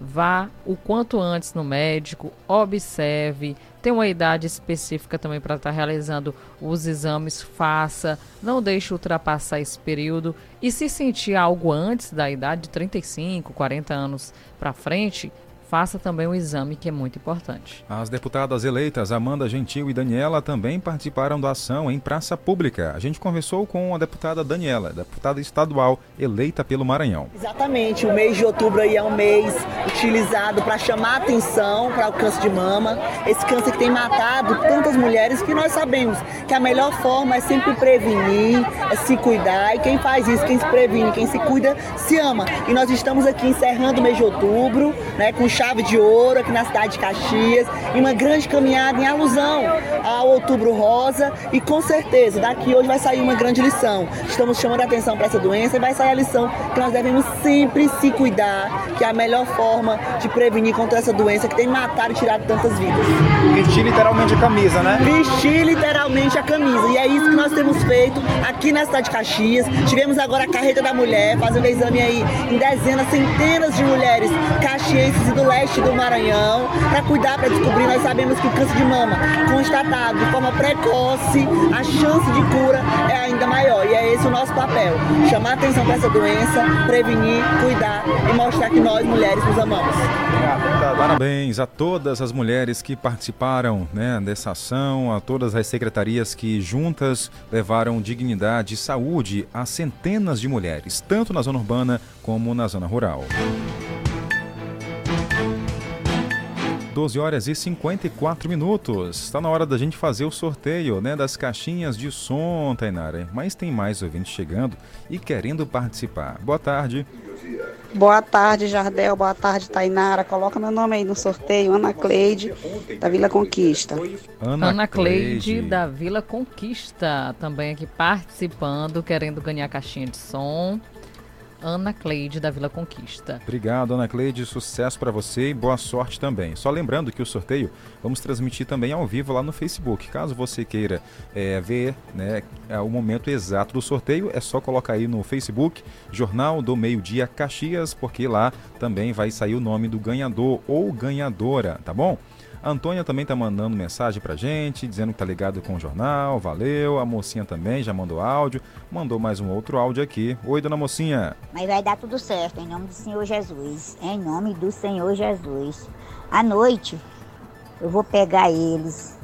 Vá 0.00 0.48
o 0.64 0.76
quanto 0.76 1.18
antes 1.18 1.52
no 1.52 1.64
médico, 1.64 2.32
observe. 2.46 3.56
Tem 3.82 3.92
uma 3.92 4.06
idade 4.06 4.46
específica 4.46 5.18
também 5.18 5.40
para 5.40 5.56
estar 5.56 5.72
realizando 5.72 6.32
os 6.62 6.86
exames, 6.86 7.42
faça. 7.42 8.20
Não 8.40 8.62
deixe 8.62 8.94
ultrapassar 8.94 9.58
esse 9.58 9.76
período. 9.80 10.32
E 10.62 10.70
se 10.70 10.88
sentir 10.88 11.34
algo 11.34 11.72
antes 11.72 12.12
da 12.12 12.30
idade 12.30 12.62
de 12.62 12.68
35, 12.68 13.52
40 13.52 13.92
anos 13.92 14.32
para 14.60 14.72
frente, 14.72 15.32
faça 15.70 16.00
também 16.00 16.26
o 16.26 16.34
exame, 16.34 16.74
que 16.74 16.88
é 16.88 16.92
muito 16.92 17.16
importante. 17.16 17.84
As 17.88 18.08
deputadas 18.08 18.64
eleitas 18.64 19.12
Amanda 19.12 19.48
Gentil 19.48 19.88
e 19.88 19.94
Daniela 19.94 20.42
também 20.42 20.80
participaram 20.80 21.40
da 21.40 21.52
ação 21.52 21.88
em 21.88 22.00
praça 22.00 22.36
pública. 22.36 22.92
A 22.92 22.98
gente 22.98 23.20
conversou 23.20 23.64
com 23.64 23.94
a 23.94 23.98
deputada 23.98 24.42
Daniela, 24.42 24.92
deputada 24.92 25.40
estadual 25.40 26.00
eleita 26.18 26.64
pelo 26.64 26.84
Maranhão. 26.84 27.28
Exatamente, 27.36 28.04
o 28.04 28.12
mês 28.12 28.36
de 28.36 28.44
outubro 28.44 28.80
aí 28.80 28.96
é 28.96 29.02
um 29.02 29.14
mês 29.14 29.54
utilizado 29.86 30.60
para 30.62 30.76
chamar 30.76 31.18
atenção 31.18 31.92
para 31.92 32.08
o 32.08 32.12
câncer 32.14 32.40
de 32.40 32.50
mama, 32.50 32.98
esse 33.24 33.46
câncer 33.46 33.70
que 33.70 33.78
tem 33.78 33.90
matado 33.90 34.56
tantas 34.62 34.96
mulheres 34.96 35.40
que 35.40 35.54
nós 35.54 35.70
sabemos 35.70 36.18
que 36.48 36.54
a 36.54 36.58
melhor 36.58 36.92
forma 37.00 37.36
é 37.36 37.40
sempre 37.40 37.74
prevenir, 37.74 38.58
é 38.90 38.96
se 38.96 39.16
cuidar 39.16 39.76
e 39.76 39.78
quem 39.78 39.98
faz 39.98 40.26
isso, 40.26 40.44
quem 40.44 40.58
se 40.58 40.66
previne, 40.66 41.12
quem 41.12 41.28
se 41.28 41.38
cuida, 41.38 41.76
se 41.96 42.18
ama. 42.18 42.44
E 42.66 42.72
nós 42.72 42.90
estamos 42.90 43.24
aqui 43.24 43.46
encerrando 43.46 44.00
o 44.00 44.02
mês 44.02 44.16
de 44.16 44.24
outubro, 44.24 44.92
né, 45.16 45.32
com 45.32 45.48
chave 45.60 45.82
de 45.82 45.98
ouro 45.98 46.40
aqui 46.40 46.50
na 46.50 46.64
cidade 46.64 46.92
de 46.94 46.98
Caxias 46.98 47.68
e 47.94 48.00
uma 48.00 48.14
grande 48.14 48.48
caminhada 48.48 48.98
em 48.98 49.06
alusão 49.06 49.62
ao 50.02 50.28
Outubro 50.28 50.72
Rosa 50.72 51.30
e 51.52 51.60
com 51.60 51.82
certeza 51.82 52.40
daqui 52.40 52.74
hoje 52.74 52.88
vai 52.88 52.98
sair 52.98 53.20
uma 53.20 53.34
grande 53.34 53.60
lição. 53.60 54.08
Estamos 54.26 54.58
chamando 54.58 54.80
a 54.80 54.84
atenção 54.84 55.18
para 55.18 55.26
essa 55.26 55.38
doença 55.38 55.76
e 55.76 55.78
vai 55.78 55.92
sair 55.92 56.12
a 56.12 56.14
lição 56.14 56.50
que 56.72 56.80
nós 56.80 56.90
devemos 56.90 57.26
sempre 57.42 57.90
se 58.00 58.10
cuidar, 58.10 58.88
que 58.96 59.04
é 59.04 59.10
a 59.10 59.12
melhor 59.12 59.44
forma 59.48 60.00
de 60.18 60.30
prevenir 60.30 60.74
contra 60.74 60.98
essa 60.98 61.12
doença 61.12 61.46
que 61.46 61.54
tem 61.54 61.66
matado 61.66 62.12
e 62.12 62.14
tirado 62.14 62.46
tantas 62.46 62.78
vidas. 62.78 63.06
Vestir 63.52 63.84
literalmente 63.84 64.32
a 64.32 64.38
camisa, 64.38 64.82
né? 64.82 64.98
Vestir 65.02 65.64
literalmente 65.64 66.38
a 66.38 66.42
camisa. 66.42 66.88
E 66.88 66.96
é 66.96 67.06
isso 67.06 67.28
que 67.28 67.36
nós 67.36 67.52
temos 67.52 67.82
feito 67.84 68.18
aqui 68.48 68.72
na 68.72 68.86
cidade 68.86 69.04
de 69.04 69.10
Caxias. 69.10 69.66
Tivemos 69.86 70.16
agora 70.18 70.44
a 70.44 70.48
carreta 70.48 70.80
da 70.80 70.94
mulher, 70.94 71.36
fazendo 71.36 71.66
exame 71.66 72.00
aí 72.00 72.24
em 72.50 72.56
dezenas, 72.56 73.06
centenas 73.10 73.76
de 73.76 73.84
mulheres 73.84 74.30
caxienses 74.62 75.28
e 75.28 75.32
do 75.32 75.49
leste 75.50 75.80
do 75.80 75.92
Maranhão, 75.92 76.68
para 76.88 77.02
cuidar, 77.02 77.36
para 77.36 77.48
descobrir. 77.48 77.86
Nós 77.86 78.00
sabemos 78.02 78.38
que 78.38 78.46
o 78.46 78.50
câncer 78.52 78.76
de 78.76 78.84
mama, 78.84 79.18
constatado 79.50 80.18
de 80.18 80.26
forma 80.30 80.52
precoce, 80.52 81.46
a 81.74 81.82
chance 81.82 82.26
de 82.30 82.42
cura 82.54 82.80
é 83.10 83.16
ainda 83.16 83.46
maior. 83.48 83.84
E 83.84 83.92
é 83.92 84.14
esse 84.14 84.26
o 84.26 84.30
nosso 84.30 84.54
papel: 84.54 84.94
chamar 85.28 85.54
atenção 85.54 85.84
para 85.84 85.94
essa 85.96 86.08
doença, 86.08 86.64
prevenir, 86.86 87.42
cuidar 87.60 88.04
e 88.30 88.32
mostrar 88.32 88.70
que 88.70 88.78
nós, 88.78 89.04
mulheres, 89.04 89.44
nos 89.44 89.58
amamos. 89.58 89.96
Parabéns 90.96 91.58
a 91.58 91.66
todas 91.66 92.20
as 92.20 92.30
mulheres 92.30 92.80
que 92.80 92.94
participaram 92.94 93.88
né, 93.92 94.20
dessa 94.22 94.52
ação, 94.52 95.12
a 95.12 95.20
todas 95.20 95.54
as 95.54 95.66
secretarias 95.66 96.34
que 96.34 96.60
juntas 96.60 97.30
levaram 97.50 98.00
dignidade 98.00 98.74
e 98.74 98.76
saúde 98.76 99.48
a 99.52 99.66
centenas 99.66 100.40
de 100.40 100.46
mulheres, 100.46 101.02
tanto 101.06 101.32
na 101.32 101.42
zona 101.42 101.58
urbana 101.58 102.00
como 102.22 102.54
na 102.54 102.68
zona 102.68 102.86
rural. 102.86 103.24
12 106.92 107.18
horas 107.18 107.46
e 107.46 107.54
54 107.54 108.48
minutos. 108.48 109.24
Está 109.24 109.40
na 109.40 109.48
hora 109.48 109.64
da 109.64 109.78
gente 109.78 109.96
fazer 109.96 110.24
o 110.24 110.30
sorteio 110.30 111.00
né, 111.00 111.14
das 111.14 111.36
caixinhas 111.36 111.96
de 111.96 112.10
som, 112.10 112.74
Tainara. 112.76 113.28
Mas 113.32 113.54
tem 113.54 113.70
mais 113.70 114.02
ouvintes 114.02 114.32
chegando 114.32 114.76
e 115.08 115.18
querendo 115.18 115.66
participar. 115.66 116.38
Boa 116.40 116.58
tarde. 116.58 117.06
Boa 117.94 118.22
tarde, 118.22 118.68
Jardel. 118.68 119.16
Boa 119.16 119.34
tarde, 119.34 119.68
Tainara. 119.68 120.24
Coloca 120.24 120.60
meu 120.60 120.70
nome 120.70 120.96
aí 120.96 121.04
no 121.04 121.14
sorteio, 121.14 121.74
Ana 121.74 121.92
Cleide, 121.92 122.54
da 123.00 123.08
Vila 123.08 123.28
Conquista. 123.28 123.96
Ana, 124.40 124.68
Ana 124.68 124.86
Cleide, 124.86 125.62
da 125.62 125.86
Vila 125.86 126.22
Conquista, 126.22 127.34
também 127.40 127.72
aqui 127.72 127.86
participando, 127.86 129.02
querendo 129.02 129.40
ganhar 129.40 129.68
caixinha 129.68 130.06
de 130.06 130.16
som. 130.16 130.80
Ana 131.62 131.92
Cleide, 131.92 132.40
da 132.40 132.50
Vila 132.50 132.68
Conquista. 132.68 133.40
Obrigado, 133.42 133.94
Ana 133.94 134.08
Cleide. 134.08 134.46
Sucesso 134.46 134.98
para 134.98 135.10
você 135.10 135.50
e 135.50 135.54
boa 135.54 135.76
sorte 135.76 136.18
também. 136.18 136.56
Só 136.56 136.70
lembrando 136.70 137.12
que 137.12 137.22
o 137.22 137.26
sorteio 137.26 137.70
vamos 138.02 138.20
transmitir 138.20 138.66
também 138.66 138.92
ao 138.92 139.06
vivo 139.06 139.32
lá 139.32 139.42
no 139.42 139.52
Facebook. 139.52 140.08
Caso 140.08 140.34
você 140.34 140.64
queira 140.64 141.02
é, 141.34 141.60
ver 141.60 141.94
né, 142.14 142.42
o 142.82 142.88
momento 142.88 143.30
exato 143.30 143.74
do 143.74 143.82
sorteio, 143.82 144.30
é 144.32 144.40
só 144.40 144.60
colocar 144.60 144.94
aí 144.94 145.06
no 145.06 145.22
Facebook 145.22 145.82
Jornal 146.10 146.62
do 146.62 146.76
Meio 146.76 147.00
Dia 147.00 147.26
Caxias, 147.26 147.92
porque 147.94 148.26
lá 148.26 148.52
também 148.78 149.12
vai 149.12 149.30
sair 149.30 149.54
o 149.54 149.60
nome 149.60 149.88
do 149.88 149.98
ganhador 149.98 150.60
ou 150.66 150.92
ganhadora, 150.92 151.80
tá 151.84 151.92
bom? 151.92 152.18
A 152.62 152.68
Antônia 152.70 153.02
também 153.02 153.24
tá 153.24 153.34
mandando 153.34 153.74
mensagem 153.74 154.20
pra 154.20 154.36
gente, 154.36 154.86
dizendo 154.86 155.14
que 155.14 155.18
tá 155.18 155.24
ligado 155.24 155.62
com 155.62 155.76
o 155.76 155.80
jornal, 155.80 156.38
valeu. 156.38 156.98
A 156.98 157.06
mocinha 157.06 157.42
também 157.42 157.82
já 157.82 157.94
mandou 157.94 158.20
áudio, 158.20 158.60
mandou 158.92 159.18
mais 159.18 159.40
um 159.40 159.48
outro 159.48 159.78
áudio 159.78 160.02
aqui. 160.02 160.36
Oi, 160.44 160.60
dona 160.60 160.76
mocinha. 160.76 161.34
Mas 161.54 161.66
vai 161.66 161.82
dar 161.82 161.96
tudo 161.96 162.18
certo, 162.18 162.60
em 162.60 162.66
nome 162.68 162.88
do 162.88 162.92
Senhor 162.92 163.24
Jesus. 163.24 163.96
Em 164.02 164.18
nome 164.18 164.52
do 164.52 164.70
Senhor 164.70 165.14
Jesus. 165.14 165.88
À 166.30 166.42
noite, 166.42 166.98
eu 167.80 167.88
vou 167.88 168.04
pegar 168.04 168.50
eles 168.50 169.18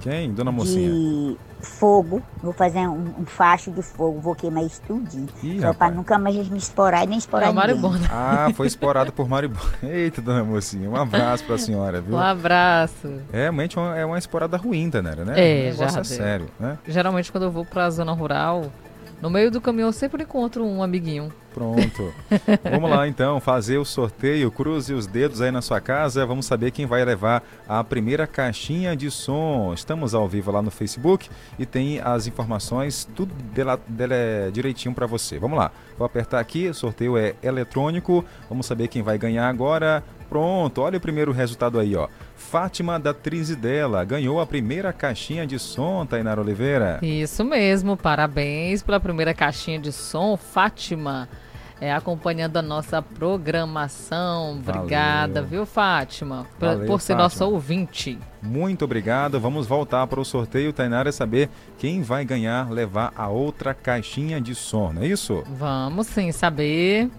Quem? 0.00 0.32
Dona 0.32 0.50
mocinha. 0.50 0.90
de 0.90 1.36
fogo. 1.60 2.22
Vou 2.42 2.52
fazer 2.52 2.80
um, 2.86 3.14
um 3.20 3.24
facho 3.26 3.70
de 3.70 3.82
fogo, 3.82 4.20
vou 4.20 4.34
queimar 4.34 4.64
isso 4.64 4.80
tudinho. 4.86 5.26
Ih, 5.42 5.54
Só 5.54 5.60
pra 5.60 5.68
rapaz. 5.86 5.94
nunca 5.94 6.18
mais 6.18 6.48
me 6.48 6.58
esporar 6.58 7.04
e 7.04 7.06
nem 7.06 7.18
esporar 7.18 7.48
É 7.48 7.50
o 7.50 7.54
ninguém. 7.54 7.68
Maribona. 7.76 8.06
Ah, 8.10 8.48
foi 8.54 8.66
explorado 8.68 9.12
por 9.12 9.28
Maribona. 9.28 9.60
Eita, 9.82 10.20
dona 10.22 10.44
mocinha, 10.44 10.88
um 10.88 10.96
abraço 10.96 11.44
pra 11.44 11.58
senhora, 11.58 12.00
viu? 12.00 12.14
Um 12.14 12.20
abraço. 12.20 13.20
Realmente 13.32 13.76
é 13.78 13.80
uma- 13.80 13.96
é 13.98 14.04
uma 14.04 14.18
esporada 14.18 14.56
ruim, 14.56 14.90
Tanera, 14.90 15.24
né? 15.24 15.34
É, 15.36 15.60
o 15.68 15.72
negócio 15.72 15.94
já 15.94 16.00
é 16.00 16.04
sério, 16.04 16.46
né? 16.60 16.78
Geralmente 16.86 17.30
quando 17.32 17.44
eu 17.44 17.50
vou 17.50 17.64
pra 17.64 17.88
zona 17.90 18.12
rural, 18.12 18.66
no 19.20 19.30
meio 19.30 19.50
do 19.50 19.60
caminho 19.60 19.88
eu 19.88 19.92
sempre 19.92 20.22
encontro 20.22 20.64
um 20.64 20.82
amiguinho. 20.82 21.32
Pronto. 21.54 22.12
Vamos 22.70 22.90
lá 22.90 23.08
então, 23.08 23.40
fazer 23.40 23.78
o 23.78 23.84
sorteio. 23.84 24.50
Cruze 24.50 24.92
os 24.92 25.06
dedos 25.06 25.40
aí 25.40 25.50
na 25.50 25.62
sua 25.62 25.80
casa. 25.80 26.26
Vamos 26.26 26.44
saber 26.44 26.70
quem 26.70 26.84
vai 26.84 27.02
levar 27.02 27.42
a 27.66 27.82
primeira 27.82 28.26
caixinha 28.26 28.94
de 28.94 29.10
som. 29.10 29.72
Estamos 29.72 30.14
ao 30.14 30.28
vivo 30.28 30.50
lá 30.52 30.60
no 30.60 30.70
Facebook 30.70 31.30
e 31.58 31.64
tem 31.64 31.98
as 32.00 32.26
informações 32.26 33.08
tudo 33.16 33.32
dela, 33.54 33.80
dela- 33.88 34.50
direitinho 34.52 34.94
para 34.94 35.06
você. 35.06 35.38
Vamos 35.38 35.56
lá. 35.58 35.70
Vou 35.96 36.04
apertar 36.04 36.40
aqui, 36.40 36.68
o 36.68 36.74
sorteio 36.74 37.16
é 37.16 37.34
eletrônico. 37.42 38.22
Vamos 38.50 38.66
saber 38.66 38.88
quem 38.88 39.00
vai 39.02 39.16
ganhar 39.16 39.48
agora. 39.48 40.04
Pronto, 40.28 40.82
olha 40.82 40.98
o 40.98 41.00
primeiro 41.00 41.32
resultado 41.32 41.78
aí, 41.78 41.94
ó. 41.96 42.08
Fátima 42.50 42.98
da 42.98 43.12
Trizidela 43.12 44.04
ganhou 44.04 44.40
a 44.40 44.46
primeira 44.46 44.92
caixinha 44.92 45.44
de 45.44 45.58
som, 45.58 46.06
Tainara 46.06 46.40
Oliveira. 46.40 47.00
Isso 47.02 47.44
mesmo, 47.44 47.96
parabéns 47.96 48.82
pela 48.84 49.00
primeira 49.00 49.34
caixinha 49.34 49.80
de 49.80 49.90
som, 49.90 50.36
Fátima. 50.36 51.28
É, 51.78 51.92
acompanhando 51.92 52.56
a 52.56 52.62
nossa 52.62 53.02
programação. 53.02 54.52
Obrigada, 54.52 55.42
Valeu. 55.42 55.48
viu, 55.50 55.66
Fátima? 55.66 56.46
Por, 56.58 56.68
Valeu, 56.68 56.86
por 56.86 57.00
ser 57.00 57.12
Fátima. 57.12 57.22
nossa 57.24 57.44
ouvinte. 57.44 58.18
Muito 58.40 58.84
obrigado. 58.84 59.38
Vamos 59.38 59.66
voltar 59.66 60.06
para 60.06 60.20
o 60.20 60.24
sorteio, 60.24 60.72
Tainara, 60.72 61.12
saber 61.12 61.50
quem 61.76 62.00
vai 62.00 62.24
ganhar, 62.24 62.70
levar 62.70 63.12
a 63.14 63.28
outra 63.28 63.74
caixinha 63.74 64.40
de 64.40 64.54
som, 64.54 64.92
não 64.92 65.02
é 65.02 65.08
isso? 65.08 65.42
Vamos 65.48 66.06
sim 66.06 66.32
saber. 66.32 67.10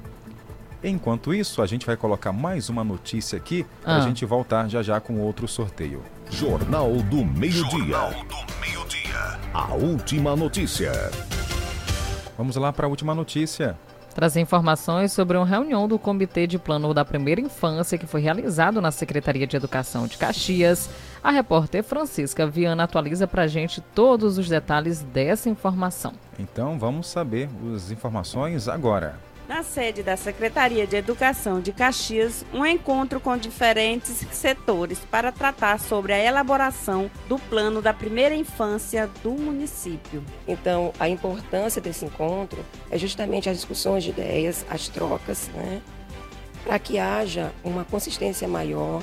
Enquanto 0.83 1.33
isso, 1.33 1.61
a 1.61 1.65
gente 1.65 1.85
vai 1.85 1.97
colocar 1.97 2.31
mais 2.31 2.69
uma 2.69 2.83
notícia 2.83 3.37
aqui 3.37 3.65
para 3.83 3.93
a 3.93 3.97
Ah. 3.97 4.01
gente 4.01 4.25
voltar 4.25 4.69
já 4.69 4.83
já 4.83 4.99
com 4.99 5.19
outro 5.19 5.47
sorteio. 5.47 6.03
Jornal 6.29 6.91
do 7.03 7.25
Meio-Dia. 7.25 7.97
A 9.53 9.73
última 9.73 10.35
notícia. 10.35 10.91
Vamos 12.37 12.55
lá 12.55 12.71
para 12.71 12.85
a 12.85 12.89
última 12.89 13.15
notícia. 13.15 13.75
Trazer 14.13 14.39
informações 14.41 15.11
sobre 15.11 15.37
uma 15.37 15.45
reunião 15.45 15.87
do 15.87 15.97
Comitê 15.99 16.47
de 16.47 16.57
Plano 16.57 16.91
da 16.93 17.05
Primeira 17.05 17.39
Infância 17.41 17.97
que 17.97 18.07
foi 18.07 18.19
realizado 18.21 18.81
na 18.81 18.91
Secretaria 18.91 19.45
de 19.45 19.55
Educação 19.55 20.07
de 20.07 20.17
Caxias. 20.17 20.89
A 21.23 21.31
repórter 21.31 21.83
Francisca 21.83 22.45
Viana 22.47 22.83
atualiza 22.83 23.27
para 23.27 23.43
a 23.43 23.47
gente 23.47 23.79
todos 23.93 24.37
os 24.39 24.47
detalhes 24.49 25.01
dessa 25.01 25.49
informação. 25.49 26.13
Então 26.39 26.77
vamos 26.79 27.07
saber 27.07 27.47
as 27.75 27.91
informações 27.91 28.67
agora. 28.67 29.19
Na 29.47 29.63
sede 29.63 30.03
da 30.03 30.17
Secretaria 30.17 30.85
de 30.85 30.97
Educação 30.97 31.61
de 31.61 31.71
Caxias, 31.71 32.45
um 32.53 32.65
encontro 32.65 33.17
com 33.17 33.37
diferentes 33.37 34.25
setores 34.29 34.99
para 35.09 35.31
tratar 35.31 35.79
sobre 35.79 36.11
a 36.11 36.21
elaboração 36.21 37.09
do 37.29 37.39
plano 37.39 37.81
da 37.81 37.93
primeira 37.93 38.35
infância 38.35 39.09
do 39.23 39.31
município. 39.31 40.21
Então, 40.45 40.91
a 40.99 41.07
importância 41.07 41.81
desse 41.81 42.03
encontro 42.03 42.59
é 42.91 42.97
justamente 42.97 43.49
as 43.49 43.55
discussões 43.55 44.03
de 44.03 44.09
ideias, 44.09 44.65
as 44.69 44.89
trocas, 44.89 45.47
né? 45.53 45.81
para 46.65 46.77
que 46.77 46.99
haja 46.99 47.53
uma 47.63 47.85
consistência 47.85 48.49
maior 48.49 49.01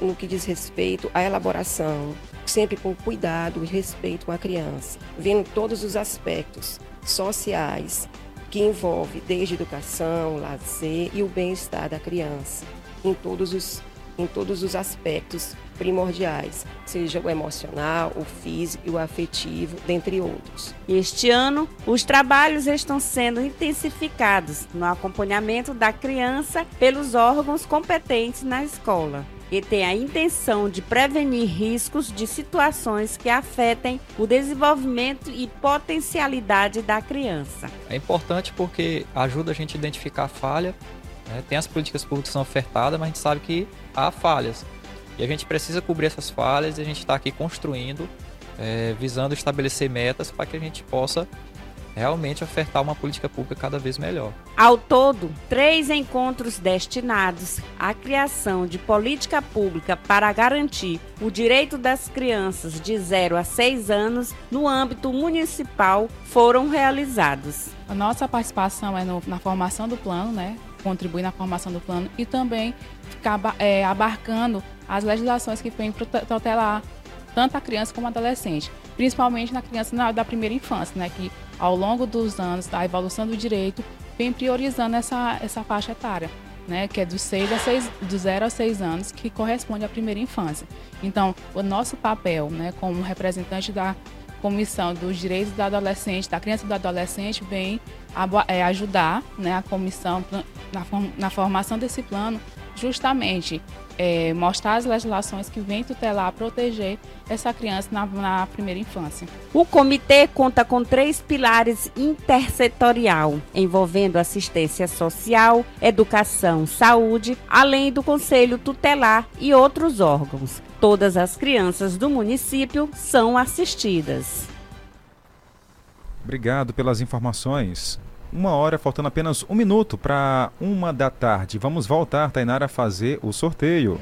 no 0.00 0.14
que 0.14 0.28
diz 0.28 0.44
respeito 0.44 1.10
à 1.12 1.24
elaboração, 1.24 2.14
sempre 2.46 2.76
com 2.76 2.94
cuidado 2.94 3.64
e 3.64 3.66
respeito 3.66 4.26
com 4.26 4.32
a 4.32 4.38
criança, 4.38 4.96
vendo 5.18 5.44
todos 5.52 5.82
os 5.82 5.96
aspectos 5.96 6.78
sociais 7.04 8.08
que 8.50 8.60
envolve 8.60 9.22
desde 9.26 9.54
educação, 9.54 10.38
lazer 10.38 11.10
e 11.14 11.22
o 11.22 11.28
bem-estar 11.28 11.88
da 11.88 11.98
criança, 11.98 12.64
em 13.04 13.14
todos 13.14 13.52
os 13.52 13.82
em 14.18 14.26
todos 14.26 14.62
os 14.62 14.74
aspectos 14.74 15.54
primordiais, 15.76 16.64
seja 16.86 17.20
o 17.20 17.28
emocional, 17.28 18.12
o 18.16 18.24
físico 18.24 18.82
e 18.86 18.90
o 18.90 18.96
afetivo, 18.96 19.76
dentre 19.86 20.22
outros. 20.22 20.74
Este 20.88 21.28
ano, 21.28 21.68
os 21.86 22.02
trabalhos 22.02 22.66
estão 22.66 22.98
sendo 22.98 23.42
intensificados 23.42 24.66
no 24.72 24.86
acompanhamento 24.86 25.74
da 25.74 25.92
criança 25.92 26.66
pelos 26.78 27.14
órgãos 27.14 27.66
competentes 27.66 28.42
na 28.42 28.64
escola 28.64 29.26
e 29.50 29.60
tem 29.60 29.84
a 29.84 29.94
intenção 29.94 30.68
de 30.68 30.82
prevenir 30.82 31.48
riscos 31.48 32.12
de 32.12 32.26
situações 32.26 33.16
que 33.16 33.28
afetem 33.28 34.00
o 34.18 34.26
desenvolvimento 34.26 35.30
e 35.30 35.46
potencialidade 35.60 36.82
da 36.82 37.00
criança. 37.00 37.70
É 37.88 37.96
importante 37.96 38.52
porque 38.56 39.06
ajuda 39.14 39.52
a 39.52 39.54
gente 39.54 39.76
a 39.76 39.78
identificar 39.78 40.24
a 40.24 40.28
falha. 40.28 40.74
Né? 41.28 41.42
Tem 41.48 41.56
as 41.56 41.66
políticas 41.66 42.04
públicas 42.04 42.28
que 42.28 42.32
são 42.32 42.42
ofertadas, 42.42 42.98
mas 42.98 43.06
a 43.06 43.10
gente 43.10 43.18
sabe 43.18 43.40
que 43.40 43.68
há 43.94 44.10
falhas. 44.10 44.64
E 45.18 45.24
a 45.24 45.26
gente 45.26 45.46
precisa 45.46 45.80
cobrir 45.80 46.06
essas 46.06 46.28
falhas 46.28 46.78
e 46.78 46.82
a 46.82 46.84
gente 46.84 46.98
está 46.98 47.14
aqui 47.14 47.30
construindo, 47.30 48.08
é, 48.58 48.94
visando 48.98 49.32
estabelecer 49.32 49.88
metas 49.88 50.30
para 50.30 50.44
que 50.44 50.56
a 50.56 50.60
gente 50.60 50.82
possa 50.82 51.26
realmente 51.96 52.44
ofertar 52.44 52.82
uma 52.82 52.94
política 52.94 53.26
pública 53.26 53.54
cada 53.54 53.78
vez 53.78 53.96
melhor. 53.96 54.30
Ao 54.54 54.76
todo, 54.76 55.32
três 55.48 55.88
encontros 55.88 56.58
destinados 56.58 57.58
à 57.78 57.94
criação 57.94 58.66
de 58.66 58.78
política 58.78 59.40
pública 59.40 59.96
para 59.96 60.30
garantir 60.32 61.00
o 61.22 61.30
direito 61.30 61.78
das 61.78 62.08
crianças 62.08 62.78
de 62.78 62.98
0 62.98 63.36
a 63.36 63.42
6 63.42 63.90
anos 63.90 64.34
no 64.50 64.68
âmbito 64.68 65.10
municipal 65.10 66.06
foram 66.26 66.68
realizados. 66.68 67.68
A 67.88 67.94
nossa 67.94 68.28
participação 68.28 68.96
é 68.96 69.02
no, 69.02 69.22
na 69.26 69.38
formação 69.38 69.88
do 69.88 69.96
plano, 69.96 70.32
né? 70.32 70.56
Contribuir 70.82 71.22
na 71.22 71.32
formação 71.32 71.72
do 71.72 71.80
plano 71.80 72.10
e 72.18 72.26
também 72.26 72.74
ficar 73.08 73.40
é, 73.58 73.84
abarcando 73.84 74.62
as 74.86 75.02
legislações 75.02 75.62
que 75.62 75.70
vêm 75.70 75.92
protelar 75.92 76.82
tanto 77.34 77.56
a 77.56 77.60
criança 77.60 77.92
como 77.92 78.06
a 78.06 78.10
adolescente, 78.10 78.70
principalmente 78.96 79.52
na 79.52 79.62
criança 79.62 79.94
na, 79.94 80.12
da 80.12 80.24
primeira 80.24 80.54
infância, 80.54 80.98
né? 80.98 81.10
Que 81.14 81.30
ao 81.58 81.76
longo 81.76 82.06
dos 82.06 82.38
anos 82.38 82.66
da 82.66 82.84
evolução 82.84 83.26
do 83.26 83.36
direito, 83.36 83.82
vem 84.18 84.32
priorizando 84.32 84.96
essa, 84.96 85.38
essa 85.42 85.62
faixa 85.62 85.92
etária, 85.92 86.30
né, 86.66 86.88
que 86.88 87.00
é 87.00 87.06
dos, 87.06 87.22
seis 87.22 87.50
a 87.52 87.58
seis, 87.58 87.90
do 88.02 88.18
0 88.18 88.46
a 88.46 88.50
6 88.50 88.82
anos, 88.82 89.12
que 89.12 89.30
corresponde 89.30 89.84
à 89.84 89.88
primeira 89.88 90.18
infância. 90.18 90.66
Então, 91.02 91.34
o 91.54 91.62
nosso 91.62 91.96
papel 91.96 92.50
né, 92.50 92.72
como 92.80 93.02
representante 93.02 93.72
da 93.72 93.94
Comissão 94.42 94.92
dos 94.92 95.16
Direitos 95.16 95.52
do 95.52 95.60
Adolescente, 95.60 96.28
da 96.28 96.38
Criança 96.38 96.64
e 96.64 96.68
do 96.68 96.74
Adolescente, 96.74 97.42
vem 97.44 97.80
é, 98.48 98.62
ajudar 98.64 99.22
né, 99.38 99.54
a 99.54 99.62
comissão 99.62 100.24
na, 100.30 100.84
na 101.16 101.30
formação 101.30 101.78
desse 101.78 102.02
plano, 102.02 102.40
justamente 102.74 103.62
é, 103.98 104.32
mostrar 104.34 104.76
as 104.76 104.84
legislações 104.84 105.48
que 105.48 105.60
vêm 105.60 105.84
tutelar, 105.84 106.32
proteger 106.32 106.98
essa 107.28 107.52
criança 107.52 107.88
na, 107.90 108.06
na, 108.06 108.46
primeira 108.46 108.78
infância. 108.78 109.26
O 109.52 109.64
comitê 109.64 110.28
conta 110.28 110.64
com 110.64 110.84
três 110.84 111.20
pilares 111.20 111.90
intersetorial, 111.96 113.40
envolvendo 113.54 114.16
assistência 114.16 114.86
social, 114.86 115.64
educação, 115.80 116.66
saúde, 116.66 117.36
além 117.48 117.92
do 117.92 118.02
conselho 118.02 118.58
tutelar 118.58 119.26
e 119.38 119.52
outros 119.54 120.00
órgãos. 120.00 120.62
Todas 120.80 121.16
as 121.16 121.36
crianças 121.36 121.96
do 121.96 122.10
município 122.10 122.88
são 122.94 123.36
assistidas. 123.36 124.46
Obrigado 126.22 126.74
pelas 126.74 127.00
informações. 127.00 128.00
Uma 128.36 128.50
hora, 128.50 128.76
faltando 128.76 129.08
apenas 129.08 129.46
um 129.48 129.54
minuto 129.54 129.96
para 129.96 130.50
uma 130.60 130.92
da 130.92 131.08
tarde. 131.08 131.56
Vamos 131.56 131.86
voltar, 131.86 132.30
Tainara, 132.30 132.66
a 132.66 132.68
fazer 132.68 133.18
o 133.22 133.32
sorteio. 133.32 133.98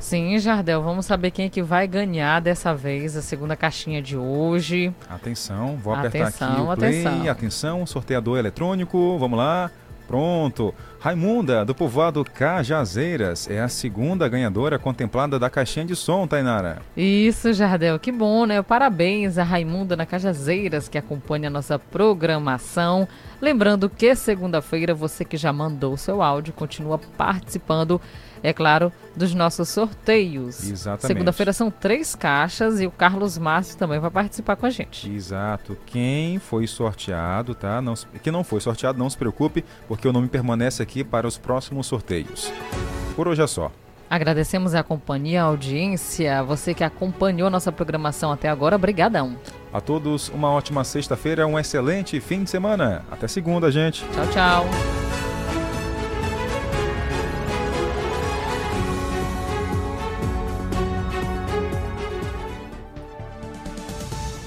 Sim, 0.00 0.36
Jardel, 0.40 0.82
vamos 0.82 1.06
saber 1.06 1.30
quem 1.30 1.46
é 1.46 1.48
que 1.48 1.62
vai 1.62 1.86
ganhar 1.86 2.40
dessa 2.40 2.74
vez 2.74 3.16
a 3.16 3.22
segunda 3.22 3.54
caixinha 3.54 4.02
de 4.02 4.16
hoje. 4.16 4.92
Atenção, 5.08 5.76
vou 5.76 5.94
apertar 5.94 6.26
atenção, 6.26 6.48
aqui 6.48 6.60
o 6.60 6.76
play. 6.76 7.06
Atenção, 7.06 7.30
atenção, 7.30 7.86
sorteador 7.86 8.36
eletrônico, 8.36 9.16
vamos 9.16 9.38
lá. 9.38 9.70
Pronto. 10.06 10.74
Raimunda, 11.00 11.64
do 11.64 11.74
povoado 11.74 12.24
Cajazeiras, 12.24 13.50
é 13.50 13.60
a 13.60 13.68
segunda 13.68 14.28
ganhadora 14.28 14.78
contemplada 14.78 15.38
da 15.38 15.50
caixinha 15.50 15.84
de 15.84 15.96
som, 15.96 16.26
Tainara. 16.28 16.80
Isso, 16.96 17.52
Jardel, 17.52 17.98
que 17.98 18.12
bom, 18.12 18.46
né? 18.46 18.62
Parabéns 18.62 19.36
a 19.36 19.42
Raimunda 19.42 19.96
na 19.96 20.06
Cajazeiras, 20.06 20.88
que 20.88 20.96
acompanha 20.96 21.48
a 21.48 21.50
nossa 21.50 21.78
programação. 21.78 23.08
Lembrando 23.40 23.90
que 23.90 24.14
segunda-feira, 24.14 24.94
você 24.94 25.24
que 25.24 25.36
já 25.36 25.52
mandou 25.52 25.96
seu 25.96 26.22
áudio, 26.22 26.52
continua 26.52 27.00
participando 27.16 28.00
é 28.42 28.52
claro, 28.52 28.92
dos 29.14 29.34
nossos 29.34 29.68
sorteios. 29.68 30.68
Exatamente. 30.68 31.06
Segunda-feira 31.06 31.52
são 31.52 31.70
três 31.70 32.14
caixas 32.14 32.80
e 32.80 32.86
o 32.86 32.90
Carlos 32.90 33.38
Márcio 33.38 33.76
também 33.76 34.00
vai 34.00 34.10
participar 34.10 34.56
com 34.56 34.66
a 34.66 34.70
gente. 34.70 35.10
Exato. 35.10 35.76
Quem 35.86 36.38
foi 36.38 36.66
sorteado, 36.66 37.54
tá? 37.54 37.80
Não, 37.80 37.94
quem 38.22 38.32
não 38.32 38.42
foi 38.42 38.60
sorteado, 38.60 38.98
não 38.98 39.08
se 39.08 39.16
preocupe, 39.16 39.64
porque 39.86 40.08
o 40.08 40.12
nome 40.12 40.28
permanece 40.28 40.82
aqui 40.82 41.04
para 41.04 41.26
os 41.26 41.38
próximos 41.38 41.86
sorteios. 41.86 42.52
Por 43.14 43.28
hoje 43.28 43.42
é 43.42 43.46
só. 43.46 43.70
Agradecemos 44.12 44.74
a 44.74 44.82
companhia, 44.82 45.42
a 45.42 45.46
audiência, 45.46 46.42
você 46.42 46.74
que 46.74 46.84
acompanhou 46.84 47.48
nossa 47.48 47.72
programação 47.72 48.30
até 48.30 48.46
agora, 48.46 48.76
brigadão. 48.76 49.38
A 49.72 49.80
todos 49.80 50.28
uma 50.28 50.50
ótima 50.50 50.84
sexta-feira, 50.84 51.46
um 51.46 51.58
excelente 51.58 52.20
fim 52.20 52.44
de 52.44 52.50
semana. 52.50 53.06
Até 53.10 53.26
segunda, 53.26 53.70
gente. 53.70 54.04
Tchau, 54.12 54.26
tchau. 54.26 55.31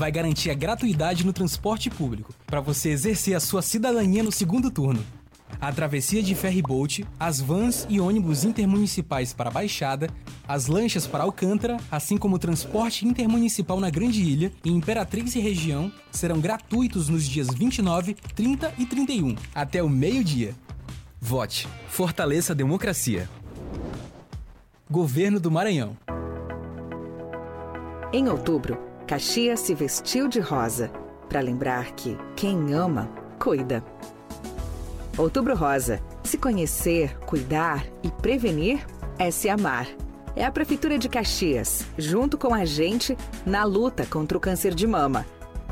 vai 0.00 0.10
garantir 0.10 0.50
a 0.50 0.54
gratuidade 0.54 1.26
no 1.26 1.32
transporte 1.32 1.90
público, 1.90 2.32
para 2.46 2.58
você 2.58 2.88
exercer 2.88 3.36
a 3.36 3.40
sua 3.40 3.60
cidadania 3.60 4.22
no 4.22 4.32
segundo 4.32 4.70
turno. 4.70 5.04
A 5.60 5.70
travessia 5.70 6.22
de 6.22 6.34
ferry-boat, 6.34 7.04
as 7.18 7.38
vans 7.38 7.86
e 7.86 8.00
ônibus 8.00 8.42
intermunicipais 8.42 9.34
para 9.34 9.50
a 9.50 9.52
Baixada, 9.52 10.08
as 10.48 10.68
lanchas 10.68 11.06
para 11.06 11.24
Alcântara, 11.24 11.76
assim 11.90 12.16
como 12.16 12.36
o 12.36 12.38
transporte 12.38 13.06
intermunicipal 13.06 13.78
na 13.78 13.90
Grande 13.90 14.22
Ilha 14.22 14.50
e 14.64 14.70
Imperatriz 14.70 15.34
e 15.34 15.38
região 15.38 15.92
serão 16.10 16.40
gratuitos 16.40 17.10
nos 17.10 17.28
dias 17.28 17.48
29, 17.48 18.14
30 18.34 18.72
e 18.78 18.86
31, 18.86 19.36
até 19.54 19.82
o 19.82 19.88
meio-dia. 19.90 20.54
Vote. 21.20 21.68
Fortaleça 21.88 22.54
a 22.54 22.56
democracia. 22.56 23.28
Governo 24.90 25.38
do 25.38 25.50
Maranhão. 25.50 25.94
Em 28.14 28.28
outubro, 28.28 28.89
Caxias 29.10 29.58
se 29.58 29.74
vestiu 29.74 30.28
de 30.28 30.38
rosa 30.38 30.88
para 31.28 31.40
lembrar 31.40 31.90
que 31.96 32.16
quem 32.36 32.72
ama, 32.72 33.10
cuida. 33.40 33.82
Outubro 35.18 35.52
Rosa. 35.56 36.00
Se 36.22 36.38
conhecer, 36.38 37.18
cuidar 37.26 37.84
e 38.04 38.10
prevenir 38.22 38.86
é 39.18 39.32
se 39.32 39.48
amar. 39.48 39.88
É 40.36 40.44
a 40.44 40.52
Prefeitura 40.52 40.96
de 40.96 41.08
Caxias, 41.08 41.84
junto 41.98 42.38
com 42.38 42.54
a 42.54 42.64
gente, 42.64 43.18
na 43.44 43.64
luta 43.64 44.06
contra 44.06 44.38
o 44.38 44.40
câncer 44.40 44.76
de 44.76 44.86
mama. 44.86 45.26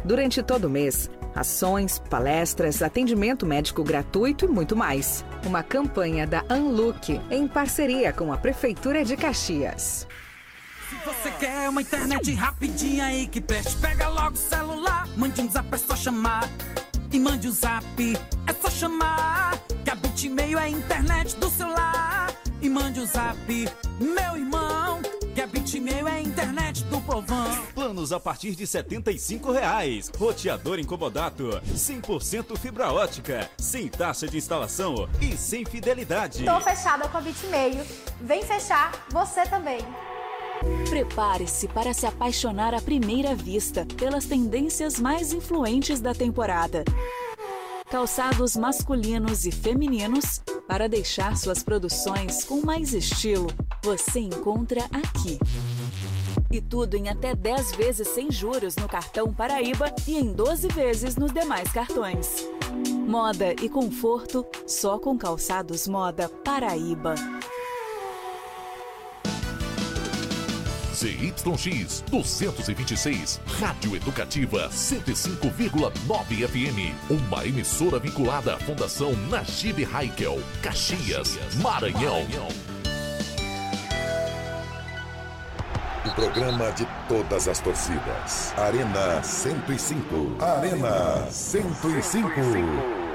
Durante 0.05 0.43
todo 0.43 0.65
o 0.65 0.71
mês, 0.71 1.09
ações, 1.33 2.01
palestras, 2.11 2.83
atendimento 2.83 3.47
médico 3.47 3.85
gratuito 3.85 4.47
e 4.47 4.49
muito 4.49 4.75
mais. 4.75 5.25
Uma 5.47 5.63
campanha 5.63 6.27
da 6.27 6.43
Unlook 6.51 7.21
em 7.31 7.47
parceria 7.47 8.13
com 8.13 8.33
a 8.33 8.37
Prefeitura 8.37 9.05
de 9.05 9.17
Caxias. 9.17 10.09
Se 10.89 10.97
você 11.05 11.31
quer 11.33 11.69
uma 11.69 11.83
internet 11.83 12.33
rapidinha 12.33 13.05
aí 13.05 13.27
que 13.27 13.43
preste, 13.43 13.77
pega 13.77 14.09
logo 14.09 14.33
o 14.33 14.37
celular, 14.37 15.07
mande 15.19 15.43
um 15.43 15.51
zap, 15.51 15.69
é 15.71 15.77
só 15.77 15.95
chamar. 15.95 16.49
E 17.13 17.21
mande 17.21 17.47
o 17.47 17.51
um 17.51 17.55
zap, 17.55 17.85
é 18.47 18.53
só 18.55 18.71
chamar. 18.71 19.59
Que 19.85 19.91
a 19.91 19.95
Bitmail 19.95 20.59
é 20.59 20.63
a 20.63 20.69
internet 20.71 21.37
do 21.37 21.51
celular. 21.51 22.33
E 22.63 22.71
mande 22.71 23.01
o 23.01 23.03
um 23.03 23.07
zap, 23.07 23.39
meu 24.01 24.37
irmão. 24.37 25.03
Que 25.35 25.43
a 25.43 25.47
Bitmail 25.47 26.09
é 26.09 26.13
a 26.13 26.21
internet 26.23 26.83
do 26.85 27.03
povão. 27.03 27.67
Planos 27.75 28.11
a 28.11 28.19
partir 28.19 28.55
de 28.55 28.67
75 28.67 29.53
reais. 29.53 30.11
Roteador 30.17 30.79
incomodato, 30.79 31.61
100% 31.71 32.59
fibra 32.59 32.91
ótica, 32.91 33.51
sem 33.59 33.89
taxa 33.89 34.27
de 34.27 34.39
instalação 34.39 35.07
e 35.21 35.37
sem 35.37 35.67
fidelidade. 35.67 36.47
Tô 36.47 36.59
fechada 36.63 37.07
com 37.09 37.19
a 37.19 37.21
Bitmail. 37.21 37.85
Vem 38.23 38.43
fechar 38.43 39.07
você 39.11 39.43
também. 39.43 39.81
Prepare-se 40.89 41.69
para 41.69 41.93
se 41.93 42.07
apaixonar 42.07 42.75
à 42.75 42.81
primeira 42.81 43.35
vista 43.35 43.87
pelas 43.97 44.27
tendências 44.27 44.99
mais 44.99 45.33
influentes 45.33 46.01
da 46.01 46.15
temporada. 46.15 46.85
Calçados 47.91 48.57
masculinos 48.57 49.47
e 49.47 49.51
femininos 49.51 50.43
para 50.67 50.89
deixar 50.89 51.37
suas 51.37 51.63
produções 51.63 52.45
com 52.45 52.61
mais 52.61 52.93
estilo. 52.93 53.49
Você 53.83 54.21
encontra 54.21 54.85
aqui. 54.85 55.39
E 56.51 56.61
tudo 56.61 56.97
em 56.97 57.09
até 57.09 57.35
10 57.35 57.73
vezes 57.73 58.09
sem 58.09 58.31
juros 58.31 58.77
no 58.77 58.89
cartão 58.89 59.33
Paraíba 59.33 59.95
e 60.07 60.19
em 60.19 60.33
12 60.33 60.69
vezes 60.69 61.17
nos 61.17 61.33
demais 61.33 61.71
cartões. 61.71 62.47
Moda 63.07 63.55
e 63.63 63.69
conforto 63.69 64.47
só 64.67 64.99
com 64.99 65.17
calçados 65.17 65.89
Moda 65.89 66.29
Paraíba. 66.45 67.15
ZYX 70.99 72.03
226, 72.11 73.41
Rádio 73.61 73.95
Educativa 73.95 74.69
105,9 74.69 76.49
FM. 76.49 76.93
Uma 77.09 77.47
emissora 77.47 78.01
vinculada 78.01 78.57
à 78.57 78.59
Fundação 78.59 79.13
Najib 79.31 79.85
Haikel, 79.95 80.43
Caxias, 80.61 81.39
Maranhão. 81.63 82.27
O 86.05 86.11
programa 86.17 86.73
de 86.73 86.85
todas 87.09 87.47
as 87.47 87.61
torcidas. 87.61 88.53
Arena 88.57 89.23
105. 89.23 90.43
Arena 90.43 91.31
105. 91.31 93.08